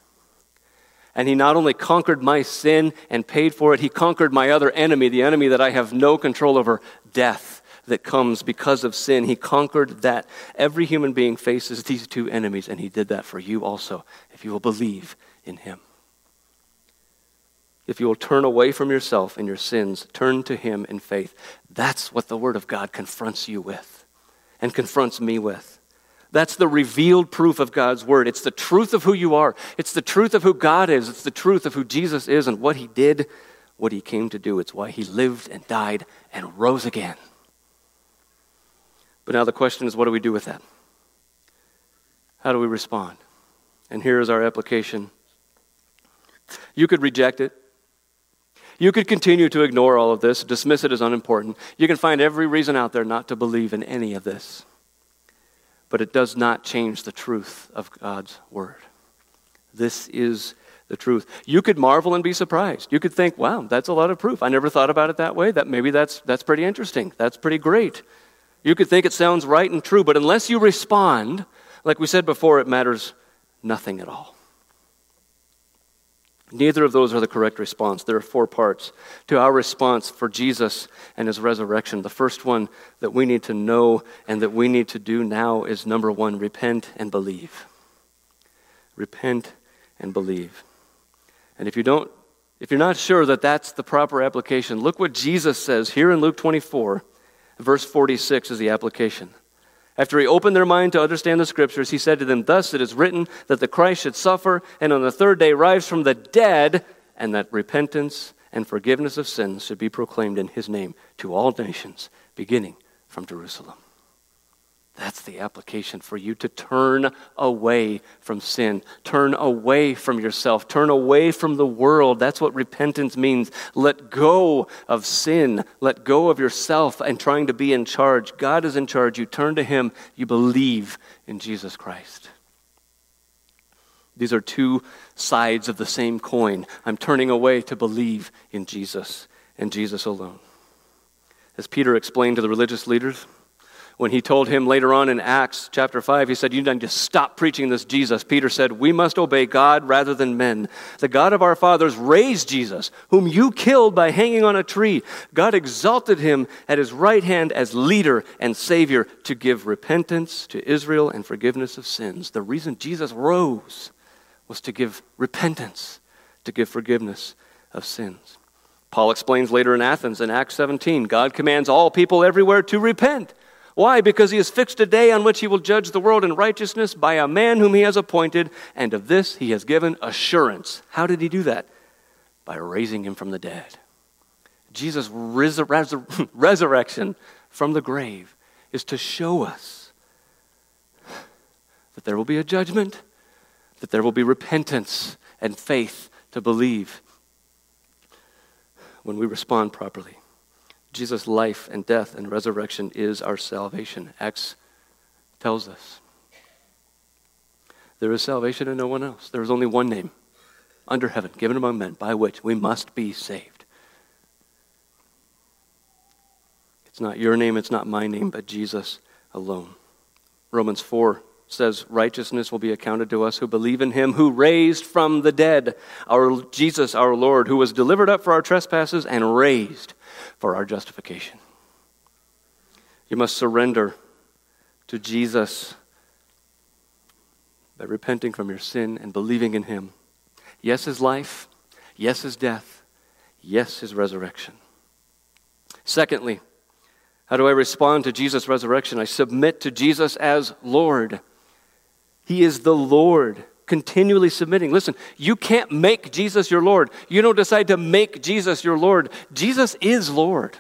And 1.14 1.28
he 1.28 1.34
not 1.34 1.56
only 1.56 1.74
conquered 1.74 2.22
my 2.22 2.42
sin 2.42 2.92
and 3.10 3.26
paid 3.26 3.54
for 3.54 3.74
it, 3.74 3.80
he 3.80 3.88
conquered 3.88 4.32
my 4.32 4.50
other 4.50 4.70
enemy, 4.70 5.08
the 5.08 5.22
enemy 5.22 5.48
that 5.48 5.60
I 5.60 5.70
have 5.70 5.92
no 5.92 6.16
control 6.16 6.56
over, 6.56 6.80
death 7.12 7.53
that 7.86 8.02
comes 8.02 8.42
because 8.42 8.84
of 8.84 8.94
sin. 8.94 9.24
He 9.24 9.36
conquered 9.36 10.02
that. 10.02 10.26
Every 10.54 10.86
human 10.86 11.12
being 11.12 11.36
faces 11.36 11.82
these 11.82 12.06
two 12.06 12.28
enemies, 12.28 12.68
and 12.68 12.80
he 12.80 12.88
did 12.88 13.08
that 13.08 13.24
for 13.24 13.38
you 13.38 13.64
also, 13.64 14.04
if 14.32 14.44
you 14.44 14.50
will 14.50 14.60
believe 14.60 15.16
in 15.44 15.58
him. 15.58 15.80
If 17.86 18.00
you 18.00 18.06
will 18.06 18.14
turn 18.14 18.44
away 18.44 18.72
from 18.72 18.90
yourself 18.90 19.36
and 19.36 19.46
your 19.46 19.58
sins, 19.58 20.06
turn 20.12 20.42
to 20.44 20.56
him 20.56 20.86
in 20.88 20.98
faith. 21.00 21.34
That's 21.70 22.12
what 22.12 22.28
the 22.28 22.36
Word 22.36 22.56
of 22.56 22.66
God 22.66 22.92
confronts 22.92 23.48
you 23.48 23.60
with 23.60 24.06
and 24.60 24.72
confronts 24.72 25.20
me 25.20 25.38
with. 25.38 25.78
That's 26.32 26.56
the 26.56 26.66
revealed 26.66 27.30
proof 27.30 27.60
of 27.60 27.72
God's 27.72 28.04
Word. 28.04 28.26
It's 28.26 28.40
the 28.40 28.50
truth 28.50 28.94
of 28.94 29.04
who 29.04 29.12
you 29.12 29.34
are, 29.34 29.54
it's 29.76 29.92
the 29.92 30.02
truth 30.02 30.34
of 30.34 30.42
who 30.42 30.54
God 30.54 30.88
is, 30.88 31.08
it's 31.08 31.22
the 31.22 31.30
truth 31.30 31.66
of 31.66 31.74
who 31.74 31.84
Jesus 31.84 32.26
is 32.26 32.48
and 32.48 32.60
what 32.60 32.76
he 32.76 32.86
did, 32.86 33.26
what 33.76 33.92
he 33.92 34.00
came 34.00 34.30
to 34.30 34.38
do. 34.38 34.58
It's 34.58 34.72
why 34.72 34.90
he 34.90 35.04
lived 35.04 35.48
and 35.50 35.66
died 35.66 36.06
and 36.32 36.58
rose 36.58 36.86
again. 36.86 37.16
But 39.24 39.34
now 39.34 39.44
the 39.44 39.52
question 39.52 39.86
is 39.86 39.96
what 39.96 40.04
do 40.04 40.10
we 40.10 40.20
do 40.20 40.32
with 40.32 40.44
that? 40.44 40.62
How 42.38 42.52
do 42.52 42.60
we 42.60 42.66
respond? 42.66 43.16
And 43.90 44.02
here 44.02 44.20
is 44.20 44.28
our 44.28 44.42
application. 44.42 45.10
You 46.74 46.86
could 46.86 47.02
reject 47.02 47.40
it. 47.40 47.52
You 48.78 48.92
could 48.92 49.06
continue 49.06 49.48
to 49.50 49.62
ignore 49.62 49.96
all 49.96 50.10
of 50.10 50.20
this, 50.20 50.42
dismiss 50.42 50.84
it 50.84 50.92
as 50.92 51.00
unimportant. 51.00 51.56
You 51.78 51.86
can 51.86 51.96
find 51.96 52.20
every 52.20 52.46
reason 52.46 52.76
out 52.76 52.92
there 52.92 53.04
not 53.04 53.28
to 53.28 53.36
believe 53.36 53.72
in 53.72 53.82
any 53.84 54.14
of 54.14 54.24
this. 54.24 54.64
But 55.88 56.00
it 56.00 56.12
does 56.12 56.36
not 56.36 56.64
change 56.64 57.04
the 57.04 57.12
truth 57.12 57.70
of 57.74 57.90
God's 57.90 58.40
Word. 58.50 58.82
This 59.72 60.08
is 60.08 60.54
the 60.88 60.96
truth. 60.96 61.26
You 61.46 61.62
could 61.62 61.78
marvel 61.78 62.14
and 62.14 62.24
be 62.24 62.32
surprised. 62.32 62.92
You 62.92 63.00
could 63.00 63.12
think, 63.12 63.38
wow, 63.38 63.62
that's 63.62 63.88
a 63.88 63.92
lot 63.92 64.10
of 64.10 64.18
proof. 64.18 64.42
I 64.42 64.48
never 64.48 64.68
thought 64.68 64.90
about 64.90 65.08
it 65.08 65.16
that 65.18 65.36
way. 65.36 65.50
That 65.50 65.66
maybe 65.66 65.90
that's, 65.90 66.20
that's 66.20 66.42
pretty 66.42 66.64
interesting. 66.64 67.12
That's 67.16 67.36
pretty 67.36 67.58
great. 67.58 68.02
You 68.64 68.74
could 68.74 68.88
think 68.88 69.04
it 69.06 69.12
sounds 69.12 69.46
right 69.46 69.70
and 69.70 69.84
true, 69.84 70.02
but 70.02 70.16
unless 70.16 70.48
you 70.48 70.58
respond, 70.58 71.44
like 71.84 72.00
we 72.00 72.06
said 72.06 72.24
before, 72.24 72.58
it 72.58 72.66
matters 72.66 73.12
nothing 73.62 74.00
at 74.00 74.08
all. 74.08 74.34
Neither 76.50 76.84
of 76.84 76.92
those 76.92 77.12
are 77.12 77.20
the 77.20 77.26
correct 77.26 77.58
response. 77.58 78.04
There 78.04 78.16
are 78.16 78.22
four 78.22 78.46
parts 78.46 78.92
to 79.26 79.38
our 79.38 79.52
response 79.52 80.08
for 80.08 80.28
Jesus 80.28 80.88
and 81.16 81.26
his 81.26 81.40
resurrection. 81.40 82.02
The 82.02 82.08
first 82.08 82.44
one 82.44 82.68
that 83.00 83.12
we 83.12 83.26
need 83.26 83.42
to 83.44 83.54
know 83.54 84.02
and 84.26 84.40
that 84.40 84.50
we 84.50 84.68
need 84.68 84.88
to 84.88 84.98
do 84.98 85.24
now 85.24 85.64
is 85.64 85.84
number 85.84 86.10
one 86.10 86.38
repent 86.38 86.90
and 86.96 87.10
believe. 87.10 87.66
Repent 88.96 89.52
and 89.98 90.14
believe. 90.14 90.64
And 91.58 91.68
if 91.68 91.76
you 91.76 91.82
don't, 91.82 92.10
if 92.60 92.70
you're 92.70 92.78
not 92.78 92.96
sure 92.96 93.26
that 93.26 93.42
that's 93.42 93.72
the 93.72 93.82
proper 93.82 94.22
application, 94.22 94.80
look 94.80 94.98
what 94.98 95.12
Jesus 95.12 95.58
says 95.58 95.90
here 95.90 96.10
in 96.10 96.20
Luke 96.20 96.36
24 96.36 97.04
Verse 97.58 97.84
46 97.84 98.50
is 98.50 98.58
the 98.58 98.70
application. 98.70 99.30
After 99.96 100.18
he 100.18 100.26
opened 100.26 100.56
their 100.56 100.66
mind 100.66 100.92
to 100.92 101.02
understand 101.02 101.38
the 101.38 101.46
scriptures, 101.46 101.90
he 101.90 101.98
said 101.98 102.18
to 102.18 102.24
them, 102.24 102.44
Thus 102.44 102.74
it 102.74 102.80
is 102.80 102.94
written 102.94 103.28
that 103.46 103.60
the 103.60 103.68
Christ 103.68 104.02
should 104.02 104.16
suffer 104.16 104.62
and 104.80 104.92
on 104.92 105.02
the 105.02 105.12
third 105.12 105.38
day 105.38 105.52
rise 105.52 105.86
from 105.86 106.02
the 106.02 106.14
dead, 106.14 106.84
and 107.16 107.32
that 107.34 107.52
repentance 107.52 108.34
and 108.52 108.66
forgiveness 108.66 109.16
of 109.16 109.28
sins 109.28 109.64
should 109.64 109.78
be 109.78 109.88
proclaimed 109.88 110.38
in 110.38 110.48
his 110.48 110.68
name 110.68 110.94
to 111.18 111.32
all 111.32 111.54
nations, 111.56 112.10
beginning 112.34 112.76
from 113.06 113.24
Jerusalem. 113.24 113.83
That's 114.96 115.22
the 115.22 115.40
application 115.40 116.00
for 116.00 116.16
you 116.16 116.36
to 116.36 116.48
turn 116.48 117.10
away 117.36 118.00
from 118.20 118.40
sin, 118.40 118.82
turn 119.02 119.34
away 119.34 119.94
from 119.94 120.20
yourself, 120.20 120.68
turn 120.68 120.88
away 120.88 121.32
from 121.32 121.56
the 121.56 121.66
world. 121.66 122.20
That's 122.20 122.40
what 122.40 122.54
repentance 122.54 123.16
means. 123.16 123.50
Let 123.74 124.08
go 124.08 124.68
of 124.86 125.04
sin, 125.04 125.64
let 125.80 126.04
go 126.04 126.30
of 126.30 126.38
yourself 126.38 127.00
and 127.00 127.18
trying 127.18 127.48
to 127.48 127.52
be 127.52 127.72
in 127.72 127.84
charge. 127.84 128.36
God 128.36 128.64
is 128.64 128.76
in 128.76 128.86
charge. 128.86 129.18
You 129.18 129.26
turn 129.26 129.56
to 129.56 129.64
Him, 129.64 129.90
you 130.14 130.26
believe 130.26 130.96
in 131.26 131.40
Jesus 131.40 131.76
Christ. 131.76 132.30
These 134.16 134.32
are 134.32 134.40
two 134.40 134.80
sides 135.16 135.68
of 135.68 135.76
the 135.76 135.86
same 135.86 136.20
coin. 136.20 136.66
I'm 136.86 136.96
turning 136.96 137.30
away 137.30 137.62
to 137.62 137.74
believe 137.74 138.30
in 138.52 138.64
Jesus 138.64 139.26
and 139.58 139.72
Jesus 139.72 140.04
alone. 140.04 140.38
As 141.58 141.66
Peter 141.66 141.96
explained 141.96 142.36
to 142.36 142.42
the 142.42 142.48
religious 142.48 142.86
leaders, 142.86 143.26
when 143.96 144.10
he 144.10 144.20
told 144.20 144.48
him 144.48 144.66
later 144.66 144.92
on 144.92 145.08
in 145.08 145.20
Acts 145.20 145.68
chapter 145.70 146.02
5, 146.02 146.28
he 146.28 146.34
said, 146.34 146.52
You 146.52 146.62
need 146.62 146.80
to 146.80 146.88
stop 146.88 147.36
preaching 147.36 147.68
this 147.68 147.84
Jesus. 147.84 148.24
Peter 148.24 148.48
said, 148.48 148.72
We 148.72 148.90
must 148.90 149.18
obey 149.18 149.46
God 149.46 149.88
rather 149.88 150.14
than 150.14 150.36
men. 150.36 150.68
The 150.98 151.06
God 151.06 151.32
of 151.32 151.42
our 151.42 151.54
fathers 151.54 151.94
raised 151.94 152.48
Jesus, 152.48 152.90
whom 153.10 153.28
you 153.28 153.52
killed 153.52 153.94
by 153.94 154.10
hanging 154.10 154.42
on 154.42 154.56
a 154.56 154.64
tree. 154.64 155.02
God 155.32 155.54
exalted 155.54 156.18
him 156.18 156.48
at 156.66 156.78
his 156.78 156.92
right 156.92 157.22
hand 157.22 157.52
as 157.52 157.74
leader 157.74 158.24
and 158.40 158.56
savior 158.56 159.04
to 159.24 159.36
give 159.36 159.66
repentance 159.66 160.48
to 160.48 160.68
Israel 160.68 161.08
and 161.08 161.24
forgiveness 161.24 161.78
of 161.78 161.86
sins. 161.86 162.32
The 162.32 162.42
reason 162.42 162.76
Jesus 162.78 163.12
rose 163.12 163.92
was 164.48 164.60
to 164.62 164.72
give 164.72 165.02
repentance, 165.16 166.00
to 166.42 166.50
give 166.50 166.68
forgiveness 166.68 167.36
of 167.72 167.84
sins. 167.84 168.38
Paul 168.90 169.12
explains 169.12 169.52
later 169.52 169.72
in 169.72 169.82
Athens 169.82 170.20
in 170.20 170.30
Acts 170.30 170.56
17 170.56 171.04
God 171.04 171.32
commands 171.32 171.68
all 171.68 171.92
people 171.92 172.24
everywhere 172.24 172.62
to 172.64 172.80
repent 172.80 173.34
why? 173.74 174.00
Because 174.00 174.30
he 174.30 174.36
has 174.36 174.50
fixed 174.50 174.78
a 174.78 174.86
day 174.86 175.10
on 175.10 175.24
which 175.24 175.40
he 175.40 175.48
will 175.48 175.58
judge 175.58 175.90
the 175.90 176.00
world 176.00 176.24
in 176.24 176.36
righteousness 176.36 176.94
by 176.94 177.14
a 177.14 177.26
man 177.26 177.58
whom 177.58 177.74
he 177.74 177.80
has 177.80 177.96
appointed, 177.96 178.50
and 178.76 178.94
of 178.94 179.08
this 179.08 179.36
he 179.36 179.50
has 179.50 179.64
given 179.64 179.96
assurance. 180.00 180.82
How 180.90 181.06
did 181.06 181.20
he 181.20 181.28
do 181.28 181.42
that? 181.42 181.66
By 182.44 182.56
raising 182.56 183.04
him 183.04 183.16
from 183.16 183.30
the 183.30 183.38
dead. 183.38 183.78
Jesus' 184.72 185.08
resur- 185.08 186.28
resurrection 186.34 187.16
from 187.48 187.72
the 187.72 187.82
grave 187.82 188.36
is 188.70 188.84
to 188.84 188.96
show 188.96 189.42
us 189.42 189.92
that 191.94 192.04
there 192.04 192.16
will 192.16 192.24
be 192.24 192.38
a 192.38 192.44
judgment, 192.44 193.02
that 193.80 193.90
there 193.90 194.02
will 194.02 194.12
be 194.12 194.22
repentance 194.22 195.16
and 195.40 195.58
faith 195.58 196.10
to 196.32 196.40
believe 196.40 197.02
when 199.02 199.16
we 199.16 199.26
respond 199.26 199.72
properly. 199.72 200.16
Jesus' 200.94 201.26
life 201.26 201.68
and 201.70 201.84
death 201.84 202.14
and 202.14 202.30
resurrection 202.30 202.90
is 202.94 203.20
our 203.20 203.36
salvation. 203.36 204.14
Acts 204.18 204.54
tells 205.40 205.68
us. 205.68 206.00
There 207.98 208.12
is 208.12 208.22
salvation 208.22 208.68
in 208.68 208.76
no 208.76 208.86
one 208.86 209.02
else. 209.02 209.28
There 209.28 209.42
is 209.42 209.50
only 209.50 209.66
one 209.66 209.88
name 209.88 210.10
under 210.86 211.08
heaven 211.08 211.32
given 211.36 211.56
among 211.56 211.78
men 211.78 211.94
by 211.94 212.14
which 212.14 212.44
we 212.44 212.54
must 212.54 212.94
be 212.94 213.12
saved. 213.12 213.64
It's 216.86 217.00
not 217.00 217.18
your 217.18 217.36
name, 217.36 217.56
it's 217.56 217.70
not 217.70 217.86
my 217.86 218.06
name, 218.06 218.30
but 218.30 218.46
Jesus 218.46 219.00
alone. 219.32 219.74
Romans 220.50 220.80
4 220.80 221.22
says 221.46 221.84
righteousness 221.88 222.50
will 222.50 222.58
be 222.58 222.72
accounted 222.72 223.10
to 223.10 223.22
us 223.22 223.38
who 223.38 223.46
believe 223.46 223.80
in 223.80 223.92
him 223.92 224.14
who 224.14 224.30
raised 224.30 224.84
from 224.84 225.22
the 225.22 225.32
dead 225.32 225.74
our 226.08 226.42
Jesus 226.50 226.94
our 226.94 227.14
Lord 227.14 227.48
who 227.48 227.56
was 227.56 227.72
delivered 227.72 228.08
up 228.08 228.24
for 228.24 228.32
our 228.32 228.42
trespasses 228.42 229.06
and 229.06 229.36
raised 229.36 229.94
for 230.38 230.56
our 230.56 230.64
justification. 230.64 231.38
You 233.08 233.16
must 233.16 233.36
surrender 233.36 233.94
to 234.88 234.98
Jesus 234.98 235.74
by 237.76 237.84
repenting 237.84 238.32
from 238.32 238.48
your 238.48 238.58
sin 238.58 238.98
and 239.00 239.12
believing 239.12 239.54
in 239.54 239.64
Him. 239.64 239.92
Yes, 240.60 240.84
his 240.86 241.00
life. 241.00 241.48
Yes, 241.96 242.22
his 242.22 242.36
death. 242.36 242.82
Yes, 243.40 243.80
his 243.80 243.94
resurrection. 243.94 244.54
Secondly, 245.84 246.40
how 247.26 247.36
do 247.36 247.46
I 247.46 247.52
respond 247.52 248.04
to 248.04 248.12
Jesus' 248.12 248.48
resurrection? 248.48 248.98
I 248.98 249.04
submit 249.04 249.60
to 249.60 249.70
Jesus 249.70 250.16
as 250.16 250.54
Lord. 250.62 251.20
He 252.24 252.42
is 252.42 252.60
the 252.60 252.74
Lord, 252.74 253.44
continually 253.66 254.30
submitting. 254.30 254.72
Listen, 254.72 254.94
you 255.16 255.36
can't 255.36 255.70
make 255.70 256.10
Jesus 256.10 256.50
your 256.50 256.62
Lord. 256.62 256.90
You 257.08 257.22
don't 257.22 257.36
decide 257.36 257.68
to 257.68 257.76
make 257.76 258.22
Jesus 258.22 258.64
your 258.64 258.78
Lord. 258.78 259.10
Jesus 259.32 259.76
is 259.80 260.10
Lord. 260.10 260.56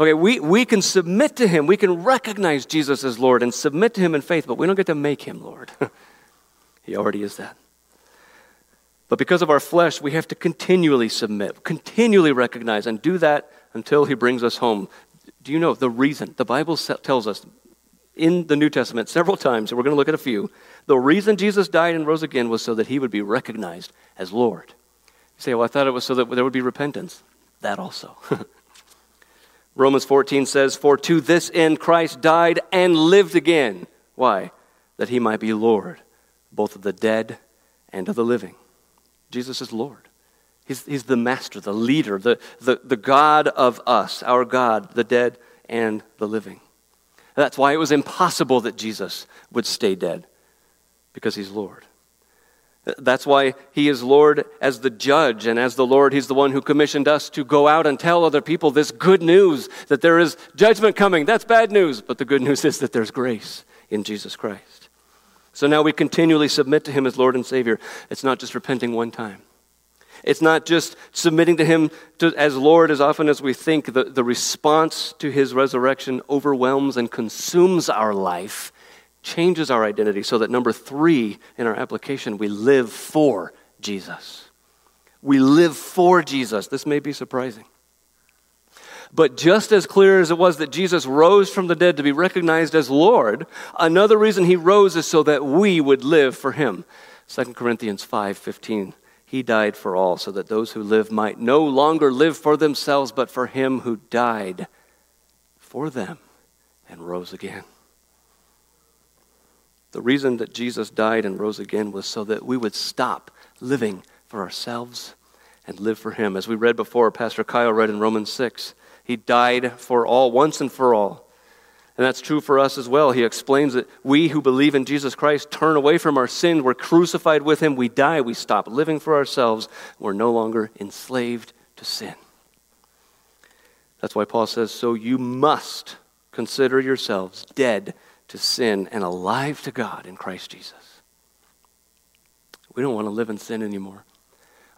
Okay, 0.00 0.14
we, 0.14 0.38
we 0.38 0.64
can 0.64 0.80
submit 0.80 1.36
to 1.36 1.48
him. 1.48 1.66
We 1.66 1.76
can 1.76 2.04
recognize 2.04 2.66
Jesus 2.66 3.02
as 3.02 3.18
Lord 3.18 3.42
and 3.42 3.52
submit 3.52 3.94
to 3.94 4.00
him 4.00 4.14
in 4.14 4.20
faith, 4.20 4.46
but 4.46 4.56
we 4.56 4.66
don't 4.66 4.76
get 4.76 4.86
to 4.86 4.94
make 4.94 5.22
him 5.22 5.42
Lord. 5.42 5.72
he 6.82 6.96
already 6.96 7.22
is 7.22 7.36
that. 7.36 7.56
But 9.08 9.18
because 9.18 9.42
of 9.42 9.50
our 9.50 9.60
flesh, 9.60 10.00
we 10.00 10.12
have 10.12 10.28
to 10.28 10.34
continually 10.34 11.08
submit, 11.08 11.64
continually 11.64 12.30
recognize, 12.30 12.86
and 12.86 13.00
do 13.00 13.18
that 13.18 13.50
until 13.72 14.04
he 14.04 14.14
brings 14.14 14.44
us 14.44 14.58
home. 14.58 14.88
Do 15.42 15.52
you 15.52 15.58
know 15.58 15.74
the 15.74 15.90
reason? 15.90 16.34
The 16.36 16.44
Bible 16.44 16.76
tells 16.76 17.26
us 17.26 17.44
in 18.18 18.46
the 18.46 18.56
New 18.56 18.70
Testament 18.70 19.08
several 19.08 19.36
times, 19.36 19.70
and 19.70 19.76
we're 19.76 19.84
going 19.84 19.94
to 19.94 19.96
look 19.96 20.08
at 20.08 20.14
a 20.14 20.18
few. 20.18 20.50
The 20.86 20.98
reason 20.98 21.36
Jesus 21.36 21.68
died 21.68 21.94
and 21.94 22.06
rose 22.06 22.22
again 22.22 22.48
was 22.48 22.62
so 22.62 22.74
that 22.74 22.88
he 22.88 22.98
would 22.98 23.10
be 23.10 23.22
recognized 23.22 23.92
as 24.16 24.32
Lord. 24.32 24.74
You 25.06 25.42
say, 25.42 25.54
well, 25.54 25.64
I 25.64 25.68
thought 25.68 25.86
it 25.86 25.92
was 25.92 26.04
so 26.04 26.14
that 26.14 26.30
there 26.30 26.44
would 26.44 26.52
be 26.52 26.60
repentance. 26.60 27.22
That 27.60 27.78
also. 27.78 28.16
Romans 29.74 30.04
14 30.04 30.46
says, 30.46 30.76
For 30.76 30.96
to 30.98 31.20
this 31.20 31.50
end 31.54 31.80
Christ 31.80 32.20
died 32.20 32.60
and 32.72 32.96
lived 32.96 33.34
again. 33.34 33.86
Why? 34.14 34.50
That 34.96 35.08
he 35.08 35.20
might 35.20 35.40
be 35.40 35.52
Lord, 35.52 36.00
both 36.52 36.74
of 36.74 36.82
the 36.82 36.92
dead 36.92 37.38
and 37.90 38.08
of 38.08 38.16
the 38.16 38.24
living. 38.24 38.56
Jesus 39.30 39.62
is 39.62 39.72
Lord. 39.72 40.08
He's, 40.66 40.84
he's 40.84 41.04
the 41.04 41.16
master, 41.16 41.60
the 41.60 41.72
leader, 41.72 42.18
the, 42.18 42.38
the, 42.60 42.80
the 42.84 42.96
God 42.96 43.48
of 43.48 43.80
us, 43.86 44.22
our 44.22 44.44
God, 44.44 44.94
the 44.94 45.04
dead 45.04 45.38
and 45.68 46.02
the 46.18 46.28
living. 46.28 46.60
That's 47.38 47.56
why 47.56 47.72
it 47.72 47.76
was 47.76 47.92
impossible 47.92 48.62
that 48.62 48.76
Jesus 48.76 49.28
would 49.52 49.64
stay 49.64 49.94
dead, 49.94 50.26
because 51.12 51.36
he's 51.36 51.50
Lord. 51.50 51.84
That's 52.98 53.24
why 53.24 53.54
he 53.70 53.88
is 53.88 54.02
Lord 54.02 54.44
as 54.60 54.80
the 54.80 54.90
judge, 54.90 55.46
and 55.46 55.56
as 55.56 55.76
the 55.76 55.86
Lord, 55.86 56.12
he's 56.12 56.26
the 56.26 56.34
one 56.34 56.50
who 56.50 56.60
commissioned 56.60 57.06
us 57.06 57.30
to 57.30 57.44
go 57.44 57.68
out 57.68 57.86
and 57.86 58.00
tell 58.00 58.24
other 58.24 58.40
people 58.40 58.72
this 58.72 58.90
good 58.90 59.22
news 59.22 59.68
that 59.86 60.00
there 60.00 60.18
is 60.18 60.36
judgment 60.56 60.96
coming. 60.96 61.26
That's 61.26 61.44
bad 61.44 61.70
news, 61.70 62.00
but 62.00 62.18
the 62.18 62.24
good 62.24 62.42
news 62.42 62.64
is 62.64 62.80
that 62.80 62.92
there's 62.92 63.12
grace 63.12 63.64
in 63.88 64.02
Jesus 64.02 64.34
Christ. 64.34 64.88
So 65.52 65.68
now 65.68 65.82
we 65.82 65.92
continually 65.92 66.48
submit 66.48 66.84
to 66.86 66.92
him 66.92 67.06
as 67.06 67.18
Lord 67.18 67.36
and 67.36 67.46
Savior. 67.46 67.78
It's 68.10 68.24
not 68.24 68.40
just 68.40 68.56
repenting 68.56 68.94
one 68.94 69.12
time. 69.12 69.42
It's 70.24 70.42
not 70.42 70.66
just 70.66 70.96
submitting 71.12 71.56
to 71.58 71.64
Him 71.64 71.90
to, 72.18 72.34
as 72.36 72.56
Lord 72.56 72.90
as 72.90 73.00
often 73.00 73.28
as 73.28 73.40
we 73.40 73.54
think. 73.54 73.92
The, 73.92 74.04
the 74.04 74.24
response 74.24 75.14
to 75.18 75.30
His 75.30 75.54
resurrection 75.54 76.22
overwhelms 76.28 76.96
and 76.96 77.10
consumes 77.10 77.88
our 77.88 78.14
life 78.14 78.72
changes 79.22 79.70
our 79.70 79.84
identity 79.84 80.22
so 80.22 80.38
that 80.38 80.50
number 80.50 80.72
three 80.72 81.38
in 81.56 81.66
our 81.66 81.74
application, 81.76 82.38
we 82.38 82.48
live 82.48 82.90
for 82.90 83.52
Jesus. 83.80 84.48
We 85.22 85.38
live 85.38 85.76
for 85.76 86.22
Jesus. 86.22 86.68
This 86.68 86.86
may 86.86 87.00
be 87.00 87.12
surprising. 87.12 87.64
But 89.12 89.36
just 89.36 89.72
as 89.72 89.86
clear 89.86 90.20
as 90.20 90.30
it 90.30 90.38
was 90.38 90.58
that 90.58 90.70
Jesus 90.70 91.06
rose 91.06 91.50
from 91.50 91.66
the 91.66 91.74
dead 91.74 91.96
to 91.96 92.02
be 92.02 92.12
recognized 92.12 92.74
as 92.74 92.90
Lord, 92.90 93.46
another 93.78 94.18
reason 94.18 94.44
he 94.44 94.56
rose 94.56 94.96
is 94.96 95.06
so 95.06 95.22
that 95.22 95.44
we 95.44 95.80
would 95.80 96.04
live 96.04 96.36
for 96.36 96.52
him. 96.52 96.84
2 97.26 97.54
Corinthians 97.54 98.04
5:15 98.04 98.94
He 99.28 99.42
died 99.42 99.76
for 99.76 99.94
all 99.94 100.16
so 100.16 100.30
that 100.32 100.48
those 100.48 100.72
who 100.72 100.82
live 100.82 101.12
might 101.12 101.38
no 101.38 101.62
longer 101.62 102.10
live 102.10 102.38
for 102.38 102.56
themselves 102.56 103.12
but 103.12 103.30
for 103.30 103.46
him 103.46 103.80
who 103.80 103.96
died 104.08 104.68
for 105.58 105.90
them 105.90 106.16
and 106.88 107.06
rose 107.06 107.34
again. 107.34 107.64
The 109.92 110.00
reason 110.00 110.38
that 110.38 110.54
Jesus 110.54 110.88
died 110.88 111.26
and 111.26 111.38
rose 111.38 111.58
again 111.58 111.92
was 111.92 112.06
so 112.06 112.24
that 112.24 112.46
we 112.46 112.56
would 112.56 112.74
stop 112.74 113.30
living 113.60 114.02
for 114.26 114.40
ourselves 114.40 115.14
and 115.66 115.78
live 115.78 115.98
for 115.98 116.12
Him. 116.12 116.34
As 116.34 116.48
we 116.48 116.56
read 116.56 116.76
before, 116.76 117.10
Pastor 117.10 117.44
Kyle 117.44 117.72
read 117.72 117.90
in 117.90 118.00
Romans 118.00 118.32
6, 118.32 118.74
He 119.04 119.16
died 119.16 119.72
for 119.72 120.06
all, 120.06 120.32
once 120.32 120.60
and 120.62 120.72
for 120.72 120.94
all. 120.94 121.27
And 121.98 122.06
that's 122.06 122.20
true 122.20 122.40
for 122.40 122.60
us 122.60 122.78
as 122.78 122.88
well. 122.88 123.10
He 123.10 123.24
explains 123.24 123.74
that 123.74 123.90
we 124.04 124.28
who 124.28 124.40
believe 124.40 124.76
in 124.76 124.84
Jesus 124.84 125.16
Christ 125.16 125.50
turn 125.50 125.74
away 125.74 125.98
from 125.98 126.16
our 126.16 126.28
sin. 126.28 126.62
We're 126.62 126.74
crucified 126.74 127.42
with 127.42 127.58
Him. 127.58 127.74
We 127.74 127.88
die. 127.88 128.20
We 128.20 128.34
stop 128.34 128.68
living 128.68 129.00
for 129.00 129.16
ourselves. 129.16 129.68
We're 129.98 130.12
no 130.12 130.30
longer 130.30 130.70
enslaved 130.78 131.52
to 131.74 131.84
sin. 131.84 132.14
That's 134.00 134.14
why 134.14 134.24
Paul 134.24 134.46
says, 134.46 134.70
So 134.70 134.94
you 134.94 135.18
must 135.18 135.96
consider 136.30 136.80
yourselves 136.80 137.44
dead 137.56 137.94
to 138.28 138.38
sin 138.38 138.88
and 138.92 139.02
alive 139.02 139.60
to 139.62 139.72
God 139.72 140.06
in 140.06 140.14
Christ 140.14 140.52
Jesus. 140.52 141.02
We 142.76 142.82
don't 142.82 142.94
want 142.94 143.06
to 143.06 143.10
live 143.10 143.28
in 143.28 143.38
sin 143.38 143.60
anymore. 143.60 144.04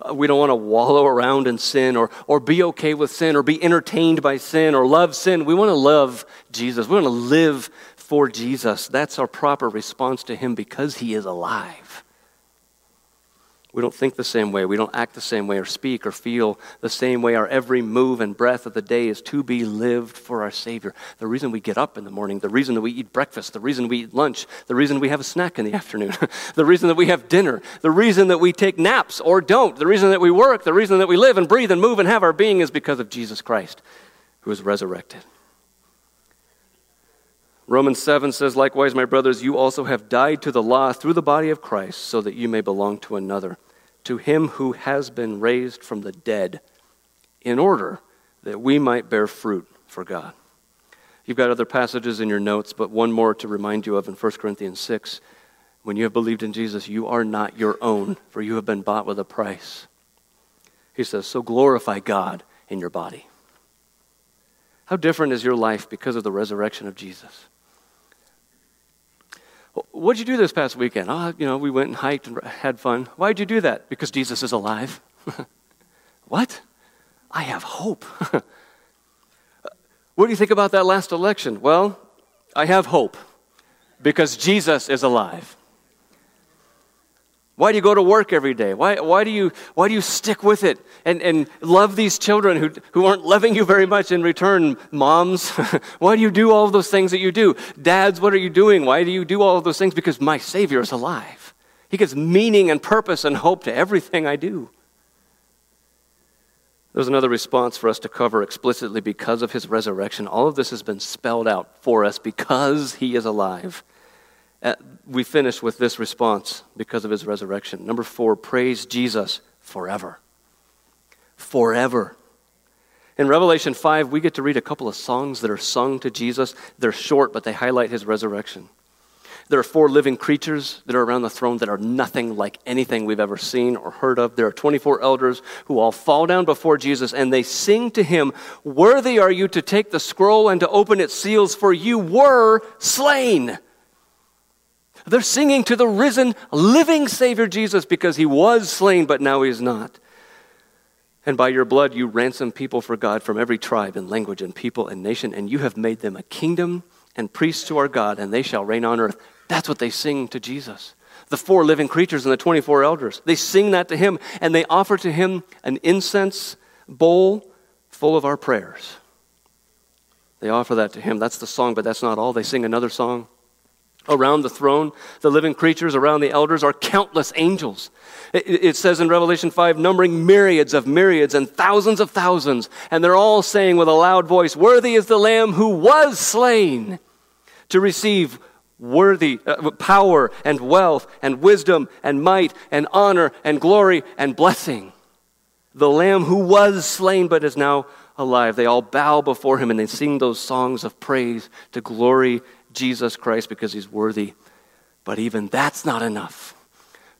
Uh, 0.00 0.14
we 0.14 0.26
don't 0.26 0.38
want 0.38 0.50
to 0.50 0.56
wallow 0.56 1.06
around 1.06 1.46
in 1.46 1.58
sin 1.58 1.96
or, 1.96 2.10
or 2.26 2.40
be 2.40 2.62
okay 2.62 2.94
with 2.94 3.10
sin 3.10 3.36
or 3.36 3.42
be 3.42 3.62
entertained 3.62 4.22
by 4.22 4.36
sin 4.36 4.74
or 4.74 4.86
love 4.86 5.14
sin. 5.14 5.44
We 5.44 5.54
want 5.54 5.68
to 5.68 5.74
love 5.74 6.24
Jesus. 6.52 6.88
We 6.88 6.94
want 6.94 7.04
to 7.04 7.10
live 7.10 7.70
for 7.96 8.28
Jesus. 8.28 8.88
That's 8.88 9.18
our 9.18 9.26
proper 9.26 9.68
response 9.68 10.24
to 10.24 10.36
Him 10.36 10.54
because 10.54 10.96
He 10.96 11.14
is 11.14 11.24
alive. 11.24 12.04
We 13.72 13.82
don't 13.82 13.94
think 13.94 14.16
the 14.16 14.24
same 14.24 14.52
way. 14.52 14.64
We 14.64 14.76
don't 14.76 14.94
act 14.94 15.14
the 15.14 15.20
same 15.20 15.46
way 15.46 15.58
or 15.58 15.64
speak 15.64 16.06
or 16.06 16.12
feel 16.12 16.58
the 16.80 16.88
same 16.88 17.22
way. 17.22 17.34
Our 17.34 17.46
every 17.46 17.82
move 17.82 18.20
and 18.20 18.36
breath 18.36 18.66
of 18.66 18.74
the 18.74 18.82
day 18.82 19.08
is 19.08 19.22
to 19.22 19.42
be 19.42 19.64
lived 19.64 20.16
for 20.16 20.42
our 20.42 20.50
Savior. 20.50 20.94
The 21.18 21.26
reason 21.26 21.50
we 21.50 21.60
get 21.60 21.78
up 21.78 21.96
in 21.96 22.04
the 22.04 22.10
morning, 22.10 22.40
the 22.40 22.48
reason 22.48 22.74
that 22.74 22.80
we 22.80 22.92
eat 22.92 23.12
breakfast, 23.12 23.52
the 23.52 23.60
reason 23.60 23.88
we 23.88 24.02
eat 24.02 24.14
lunch, 24.14 24.46
the 24.66 24.74
reason 24.74 24.98
we 24.98 25.08
have 25.08 25.20
a 25.20 25.24
snack 25.24 25.58
in 25.58 25.64
the 25.64 25.74
afternoon, 25.80 26.12
the 26.54 26.64
reason 26.64 26.88
that 26.88 26.96
we 26.96 27.06
have 27.06 27.28
dinner, 27.28 27.62
the 27.80 27.90
reason 27.90 28.28
that 28.28 28.38
we 28.38 28.52
take 28.52 28.78
naps 28.78 29.20
or 29.20 29.40
don't, 29.40 29.76
the 29.76 29.86
reason 29.86 30.10
that 30.10 30.20
we 30.20 30.30
work, 30.30 30.64
the 30.64 30.72
reason 30.72 30.98
that 30.98 31.08
we 31.08 31.16
live 31.16 31.38
and 31.38 31.48
breathe 31.48 31.70
and 31.70 31.80
move 31.80 31.98
and 31.98 32.08
have 32.08 32.22
our 32.22 32.32
being 32.32 32.60
is 32.60 32.70
because 32.70 32.98
of 32.98 33.08
Jesus 33.08 33.40
Christ 33.40 33.82
who 34.42 34.50
is 34.50 34.62
resurrected. 34.62 35.20
Romans 37.70 38.02
7 38.02 38.32
says, 38.32 38.56
Likewise, 38.56 38.96
my 38.96 39.04
brothers, 39.04 39.44
you 39.44 39.56
also 39.56 39.84
have 39.84 40.08
died 40.08 40.42
to 40.42 40.50
the 40.50 40.60
law 40.60 40.92
through 40.92 41.12
the 41.12 41.22
body 41.22 41.50
of 41.50 41.62
Christ, 41.62 42.00
so 42.00 42.20
that 42.20 42.34
you 42.34 42.48
may 42.48 42.62
belong 42.62 42.98
to 42.98 43.14
another, 43.14 43.58
to 44.02 44.16
him 44.16 44.48
who 44.48 44.72
has 44.72 45.08
been 45.08 45.38
raised 45.38 45.84
from 45.84 46.00
the 46.00 46.10
dead, 46.10 46.60
in 47.42 47.60
order 47.60 48.00
that 48.42 48.60
we 48.60 48.80
might 48.80 49.08
bear 49.08 49.28
fruit 49.28 49.68
for 49.86 50.02
God. 50.02 50.32
You've 51.24 51.36
got 51.36 51.52
other 51.52 51.64
passages 51.64 52.18
in 52.18 52.28
your 52.28 52.40
notes, 52.40 52.72
but 52.72 52.90
one 52.90 53.12
more 53.12 53.36
to 53.36 53.46
remind 53.46 53.86
you 53.86 53.94
of 53.94 54.08
in 54.08 54.14
1 54.14 54.32
Corinthians 54.32 54.80
6. 54.80 55.20
When 55.84 55.96
you 55.96 56.02
have 56.02 56.12
believed 56.12 56.42
in 56.42 56.52
Jesus, 56.52 56.88
you 56.88 57.06
are 57.06 57.24
not 57.24 57.56
your 57.56 57.78
own, 57.80 58.16
for 58.30 58.42
you 58.42 58.56
have 58.56 58.64
been 58.64 58.82
bought 58.82 59.06
with 59.06 59.20
a 59.20 59.24
price. 59.24 59.86
He 60.92 61.04
says, 61.04 61.24
So 61.24 61.40
glorify 61.40 62.00
God 62.00 62.42
in 62.68 62.80
your 62.80 62.90
body. 62.90 63.28
How 64.86 64.96
different 64.96 65.32
is 65.32 65.44
your 65.44 65.54
life 65.54 65.88
because 65.88 66.16
of 66.16 66.24
the 66.24 66.32
resurrection 66.32 66.88
of 66.88 66.96
Jesus? 66.96 67.46
What'd 69.92 70.18
you 70.18 70.24
do 70.24 70.36
this 70.36 70.52
past 70.52 70.76
weekend? 70.76 71.08
Oh, 71.10 71.32
you 71.38 71.46
know, 71.46 71.56
we 71.56 71.70
went 71.70 71.88
and 71.88 71.96
hiked 71.96 72.26
and 72.26 72.42
had 72.42 72.80
fun. 72.80 73.06
Why'd 73.16 73.38
you 73.38 73.46
do 73.46 73.60
that? 73.60 73.88
Because 73.88 74.10
Jesus 74.10 74.42
is 74.42 74.52
alive. 74.52 75.00
what? 76.28 76.60
I 77.30 77.42
have 77.42 77.62
hope. 77.62 78.04
what 80.14 80.26
do 80.26 80.30
you 80.30 80.36
think 80.36 80.50
about 80.50 80.72
that 80.72 80.84
last 80.84 81.12
election? 81.12 81.60
Well, 81.60 82.00
I 82.56 82.66
have 82.66 82.86
hope 82.86 83.16
because 84.02 84.36
Jesus 84.36 84.88
is 84.88 85.02
alive. 85.02 85.56
Why 87.60 87.72
do 87.72 87.76
you 87.76 87.82
go 87.82 87.94
to 87.94 88.02
work 88.02 88.32
every 88.32 88.54
day? 88.54 88.72
Why, 88.72 89.00
why, 89.00 89.22
do, 89.22 89.30
you, 89.30 89.52
why 89.74 89.88
do 89.88 89.92
you 89.92 90.00
stick 90.00 90.42
with 90.42 90.64
it 90.64 90.78
and, 91.04 91.20
and 91.20 91.46
love 91.60 91.94
these 91.94 92.18
children 92.18 92.56
who, 92.56 92.70
who 92.92 93.04
aren't 93.04 93.26
loving 93.26 93.54
you 93.54 93.66
very 93.66 93.84
much 93.84 94.10
in 94.10 94.22
return? 94.22 94.78
Moms, 94.90 95.50
why 95.98 96.16
do 96.16 96.22
you 96.22 96.30
do 96.30 96.52
all 96.52 96.70
those 96.70 96.88
things 96.88 97.10
that 97.10 97.18
you 97.18 97.30
do? 97.30 97.54
Dads, 97.82 98.18
what 98.18 98.32
are 98.32 98.38
you 98.38 98.48
doing? 98.48 98.86
Why 98.86 99.04
do 99.04 99.10
you 99.10 99.26
do 99.26 99.42
all 99.42 99.60
those 99.60 99.76
things? 99.76 99.92
Because 99.92 100.22
my 100.22 100.38
Savior 100.38 100.80
is 100.80 100.90
alive. 100.90 101.52
He 101.90 101.98
gives 101.98 102.16
meaning 102.16 102.70
and 102.70 102.82
purpose 102.82 103.26
and 103.26 103.36
hope 103.36 103.64
to 103.64 103.74
everything 103.74 104.26
I 104.26 104.36
do. 104.36 104.70
There's 106.94 107.08
another 107.08 107.28
response 107.28 107.76
for 107.76 107.90
us 107.90 107.98
to 107.98 108.08
cover 108.08 108.42
explicitly 108.42 109.02
because 109.02 109.42
of 109.42 109.52
his 109.52 109.68
resurrection. 109.68 110.26
All 110.26 110.46
of 110.46 110.54
this 110.54 110.70
has 110.70 110.82
been 110.82 110.98
spelled 110.98 111.46
out 111.46 111.76
for 111.82 112.06
us 112.06 112.18
because 112.18 112.94
he 112.94 113.16
is 113.16 113.26
alive. 113.26 113.84
Uh, 114.62 114.74
we 115.06 115.24
finish 115.24 115.62
with 115.62 115.78
this 115.78 115.98
response 115.98 116.62
because 116.76 117.04
of 117.04 117.10
his 117.10 117.24
resurrection. 117.24 117.86
Number 117.86 118.02
four, 118.02 118.36
praise 118.36 118.84
Jesus 118.86 119.40
forever. 119.60 120.20
Forever. 121.36 122.16
In 123.16 123.28
Revelation 123.28 123.74
5, 123.74 124.10
we 124.10 124.20
get 124.20 124.34
to 124.34 124.42
read 124.42 124.56
a 124.56 124.62
couple 124.62 124.88
of 124.88 124.94
songs 124.94 125.40
that 125.40 125.50
are 125.50 125.58
sung 125.58 125.98
to 126.00 126.10
Jesus. 126.10 126.54
They're 126.78 126.92
short, 126.92 127.32
but 127.32 127.44
they 127.44 127.52
highlight 127.52 127.90
his 127.90 128.04
resurrection. 128.04 128.68
There 129.48 129.58
are 129.58 129.64
four 129.64 129.88
living 129.88 130.16
creatures 130.16 130.80
that 130.86 130.94
are 130.94 131.02
around 131.02 131.22
the 131.22 131.30
throne 131.30 131.58
that 131.58 131.68
are 131.68 131.76
nothing 131.76 132.36
like 132.36 132.58
anything 132.66 133.04
we've 133.04 133.18
ever 133.18 133.36
seen 133.36 133.74
or 133.74 133.90
heard 133.90 134.20
of. 134.20 134.36
There 134.36 134.46
are 134.46 134.52
24 134.52 135.02
elders 135.02 135.42
who 135.64 135.80
all 135.80 135.90
fall 135.90 136.26
down 136.26 136.44
before 136.44 136.78
Jesus 136.78 137.12
and 137.12 137.32
they 137.32 137.42
sing 137.42 137.90
to 137.92 138.04
him, 138.04 138.32
Worthy 138.62 139.18
are 139.18 139.30
you 139.30 139.48
to 139.48 139.60
take 139.60 139.90
the 139.90 139.98
scroll 139.98 140.48
and 140.48 140.60
to 140.60 140.68
open 140.68 141.00
its 141.00 141.14
seals, 141.14 141.56
for 141.56 141.72
you 141.72 141.98
were 141.98 142.60
slain. 142.78 143.58
They're 145.10 145.22
singing 145.22 145.64
to 145.64 145.74
the 145.74 145.88
risen, 145.88 146.34
living 146.52 147.08
Savior 147.08 147.48
Jesus 147.48 147.84
because 147.84 148.16
he 148.16 148.26
was 148.26 148.70
slain, 148.70 149.06
but 149.06 149.20
now 149.20 149.42
he's 149.42 149.60
not. 149.60 149.98
And 151.26 151.36
by 151.36 151.48
your 151.48 151.64
blood, 151.64 151.94
you 151.94 152.06
ransom 152.06 152.52
people 152.52 152.80
for 152.80 152.96
God 152.96 153.22
from 153.22 153.36
every 153.36 153.58
tribe 153.58 153.96
and 153.96 154.08
language 154.08 154.40
and 154.40 154.54
people 154.54 154.86
and 154.86 155.02
nation, 155.02 155.34
and 155.34 155.50
you 155.50 155.58
have 155.58 155.76
made 155.76 155.98
them 155.98 156.16
a 156.16 156.22
kingdom 156.22 156.84
and 157.16 157.32
priests 157.32 157.66
to 157.68 157.78
our 157.78 157.88
God, 157.88 158.20
and 158.20 158.32
they 158.32 158.42
shall 158.42 158.64
reign 158.64 158.84
on 158.84 159.00
earth. 159.00 159.20
That's 159.48 159.68
what 159.68 159.80
they 159.80 159.90
sing 159.90 160.28
to 160.28 160.38
Jesus. 160.38 160.94
The 161.28 161.36
four 161.36 161.64
living 161.64 161.88
creatures 161.88 162.24
and 162.24 162.32
the 162.32 162.36
24 162.36 162.84
elders. 162.84 163.20
They 163.24 163.34
sing 163.34 163.72
that 163.72 163.88
to 163.88 163.96
him 163.96 164.18
and 164.40 164.54
they 164.54 164.64
offer 164.66 164.96
to 164.96 165.12
him 165.12 165.42
an 165.64 165.78
incense 165.82 166.56
bowl 166.88 167.52
full 167.88 168.16
of 168.16 168.24
our 168.24 168.36
prayers. 168.36 168.96
They 170.38 170.48
offer 170.48 170.76
that 170.76 170.92
to 170.94 171.00
him. 171.00 171.18
That's 171.18 171.38
the 171.38 171.46
song, 171.46 171.74
but 171.74 171.84
that's 171.84 172.02
not 172.02 172.18
all. 172.18 172.32
They 172.32 172.42
sing 172.42 172.64
another 172.64 172.88
song. 172.88 173.28
Around 174.08 174.42
the 174.42 174.50
throne, 174.50 174.92
the 175.20 175.30
living 175.30 175.54
creatures, 175.54 175.94
around 175.94 176.20
the 176.20 176.30
elders 176.30 176.64
are 176.64 176.72
countless 176.72 177.32
angels. 177.36 177.90
It, 178.32 178.64
it, 178.64 178.76
says 178.76 178.98
in 178.98 179.08
Revelation 179.08 179.50
5, 179.50 179.78
numbering 179.78 180.24
myriads 180.24 180.72
of 180.72 180.86
myriads 180.86 181.34
and 181.34 181.48
thousands 181.48 182.00
of 182.00 182.10
thousands, 182.10 182.70
and 182.90 183.04
they're 183.04 183.14
all 183.14 183.42
saying 183.42 183.76
with 183.76 183.88
a 183.88 183.92
loud 183.92 184.26
voice, 184.26 184.56
Worthy 184.56 184.94
is 184.94 185.06
the 185.06 185.18
Lamb 185.18 185.52
who 185.52 185.68
was 185.68 186.18
slain 186.18 186.98
to 187.68 187.78
receive 187.78 188.38
worthy 188.78 189.38
uh, 189.46 189.70
power 189.72 190.30
and 190.44 190.60
wealth 190.60 191.06
and 191.20 191.42
wisdom 191.42 191.88
and 192.02 192.22
might 192.22 192.54
and 192.70 192.88
honor 192.92 193.32
and 193.44 193.60
glory 193.60 194.02
and 194.16 194.34
blessing. 194.34 194.92
The 195.74 195.90
Lamb 195.90 196.24
who 196.24 196.36
was 196.36 196.86
slain 196.86 197.28
but 197.28 197.44
is 197.44 197.56
now 197.56 197.86
alive. 198.16 198.56
They 198.56 198.66
all 198.66 198.82
bow 198.82 199.20
before 199.20 199.58
him 199.58 199.70
and 199.70 199.78
they 199.78 199.86
sing 199.86 200.18
those 200.18 200.40
songs 200.40 200.82
of 200.82 200.98
praise 200.98 201.48
to 201.72 201.80
glory 201.80 202.40
Jesus 202.72 203.16
Christ 203.16 203.48
because 203.48 203.72
he's 203.72 203.90
worthy. 203.90 204.34
But 205.04 205.18
even 205.18 205.48
that's 205.48 205.84
not 205.84 206.02
enough 206.02 206.54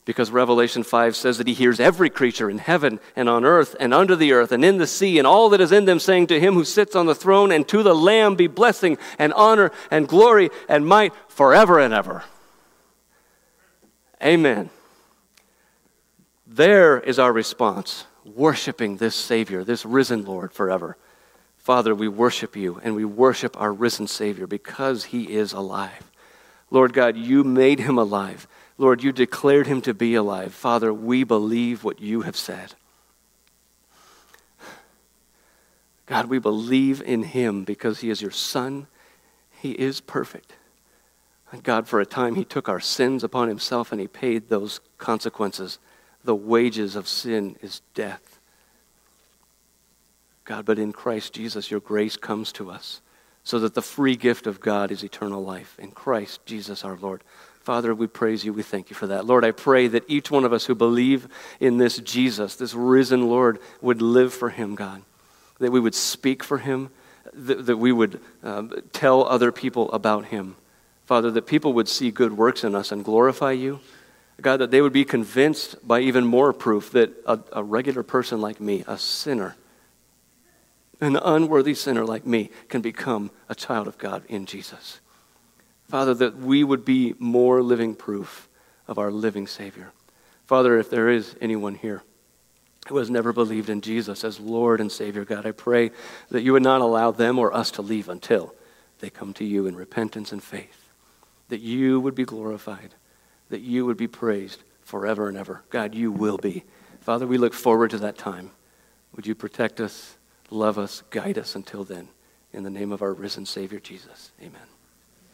because 0.05 0.31
Revelation 0.31 0.83
5 0.83 1.15
says 1.15 1.37
that 1.37 1.47
he 1.47 1.53
hears 1.53 1.79
every 1.79 2.09
creature 2.09 2.49
in 2.49 2.57
heaven 2.57 2.99
and 3.15 3.29
on 3.29 3.45
earth 3.45 3.75
and 3.79 3.93
under 3.93 4.15
the 4.15 4.33
earth 4.33 4.51
and 4.51 4.65
in 4.65 4.77
the 4.77 4.87
sea 4.87 5.19
and 5.19 5.27
all 5.27 5.49
that 5.49 5.61
is 5.61 5.71
in 5.71 5.85
them 5.85 5.99
saying 5.99 6.27
to 6.27 6.39
him 6.39 6.53
who 6.55 6.63
sits 6.63 6.95
on 6.95 7.05
the 7.05 7.15
throne 7.15 7.51
and 7.51 7.67
to 7.67 7.83
the 7.83 7.95
Lamb 7.95 8.35
be 8.35 8.47
blessing 8.47 8.97
and 9.19 9.31
honor 9.33 9.71
and 9.91 10.07
glory 10.07 10.49
and 10.67 10.87
might 10.87 11.13
forever 11.27 11.79
and 11.79 11.93
ever. 11.93 12.23
Amen. 14.23 14.69
There 16.47 16.99
is 16.99 17.17
our 17.17 17.31
response, 17.31 18.05
worshiping 18.25 18.97
this 18.97 19.15
Savior, 19.15 19.63
this 19.63 19.85
risen 19.85 20.25
Lord 20.25 20.51
forever. 20.51 20.97
Father, 21.61 21.93
we 21.93 22.07
worship 22.07 22.55
you 22.55 22.81
and 22.83 22.95
we 22.95 23.05
worship 23.05 23.59
our 23.59 23.71
risen 23.71 24.07
Savior 24.07 24.47
because 24.47 25.05
he 25.05 25.31
is 25.31 25.53
alive. 25.53 26.09
Lord 26.71 26.91
God, 26.91 27.15
you 27.15 27.43
made 27.43 27.79
him 27.79 27.99
alive. 27.99 28.47
Lord, 28.79 29.03
you 29.03 29.11
declared 29.11 29.67
him 29.67 29.79
to 29.83 29.93
be 29.93 30.15
alive. 30.15 30.55
Father, 30.55 30.91
we 30.91 31.23
believe 31.23 31.83
what 31.83 31.99
you 31.99 32.21
have 32.21 32.35
said. 32.35 32.73
God, 36.07 36.25
we 36.25 36.39
believe 36.39 36.99
in 36.99 37.23
him 37.23 37.63
because 37.63 37.99
he 37.99 38.09
is 38.09 38.23
your 38.23 38.31
son. 38.31 38.87
He 39.51 39.73
is 39.73 40.01
perfect. 40.01 40.53
And 41.51 41.63
God, 41.63 41.87
for 41.87 42.01
a 42.01 42.07
time, 42.07 42.35
he 42.35 42.43
took 42.43 42.67
our 42.67 42.79
sins 42.79 43.23
upon 43.23 43.49
himself 43.49 43.91
and 43.91 44.01
he 44.01 44.07
paid 44.07 44.49
those 44.49 44.79
consequences. 44.97 45.77
The 46.23 46.35
wages 46.35 46.95
of 46.95 47.07
sin 47.07 47.55
is 47.61 47.81
death. 47.93 48.30
God, 50.51 50.65
but 50.65 50.79
in 50.79 50.91
Christ 50.91 51.31
Jesus, 51.31 51.71
your 51.71 51.79
grace 51.79 52.17
comes 52.17 52.51
to 52.51 52.71
us 52.71 52.99
so 53.41 53.57
that 53.59 53.73
the 53.73 53.81
free 53.81 54.17
gift 54.17 54.47
of 54.47 54.59
God 54.59 54.91
is 54.91 55.01
eternal 55.01 55.41
life 55.41 55.77
in 55.79 55.91
Christ 55.91 56.45
Jesus 56.45 56.83
our 56.83 56.97
Lord. 56.97 57.23
Father, 57.61 57.95
we 57.95 58.05
praise 58.05 58.43
you. 58.43 58.51
We 58.51 58.61
thank 58.61 58.89
you 58.89 58.95
for 58.97 59.07
that. 59.07 59.25
Lord, 59.25 59.45
I 59.45 59.51
pray 59.51 59.87
that 59.87 60.03
each 60.09 60.29
one 60.29 60.43
of 60.43 60.51
us 60.51 60.65
who 60.65 60.75
believe 60.75 61.29
in 61.61 61.77
this 61.77 61.99
Jesus, 61.99 62.57
this 62.57 62.73
risen 62.73 63.29
Lord, 63.29 63.59
would 63.79 64.01
live 64.01 64.33
for 64.33 64.49
him, 64.49 64.75
God. 64.75 65.03
That 65.59 65.71
we 65.71 65.79
would 65.79 65.95
speak 65.95 66.43
for 66.43 66.57
him, 66.57 66.89
that, 67.31 67.67
that 67.67 67.77
we 67.77 67.93
would 67.93 68.19
um, 68.43 68.73
tell 68.91 69.25
other 69.25 69.53
people 69.53 69.89
about 69.93 70.25
him. 70.25 70.57
Father, 71.05 71.31
that 71.31 71.47
people 71.47 71.71
would 71.71 71.87
see 71.87 72.11
good 72.11 72.35
works 72.35 72.65
in 72.65 72.75
us 72.75 72.91
and 72.91 73.05
glorify 73.05 73.53
you. 73.53 73.79
God, 74.41 74.57
that 74.57 74.69
they 74.69 74.81
would 74.81 74.91
be 74.91 75.05
convinced 75.05 75.87
by 75.87 76.01
even 76.01 76.25
more 76.25 76.51
proof 76.51 76.91
that 76.91 77.13
a, 77.25 77.39
a 77.53 77.63
regular 77.63 78.03
person 78.03 78.41
like 78.41 78.59
me, 78.59 78.83
a 78.85 78.97
sinner, 78.97 79.55
an 81.01 81.17
unworthy 81.17 81.73
sinner 81.73 82.05
like 82.05 82.25
me, 82.25 82.51
can 82.69 82.81
become 82.81 83.31
a 83.49 83.55
child 83.55 83.87
of 83.87 83.97
God 83.97 84.23
in 84.29 84.45
Jesus. 84.45 84.99
Father, 85.89 86.13
that 86.13 86.37
we 86.37 86.63
would 86.63 86.85
be 86.85 87.15
more 87.19 87.61
living 87.61 87.95
proof 87.95 88.47
of 88.87 88.97
our 88.97 89.11
living 89.11 89.47
Savior. 89.47 89.91
Father, 90.45 90.77
if 90.77 90.89
there 90.89 91.09
is 91.09 91.35
anyone 91.41 91.75
here 91.75 92.03
who 92.87 92.97
has 92.97 93.09
never 93.09 93.33
believed 93.33 93.69
in 93.69 93.81
Jesus 93.81 94.23
as 94.23 94.39
Lord 94.39 94.79
and 94.79 94.91
Savior, 94.91 95.25
God, 95.25 95.45
I 95.45 95.51
pray 95.51 95.91
that 96.29 96.41
you 96.43 96.53
would 96.53 96.63
not 96.63 96.81
allow 96.81 97.11
them 97.11 97.39
or 97.39 97.53
us 97.53 97.71
to 97.71 97.81
leave 97.81 98.07
until 98.07 98.53
they 98.99 99.09
come 99.09 99.33
to 99.33 99.45
you 99.45 99.65
in 99.67 99.75
repentance 99.75 100.31
and 100.31 100.41
faith, 100.41 100.89
that 101.49 101.61
you 101.61 101.99
would 101.99 102.15
be 102.15 102.25
glorified, 102.25 102.93
that 103.49 103.61
you 103.61 103.85
would 103.85 103.97
be 103.97 104.07
praised 104.07 104.63
forever 104.81 105.27
and 105.27 105.37
ever. 105.37 105.63
God, 105.69 105.95
you 105.95 106.11
will 106.11 106.37
be. 106.37 106.63
Father, 107.01 107.25
we 107.25 107.37
look 107.37 107.53
forward 107.53 107.91
to 107.91 107.97
that 107.99 108.17
time. 108.17 108.51
Would 109.15 109.27
you 109.27 109.35
protect 109.35 109.81
us, 109.81 110.17
love 110.51 110.77
us, 110.77 111.03
guide 111.09 111.37
us 111.37 111.55
until 111.55 111.83
then? 111.83 112.09
In 112.53 112.63
the 112.63 112.69
name 112.69 112.91
of 112.91 113.01
our 113.01 113.13
risen 113.13 113.45
Savior, 113.45 113.79
Jesus. 113.79 114.31
Amen. 114.41 114.67